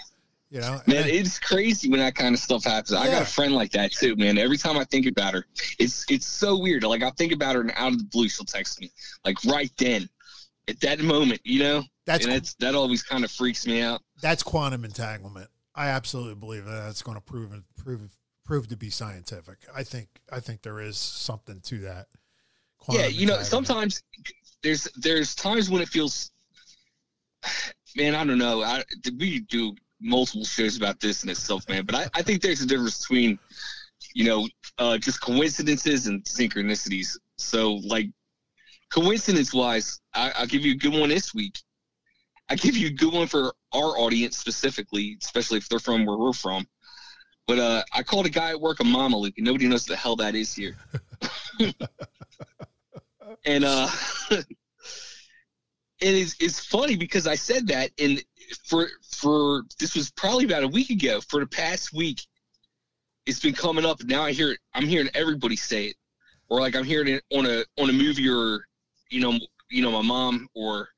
[0.51, 2.95] You know, Man, it's crazy when that kind of stuff happens.
[2.95, 4.39] I got a friend like that too, man.
[4.39, 5.45] Every time I think about her,
[5.79, 6.83] it's it's so weird.
[6.83, 8.91] Like I think about her and out of the blue, she'll text me.
[9.27, 10.09] Like right then.
[10.67, 11.83] At that moment, you know?
[12.07, 14.01] that's and that's that always kind of freaks me out.
[14.23, 15.49] that's quantum entanglement.
[15.75, 18.01] I absolutely believe that that's going to prove it prove
[18.49, 19.59] prove to be scientific.
[19.77, 22.07] I think I think there is something to that.
[22.89, 24.03] yeah, you know, sometimes
[24.63, 26.31] there's there's times when it feels
[27.95, 28.63] man, I don't know.
[28.63, 28.83] I
[29.19, 32.67] we do multiple shows about this and itself, man, but I, I think there's a
[32.67, 33.39] difference between
[34.15, 34.49] you know,
[34.79, 37.19] uh just coincidences and synchronicities.
[37.37, 38.09] So like
[38.91, 41.59] coincidence wise, I, I'll give you a good one this week.
[42.49, 46.17] I give you a good one for our audience specifically, especially if they're from where
[46.17, 46.67] we're from.
[47.49, 49.95] But uh, I called a guy at work a mama Luke, and nobody knows what
[49.95, 50.77] the hell that is here.
[53.47, 53.89] and uh,
[54.31, 54.45] it
[56.01, 58.23] is it's funny because I said that, and
[58.65, 61.23] for for this was probably about a week ago.
[61.23, 62.21] For the past week,
[63.25, 64.05] it's been coming up.
[64.05, 64.59] Now I hear it.
[64.75, 65.97] I'm hearing everybody say it,
[66.51, 68.67] or like I'm hearing it on a on a movie, or
[69.09, 69.39] you know,
[69.71, 70.91] you know, my mom, or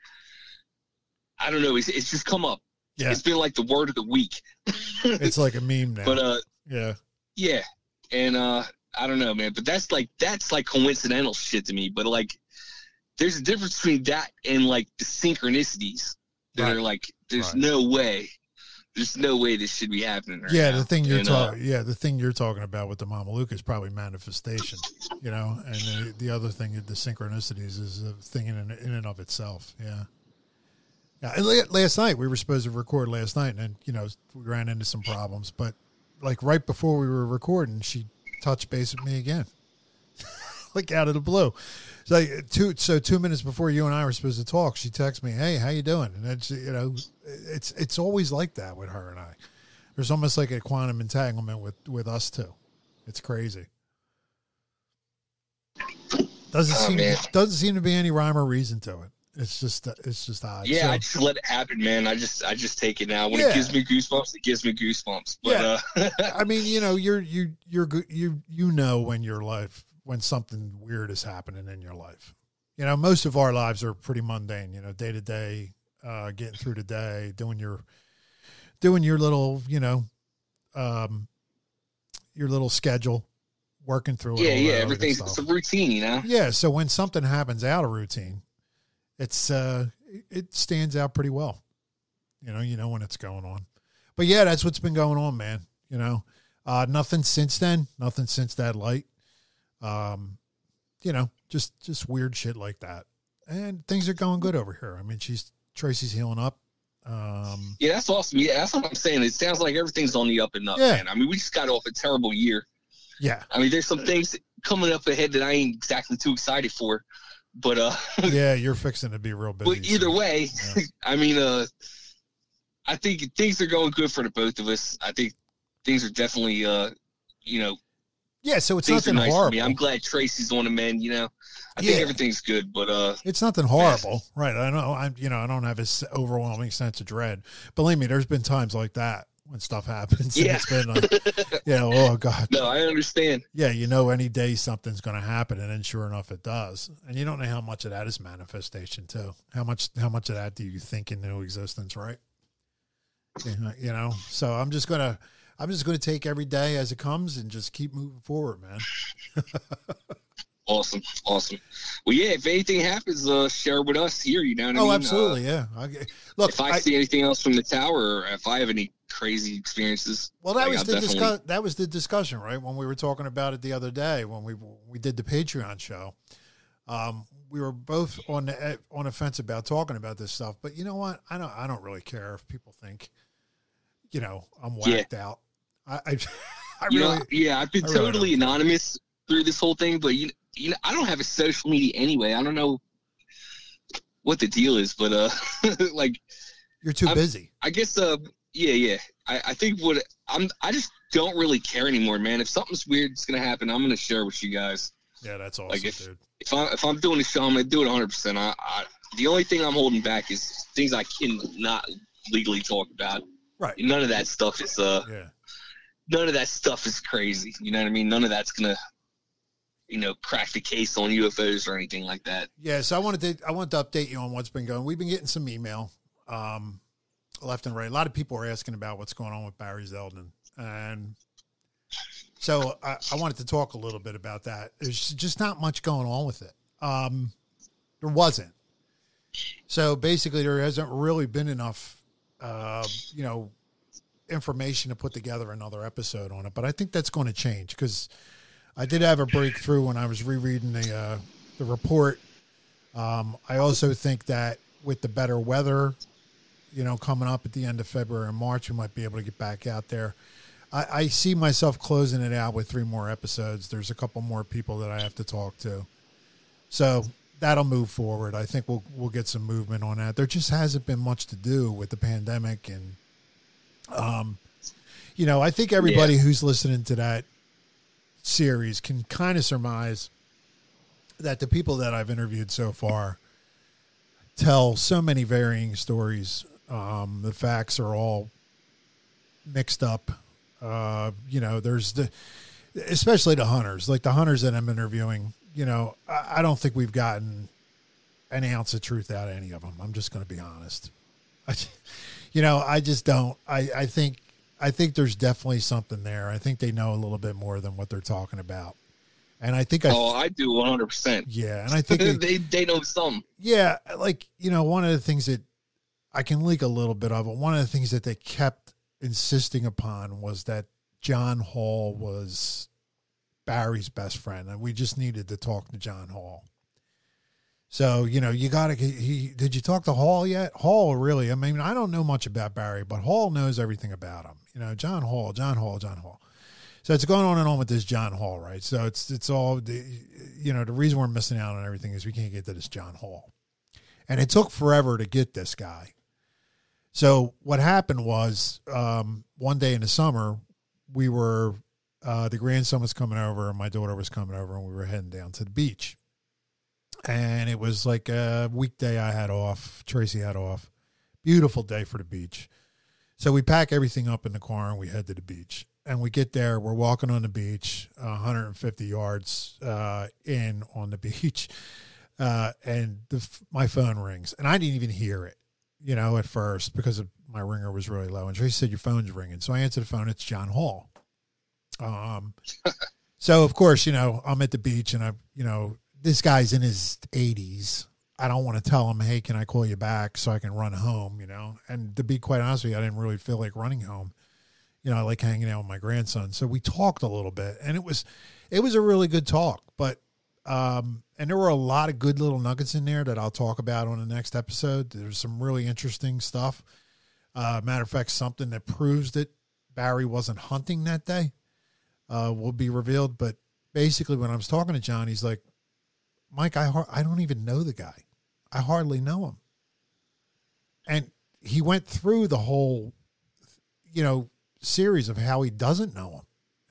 [1.39, 1.77] I don't know.
[1.77, 2.61] It's, it's just come up.
[3.01, 4.41] Yeah, It's been like the word of the week.
[5.05, 6.05] it's like a meme now.
[6.05, 6.37] but uh,
[6.67, 6.95] yeah,
[7.37, 7.63] yeah,
[8.13, 8.63] and uh,
[8.99, 9.53] I don't know, man.
[9.55, 11.89] But that's like that's like coincidental shit to me.
[11.89, 12.39] But like,
[13.19, 16.17] there's a difference between that and like the synchronicities
[16.57, 16.77] that Right.
[16.77, 17.57] are like, there's Right.
[17.57, 18.29] no way,
[18.97, 20.43] there's no way this should be happening.
[20.43, 20.71] Right yeah.
[20.73, 20.79] now.
[20.79, 23.31] The thing you're And, uh, talking, yeah, the thing you're talking about with the Mama
[23.31, 24.79] Luke is probably manifestation.
[25.23, 28.93] You know, and the, the other thing, that the synchronicities, is a thing in in
[28.93, 29.73] and of itself.
[29.81, 30.05] Yeah.
[31.23, 34.09] Yeah, and last night we were supposed to record last night, and then you know
[34.35, 35.51] we ran into some problems.
[35.51, 35.75] But
[36.23, 38.07] like right before we were recording, she
[38.43, 39.45] touched base with me again,
[40.75, 41.53] like out of the blue.
[42.05, 44.89] So like two, so two minutes before you and I were supposed to talk, she
[44.89, 46.95] texted me, "Hey, how you doing?" And it's you know,
[47.25, 49.35] it's it's always like that with her and I.
[49.97, 52.55] There's almost like a quantum entanglement with with us two.
[53.07, 53.67] It's crazy.
[56.51, 57.17] Doesn't Oh, seem man.
[57.33, 59.11] doesn't seem to be any rhyme or reason to it.
[59.41, 60.67] It's just it's just odd.
[60.69, 62.07] yeah, So- I just let it happen, man.
[62.07, 63.29] I just I just take it now.
[63.29, 63.49] When Yeah.
[63.51, 65.39] it gives me goosebumps, it gives me goosebumps.
[65.43, 65.51] But
[65.97, 66.03] Yeah.
[66.05, 67.89] uh, I mean, you know, you're you you're.
[68.09, 72.35] You you know when your life when something weird is happening in your life.
[72.77, 74.73] You know, most of our lives are pretty mundane.
[74.75, 75.73] You know, day to day,
[76.05, 77.85] uh, getting through the day, doing your
[78.81, 80.05] doing your little, you know,
[80.75, 81.29] um,
[82.35, 83.25] your little schedule,
[83.87, 84.41] working through it.
[84.41, 86.23] yeah, yeah, that other good everything's it's a routine, you know.
[86.25, 88.43] Yeah, so when something happens out of routine,
[89.21, 89.87] it's uh
[90.31, 91.63] it stands out pretty well.
[92.43, 93.67] You know, you know when it's going on.
[94.17, 95.61] But yeah, that's what's been going on, man.
[95.89, 96.25] You know,
[96.67, 99.05] uh nothing since then, nothing since that light.
[99.83, 100.39] Um,
[101.03, 103.05] you know, just just weird shit like that.
[103.47, 104.97] And things are going good over here.
[104.99, 106.59] I mean, she's Tracy's healing up.
[107.07, 108.39] Um Yeah, that's awesome.
[108.39, 109.23] Yeah, that's what I'm saying.
[109.23, 110.93] It sounds like everything's on the up and up, Yeah.
[110.93, 111.09] man.
[111.09, 112.67] I mean, we just got off a terrible year.
[113.21, 113.43] yeah.
[113.51, 117.05] I mean, there's some things coming up ahead that I ain't exactly too excited for,
[117.55, 117.95] but uh,
[118.25, 119.71] Yeah, you're fixing to be real busy.
[119.81, 120.83] but either so- way, Yeah.
[121.05, 121.67] I mean, uh,
[122.87, 124.99] I think things are going good for the both of us.
[125.01, 125.35] I think
[125.85, 126.91] things are definitely, uh,
[127.43, 127.77] you know,
[128.43, 129.63] Yeah, so it's nothing nice horrible.
[129.63, 131.03] I'm glad Tracy's on the mend.
[131.03, 131.29] You know,
[131.77, 134.57] I think everything's good, but uh, It's nothing horrible, right?
[134.57, 134.95] I know.
[134.95, 137.43] I'm, you know, I don't have this overwhelming sense of dread.
[137.75, 140.37] Believe me, there's been times like that when stuff happens.
[140.37, 140.55] Yeah.
[140.55, 141.11] it's been like,
[141.67, 143.43] you know, oh god, no, I understand.
[143.53, 146.89] yeah, you know, any day something's going to happen, and then sure enough, it does.
[147.07, 149.35] And you don't know how much of that is manifestation too.
[149.53, 152.19] How much, how much of that do you think into existence, right?
[153.45, 155.19] You know, so I'm just gonna,
[155.59, 158.79] I'm just gonna take every day as it comes and just keep moving forward, man.
[160.71, 161.59] Awesome, awesome.
[162.07, 164.43] Well, yeah, if anything happens, uh, share with us here.
[164.43, 164.91] You know what I Oh, mean?
[164.93, 165.67] Uh, absolutely, yeah.
[165.77, 165.89] I,
[166.37, 168.93] look, if I, I- see anything else from the tower, or if I have any
[169.11, 172.63] crazy experiences, Well, that like, was I'll the definitely- discuss- That was the discussion, right?
[172.63, 174.55] When we were talking about it the other day, when we
[174.87, 176.15] we did the Patreon show,
[176.87, 180.55] um, we were both on the eh, on the fence about talking about this stuff.
[180.63, 181.21] But you know what?
[181.29, 183.11] I don't I don't really care if people think,
[184.13, 184.99] you know, I'm Yeah.
[184.99, 185.41] whacked out.
[185.85, 186.19] I I,
[186.81, 188.97] I really know, yeah, I've been I really totally anonymous
[189.29, 190.31] through this whole thing, but you,
[190.61, 192.35] you know, I don't have a social media anyway.
[192.35, 192.79] I don't know
[194.23, 195.31] what the deal is, but uh,
[195.93, 196.21] like,
[196.83, 197.53] you're too I'm- busy.
[197.63, 198.17] I guess, uh,
[198.53, 198.97] yeah, yeah.
[199.27, 202.41] I, I think what I'm I just don't really care anymore, man.
[202.41, 204.93] If something's weird it's gonna happen, I'm gonna share with you guys.
[205.23, 206.19] Yeah, that's awesome, Like, if- dude.
[206.41, 208.09] If I'm if I'm doing a show, I'm gonna do it 100.
[208.09, 208.85] percent I, I
[209.19, 211.85] the only thing I'm holding back is things I can not
[212.33, 213.23] legally talk about.
[213.59, 213.75] Right.
[213.79, 215.27] None of that stuff is uh Yeah.
[216.09, 217.55] none of that stuff is crazy.
[217.61, 218.09] You know what I mean?
[218.09, 218.77] None of that's gonna
[219.91, 222.49] you know crack the case on UFOs or anything like that.
[222.63, 224.85] Yeah, so I wanted to I wanted to update you on what's been going.
[224.85, 225.91] We've been getting some email,
[226.29, 226.81] um,
[227.43, 227.91] left and right.
[227.91, 231.15] A lot of people are asking about what's going on with Barry Zeldin, and
[232.39, 234.73] so I, I wanted to talk a little bit about that.
[234.79, 236.53] There's just not much going on with it.
[236.81, 237.33] Um,
[238.01, 238.53] there wasn't.
[239.67, 242.01] So basically, there hasn't really been enough,
[242.41, 243.51] uh, you know,
[244.29, 246.55] information to put together another episode on it.
[246.55, 248.09] But I think that's going to change because
[248.77, 251.19] I did have a breakthrough when I was rereading the uh,
[251.59, 252.21] the report.
[252.95, 255.95] Um, I also think that with the better weather,
[256.75, 259.19] you know, coming up at the end of February and March, we might be able
[259.19, 260.15] to get back out there.
[260.73, 263.69] I, I see myself closing it out with three more episodes.
[263.69, 265.87] There's a couple more people that I have to talk to,
[266.69, 267.05] so
[267.41, 268.35] that'll move forward.
[268.35, 270.17] I think we'll we'll get some movement on that.
[270.17, 272.95] There just hasn't been much to do with the pandemic, and
[273.93, 274.39] um,
[275.17, 277.25] you know, I think everybody who's listening to that
[278.23, 280.11] series can kind of surmise
[281.19, 283.19] that the people that I've interviewed so far
[284.37, 286.45] tell so many varying stories.
[286.69, 288.31] Um, the facts are all
[289.47, 290.11] mixed up.
[290.63, 292.11] Uh, you know, there's the,
[292.89, 295.33] especially the hunters, like the hunters that I'm interviewing.
[295.55, 297.49] You know, I, I don't think we've gotten
[298.31, 299.75] an ounce of truth out of any of them.
[299.83, 300.91] I'm just going to be honest.
[301.49, 301.55] I,
[302.33, 303.37] you know, I just don't.
[303.47, 304.19] I, I think
[304.61, 306.29] I think there's definitely something there.
[306.29, 308.77] I think they know a little bit more than what they're talking about,
[309.41, 309.91] and I think I.
[309.91, 310.87] Oh, I do 100.
[310.87, 313.25] percent yeah, and I think it- they they know some.
[313.39, 315.41] yeah, like you know, one of the things that
[316.13, 317.37] I can leak a little bit of it.
[317.37, 320.67] One of the things that they kept insisting upon was that
[321.01, 322.69] John Hall was
[323.47, 326.45] Barry's best friend, and we just needed to talk to John Hall.
[327.71, 328.75] So you know, you got to.
[328.75, 330.53] He did you talk to Hall yet?
[330.55, 331.31] Hall really?
[331.31, 334.35] I mean, I don't know much about Barry, but Hall knows everything about him.
[334.53, 336.21] You know, John Hall, John Hall, John Hall.
[336.83, 338.63] So it's going on and on with this John Hall, right?
[338.63, 339.85] So it's it's all the,
[340.37, 342.69] you know the reason we're missing out on everything is we can't get to this
[342.69, 343.33] John Hall,
[344.09, 345.95] and it took forever to get this guy.
[346.93, 350.39] So what happened was um, one day in the summer
[350.93, 351.55] we were
[352.05, 354.87] uh, the grandson was coming over and my daughter was coming over and we were
[354.87, 355.97] heading down to the beach,
[357.07, 360.71] and it was like a weekday I had off, Tracy had off,
[361.25, 362.49] beautiful day for the beach.
[363.17, 365.67] So we pack everything up in the car and we head to the beach.
[365.87, 370.91] And we get there, we're walking on the beach, uh, 150 yards uh, in on
[370.91, 371.49] the beach,
[372.19, 375.37] uh, and the, my phone rings, and I didn't even hear it,
[375.83, 378.29] you know, at first because my ringer was really low.
[378.29, 380.09] And Tracy said, "Your phone's ringing," so I answered the phone.
[380.09, 380.91] It's John Hall.
[381.81, 382.35] Um,
[383.19, 386.53] so of course, you know, I'm at the beach, and I, you know, this guy's
[386.53, 387.87] in his 80s.
[388.19, 390.53] I don't want to tell him, hey, can I call you back so I can
[390.53, 391.59] run home, you know?
[391.69, 394.13] And to be quite honest with you, I didn't really feel like running home.
[394.83, 396.33] You know, I like hanging out with my grandson.
[396.33, 398.05] So we talked a little bit and it was
[398.51, 399.63] it was a really good talk.
[399.77, 400.01] But
[400.47, 403.59] um and there were a lot of good little nuggets in there that I'll talk
[403.59, 404.91] about on the next episode.
[404.91, 406.63] There's some really interesting stuff.
[407.35, 409.31] Uh matter of fact, something that proves that
[409.75, 411.33] Barry wasn't hunting that day
[412.09, 413.19] uh will be revealed.
[413.19, 413.37] But
[413.75, 415.43] basically when I was talking to John, he's like,
[416.31, 418.05] Mike, I har- I don't even know the guy.
[418.53, 419.37] I hardly know him.
[420.87, 422.93] And he went through the whole,
[423.93, 424.31] you know,
[424.61, 426.23] series of how he doesn't know him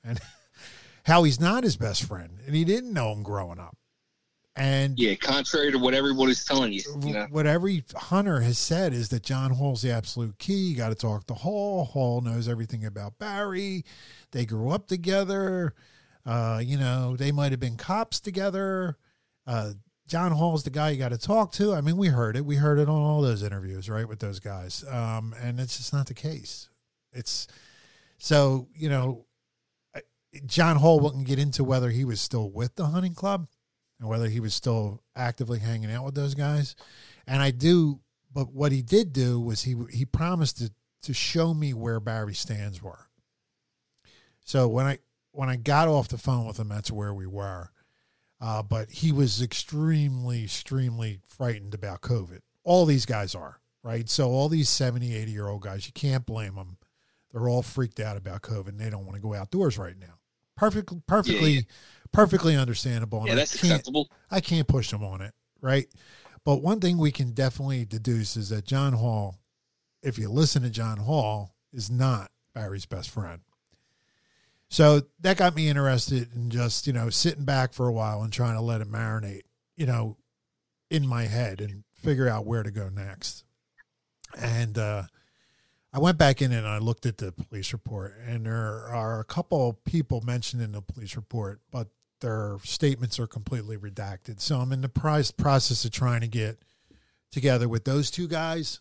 [0.04, 0.20] and
[1.04, 3.76] how he's not his best friend and he didn't know him growing up.
[4.56, 6.82] And Yeah, contrary to what everybody's telling you.
[7.00, 10.70] You know, what every hunter has said is that John Hall's the absolute key.
[10.70, 11.84] You got to talk to Hall.
[11.84, 13.84] Hall knows everything about Barry.
[14.32, 15.74] They grew up together.
[16.26, 18.98] Uh, you know, they might have been cops together.
[19.46, 19.72] Uh,
[20.06, 21.72] John Hall's the guy you got to talk to.
[21.72, 22.44] I mean, we heard it.
[22.44, 24.84] We heard it on all those interviews, right, with those guys.
[24.88, 26.68] Um, and it's just not the case.
[27.12, 27.46] It's
[28.18, 29.26] so you know,
[30.46, 33.48] John Hall wouldn't get into whether he was still with the hunting club
[33.98, 36.74] and whether he was still actively hanging out with those guys.
[37.26, 38.00] And I do,
[38.32, 40.72] but what he did do was he he promised to
[41.02, 43.08] to show me where Barry stands were.
[44.44, 44.98] So when I
[45.32, 47.70] when I got off the phone with him, that's where we were.
[48.40, 52.40] Uh, but he was extremely, extremely frightened about COVID.
[52.64, 54.08] All these guys are, right?
[54.08, 56.78] So all these 70, 80 year old guys, you can't blame them.
[57.32, 60.18] They're all freaked out about COVID and they don't want to go outdoors right now.
[60.56, 61.60] Perfectly, perfectly, yeah.
[62.12, 63.20] perfectly understandable.
[63.20, 64.08] and yeah, I that's can't- acceptable.
[64.30, 65.86] I can't push them on it, right?
[66.44, 69.36] But one thing we can definitely deduce is that John Hall,
[70.02, 73.42] if you listen to John Hall, is not Barry's best friend.
[74.70, 78.32] So that got me interested in just, you know, sitting back for a while and
[78.32, 79.42] trying to let it marinate,
[79.76, 80.16] you know,
[80.90, 83.44] in my head and figure out where to go next.
[84.38, 85.02] And uh,
[85.92, 89.24] I went back in and I looked at the police report, and there are a
[89.24, 91.88] couple people mentioned in the police report, but
[92.20, 94.40] their statements are completely redacted.
[94.40, 96.62] So I'm in the process of trying to get
[97.32, 98.80] together with those two guys.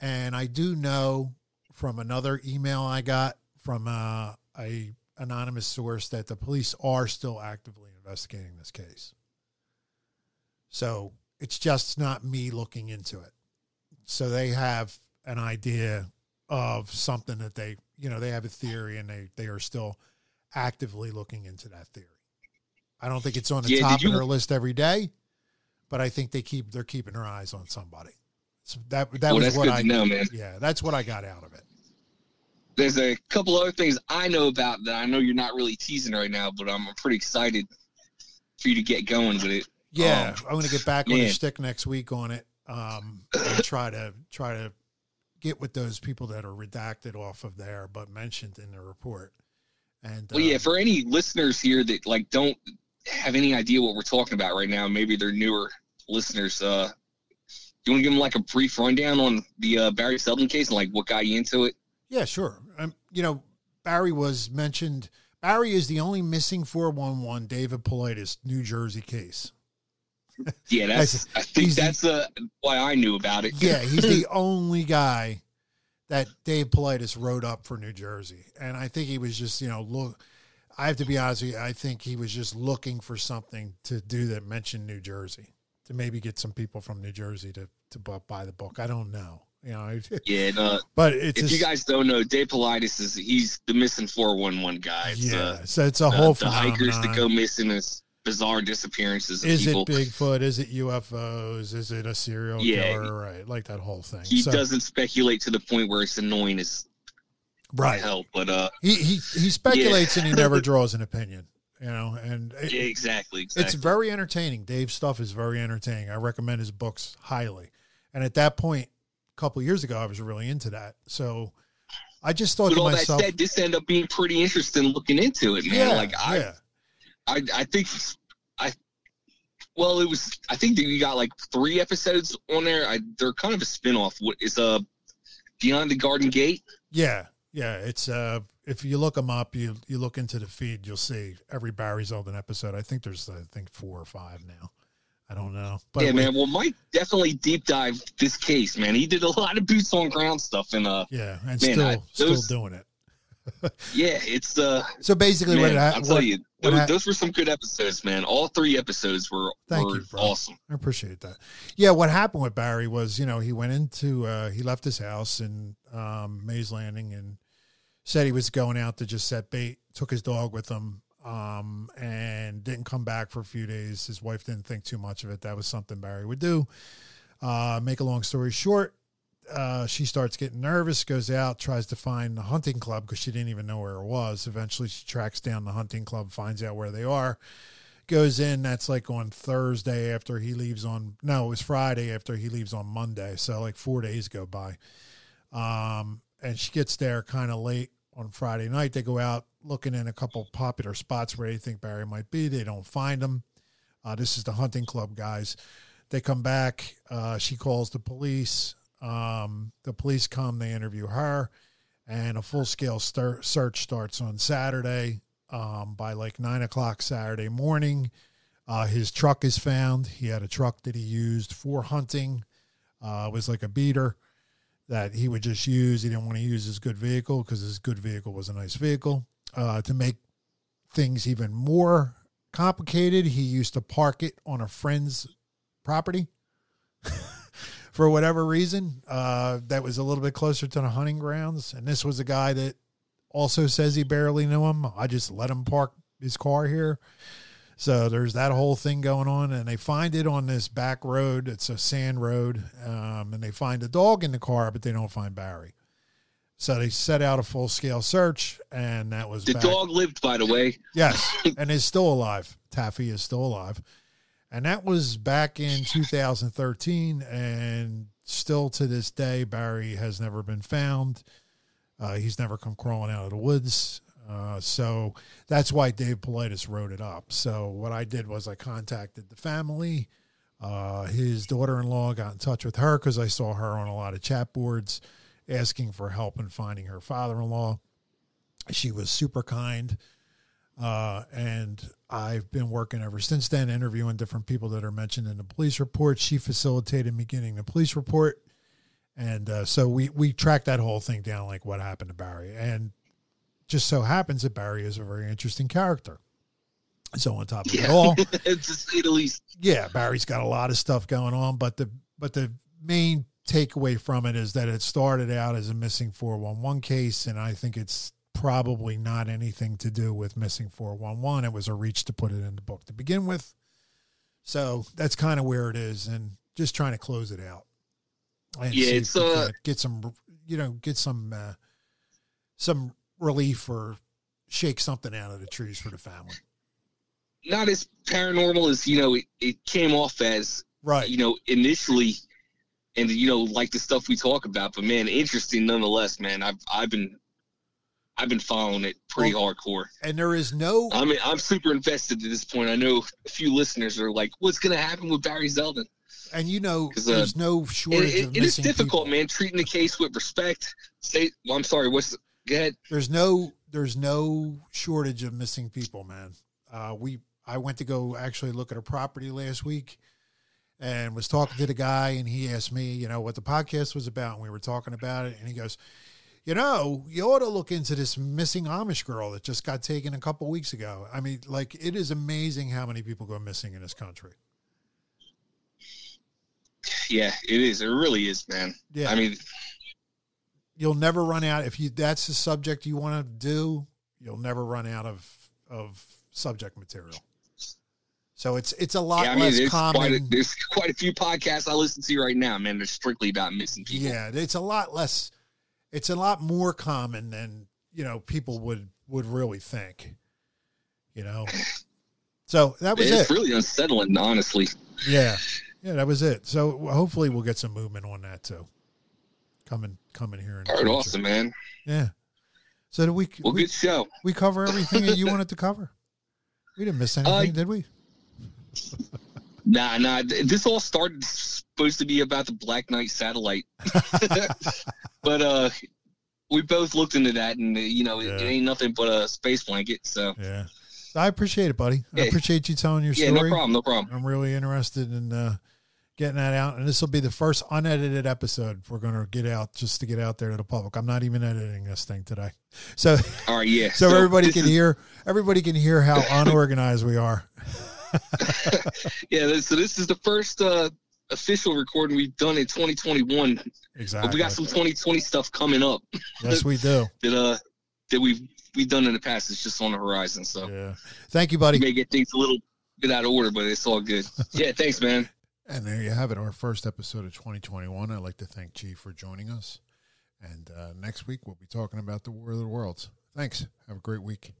[0.00, 1.34] And I do know
[1.74, 4.92] from another email I got from uh, a
[5.22, 9.14] anonymous source that the police are still actively investigating this case.
[10.68, 13.32] So it's just not me looking into it.
[14.04, 16.06] So they have an idea
[16.48, 19.98] of something that they, you know, they have a theory and they they are still
[20.54, 22.06] actively looking into that theory.
[23.00, 25.10] I don't think it's on the Yeah, top did of you- their list every day,
[25.88, 28.12] but I think they keep they're keeping their eyes on somebody.
[28.64, 30.26] So that that well, was what I know, man.
[30.32, 31.64] yeah, that's what I got out of it.
[32.76, 36.14] There's a couple other things I know about that I know you're not really teasing
[36.14, 37.66] right now, but I'm pretty excited
[38.58, 39.66] for you to get going with it.
[39.92, 42.46] Yeah, Um, I'm going to get back on the stick next week on it.
[42.68, 44.72] Um, and try to try to
[45.40, 49.32] get with those people that are redacted off of there, but mentioned in the report.
[50.02, 52.56] And Well, yeah, um, for any listeners here that like don't
[53.06, 55.70] have any idea what we're talking about right now, maybe they're newer
[56.08, 56.62] listeners.
[56.62, 56.90] Uh,
[57.84, 60.68] you want to give them like a brief rundown on the uh, Barry Zeldin case
[60.68, 61.74] and like what got you into it?
[62.12, 62.58] Yeah, sure.
[62.78, 63.42] Um, you know,
[63.84, 65.08] Barry was mentioned.
[65.40, 69.50] Barry is the only missing 411 David Paulides New Jersey case.
[70.68, 71.26] Yeah, that's.
[71.34, 72.26] I think he's the- that's uh,
[72.60, 73.54] why I knew about it.
[73.56, 75.40] Yeah, he's the only guy
[76.10, 78.44] that Dave Paulides wrote up for New Jersey.
[78.60, 80.22] And I think he was just, you know, look,
[80.76, 83.72] I have to be honest with you, I think he was just looking for something
[83.84, 85.54] to do that mentioned New Jersey,
[85.86, 88.78] to maybe get some people from New Jersey to, to buy the book.
[88.78, 89.44] I don't know.
[89.64, 93.00] You know, Yeah, and, uh, but it's if a- you guys don't know, Dave Paulides
[93.00, 95.10] is he's the missing four one one guy.
[95.12, 98.60] It's, yeah, uh, so it's a the- whole the hikers that go missing is bizarre
[98.62, 99.74] disappearances of Is it.
[99.74, 100.42] Bigfoot?
[100.42, 101.74] Is it UFOs?
[101.74, 102.92] Is it a serial Yeah.
[102.92, 103.14] killer?
[103.14, 104.22] Right, like that whole thing.
[104.24, 106.86] he So- doesn't speculate to the point where it's annoying as
[107.74, 108.00] right.
[108.00, 108.24] hell.
[108.34, 111.46] But uh, He he he speculates and he never draws an opinion.
[111.80, 113.64] You know, and it- yeah, exactly, exactly.
[113.64, 114.64] It's very entertaining.
[114.64, 116.10] Dave's stuff is very entertaining.
[116.10, 117.70] I recommend his books highly.
[118.14, 118.91] And at that point, a
[119.36, 120.94] couple of years ago, I was really into that.
[121.06, 121.52] So
[122.22, 124.84] I just thought With to all myself, that said, this ended up being pretty interesting
[124.84, 125.88] looking into it, man.
[125.88, 126.52] yeah, like I, yeah,
[127.26, 127.88] I, I think
[128.58, 128.72] I,
[129.76, 130.38] well, it was.
[130.48, 132.86] I think that you got like three episodes on there.
[132.86, 134.16] I, they're kind of a spinoff.
[134.20, 134.80] What is uh,
[135.60, 136.62] Beyond the Garden Gate?
[136.90, 137.76] yeah, yeah.
[137.76, 141.36] It's uh, if you look them up, you you look into the feed, you'll see
[141.50, 142.74] every Barry's Barry Zeldin episode.
[142.74, 144.70] I think there's I think four or five now.
[145.32, 146.34] I don't know, but yeah, we- man.
[146.34, 148.94] Well, Mike definitely deep dived this case, man.
[148.94, 151.86] He did a lot of boots on ground stuff, and uh, yeah, and Man, still
[151.86, 152.84] I- still doing it.
[153.92, 157.06] yeah, it's uh, So basically, man, what, ha- I'll tell what you, those, hap- those
[157.08, 158.24] were some good episodes, man.
[158.24, 160.20] All three episodes were Thank were you, bro.
[160.20, 160.56] awesome.
[160.70, 161.38] I appreciate that.
[161.76, 164.98] Yeah, what happened with Barry was, you know, he went into, uh, he left his
[164.98, 167.36] house in um, Mays Landing and
[168.04, 169.78] said he was going out to just set bait.
[169.94, 174.06] Took his dog with him, um, and didn't come back for a few days.
[174.06, 175.40] His wife didn't think too much of it.
[175.42, 176.66] That was something Barry would do.
[177.40, 178.94] Uh, make a long story short,
[179.52, 183.32] uh, she starts getting nervous, goes out, tries to find the hunting club because she
[183.32, 184.46] didn't even know where it was.
[184.46, 187.38] Eventually, she tracks down the hunting club, finds out where they are
[188.06, 188.62] goes in.
[188.62, 191.16] That's like on Thursday after he leaves on.
[191.22, 193.34] No, it was Friday after he leaves on Monday.
[193.36, 194.76] So like four days go by.
[195.52, 198.92] Um, and she gets there kind of late on Friday night.
[198.92, 202.48] They go out looking in a couple popular spots where they think Barry might be.
[202.48, 203.42] They don't find him.
[204.04, 205.56] Uh, this is the hunting club guys.
[206.10, 206.96] They come back.
[207.10, 208.74] Uh, she calls the police.
[209.00, 210.58] Um, the police come.
[210.58, 211.50] They interview her,
[212.06, 215.20] and a full scale stir- search starts on Saturday.
[215.50, 218.10] Um, by like nine o'clock Saturday morning,
[218.66, 220.06] uh, his truck is found.
[220.06, 222.44] He had a truck that he used for hunting.
[223.02, 224.16] Uh, it was like a beater
[224.92, 226.02] that he would just use.
[226.02, 228.74] He didn't want to use his good vehicle because his good vehicle was a nice
[228.74, 229.26] vehicle.
[229.56, 230.16] Uh, to make
[230.92, 232.14] things even more
[232.52, 235.26] complicated, he used to park it on a friend's
[235.82, 236.26] property
[237.92, 239.02] for whatever reason.
[239.08, 241.72] Uh, that was a little bit closer to the hunting grounds.
[241.72, 242.74] And this was a guy that
[243.30, 244.84] also says he barely knew him.
[244.94, 246.98] I just let him park his car here.
[247.76, 251.48] So there's that whole thing going on, and they find it on this back road.
[251.48, 254.92] It's a sand road, um, and they find a dog in the car, but they
[254.92, 255.74] don't find Barry.
[256.58, 260.20] So they set out a full scale search, and that was The back- dog lived,
[260.20, 260.78] by the way.
[260.94, 261.28] Yes,
[261.58, 262.56] and is still alive.
[262.70, 263.82] Taffy is still alive.
[264.52, 267.22] And that was back in 2013.
[267.22, 271.22] And still to this day, Barry has never been found.
[271.98, 274.01] Uh, he's never come crawling out of the woods.
[274.28, 275.14] Uh, so
[275.48, 277.32] that's why Dave Paulides wrote it up.
[277.32, 280.08] So what I did was I contacted the family.
[280.60, 284.14] Uh, his daughter-in-law got in touch with her because I saw her on a lot
[284.14, 285.00] of chat boards
[285.48, 287.80] asking for help in finding her father-in-law.
[288.70, 289.96] She was super kind.
[290.80, 295.36] Uh, and I've been working ever since then, interviewing different people that are mentioned in
[295.36, 296.18] the police report.
[296.18, 298.40] She facilitated me getting the police report.
[299.16, 302.56] And uh, so we, we tracked that whole thing down, like what happened to Barry.
[302.56, 302.92] And
[303.68, 306.18] just so happens that Barry is a very interesting character.
[307.16, 307.84] So on top of Yeah.
[307.84, 309.42] it all, to say the least.
[309.60, 312.52] yeah, Barry's got a lot of stuff going on, but the but the
[312.82, 317.38] main takeaway from it is that it started out as a missing 411 case and
[317.38, 321.44] I think it's probably not anything to do with missing 411.
[321.44, 323.52] It was a reach to put it in the book to begin with.
[324.44, 327.64] So that's kind of where it is and just trying to close it out.
[328.60, 330.14] And Yeah, see it's, uh, get some
[330.46, 331.54] you know, get some uh,
[332.56, 333.96] some relief or
[334.48, 336.34] shake something out of the trees for the family.
[337.46, 341.08] Not as paranormal as you know it, it came off as Right.
[341.08, 342.14] you know initially,
[342.96, 344.74] and you know like the stuff we talk about.
[344.74, 346.18] But man, interesting nonetheless.
[346.20, 347.16] Man, I've I've been
[348.16, 349.86] I've been following it pretty hardcore.
[350.02, 352.68] And there is no I mean, I'm super invested at this point.
[352.68, 355.86] I know a few listeners are like, "What's going to happen with Barry Zeldin?"
[356.34, 359.16] and you know uh, there's no It, shortage it, of it is difficult, people.
[359.18, 359.26] man.
[359.28, 360.74] Treating the case with respect.
[361.00, 361.88] Say, well, I'm sorry.
[361.88, 362.16] What's
[362.46, 362.74] go ahead?
[362.90, 366.32] There's no there's no shortage of missing people, man.
[366.72, 369.98] Uh, we I went to go actually look at a property last week
[370.78, 373.94] and was talking to the guy and he asked me, you know, what the podcast
[373.94, 375.76] was about and we were talking about it and he goes,
[376.44, 380.14] "You know, you ought to look into this missing Amish girl that just got taken
[380.14, 383.74] a couple weeks ago." I mean, like it is amazing how many people go missing
[383.74, 384.32] in this country.
[387.08, 387.80] Yeah, it is.
[387.82, 388.74] It really is, man.
[388.92, 389.10] Yeah.
[389.10, 389.36] I mean,
[390.82, 393.86] You'll never run out if you that's the subject you want to do,
[394.20, 395.24] you'll never run out of
[395.70, 397.14] of subject material.
[398.34, 400.00] So it's it's a lot yeah, I mean, less there's common.
[400.00, 402.78] quite, a, there's quite a few podcasts I listen to right now, man.
[402.78, 404.08] They're strictly about missing people.
[404.08, 405.30] yeah, it's a lot less.
[405.92, 410.16] It's a lot more common than you know people would would really think.
[411.14, 411.46] You know,
[412.46, 413.32] so that was it's it.
[413.32, 414.66] really unsettling, honestly.
[415.06, 415.36] Yeah,
[415.80, 416.44] yeah, that was it.
[416.44, 418.66] So hopefully we'll get some movement on that too.
[419.68, 420.60] Coming coming here.
[420.60, 421.52] In All right, awesome, man.
[421.86, 422.08] Yeah.
[422.90, 424.06] So did we Well, we, good show.
[424.24, 425.90] we cover everything that you wanted to cover?
[426.76, 427.84] We didn't miss Uh, anything, did we?
[429.64, 430.22] Nah, nah.
[430.22, 433.64] This all started supposed to be about the Black Knight satellite,
[435.22, 435.70] but uh,
[436.50, 438.36] we both looked into that, and uh, you know, it, Yeah.
[438.38, 440.00] it ain't nothing but a space blanket.
[440.04, 440.66] So Yeah.
[441.14, 442.04] I appreciate it, buddy.
[442.16, 443.42] I appreciate you telling your yeah, story.
[443.42, 444.08] no problem, no problem.
[444.14, 445.56] I'm really interested in uh,
[446.16, 449.46] getting that out, and this will be the first unedited episode we're going to get
[449.46, 450.96] out just to get out there to the public.
[450.96, 452.50] I'm not even editing this thing today,
[452.96, 453.16] so
[453.48, 453.92] All right, yeah.
[453.92, 457.44] so everybody can is- hear everybody can hear how unorganized we are.
[459.30, 460.90] Yeah, so this is the first uh
[461.30, 463.58] official recording we've done in 2021.
[463.96, 464.28] Exactly.
[464.28, 466.02] But we got some 2020 stuff coming up
[466.42, 467.06] yes, we do.
[467.22, 467.56] that uh
[468.10, 468.40] that we've
[468.76, 469.50] we've done in the past.
[469.50, 470.94] It's just on the horizon, so Yeah.
[471.30, 471.78] Thank you, we buddy.
[471.78, 472.58] may get things a little
[473.00, 474.26] bit out of order, but it's all good.
[474.50, 475.26] Yeah, thanks, man.
[475.66, 478.10] And there you have it, our first episode of 2021.
[478.10, 479.80] I'd like to thank G for joining us.
[480.40, 483.10] And uh, next week, we'll be talking about the War of the Worlds.
[483.36, 483.66] Thanks.
[483.86, 484.52] Have a great week.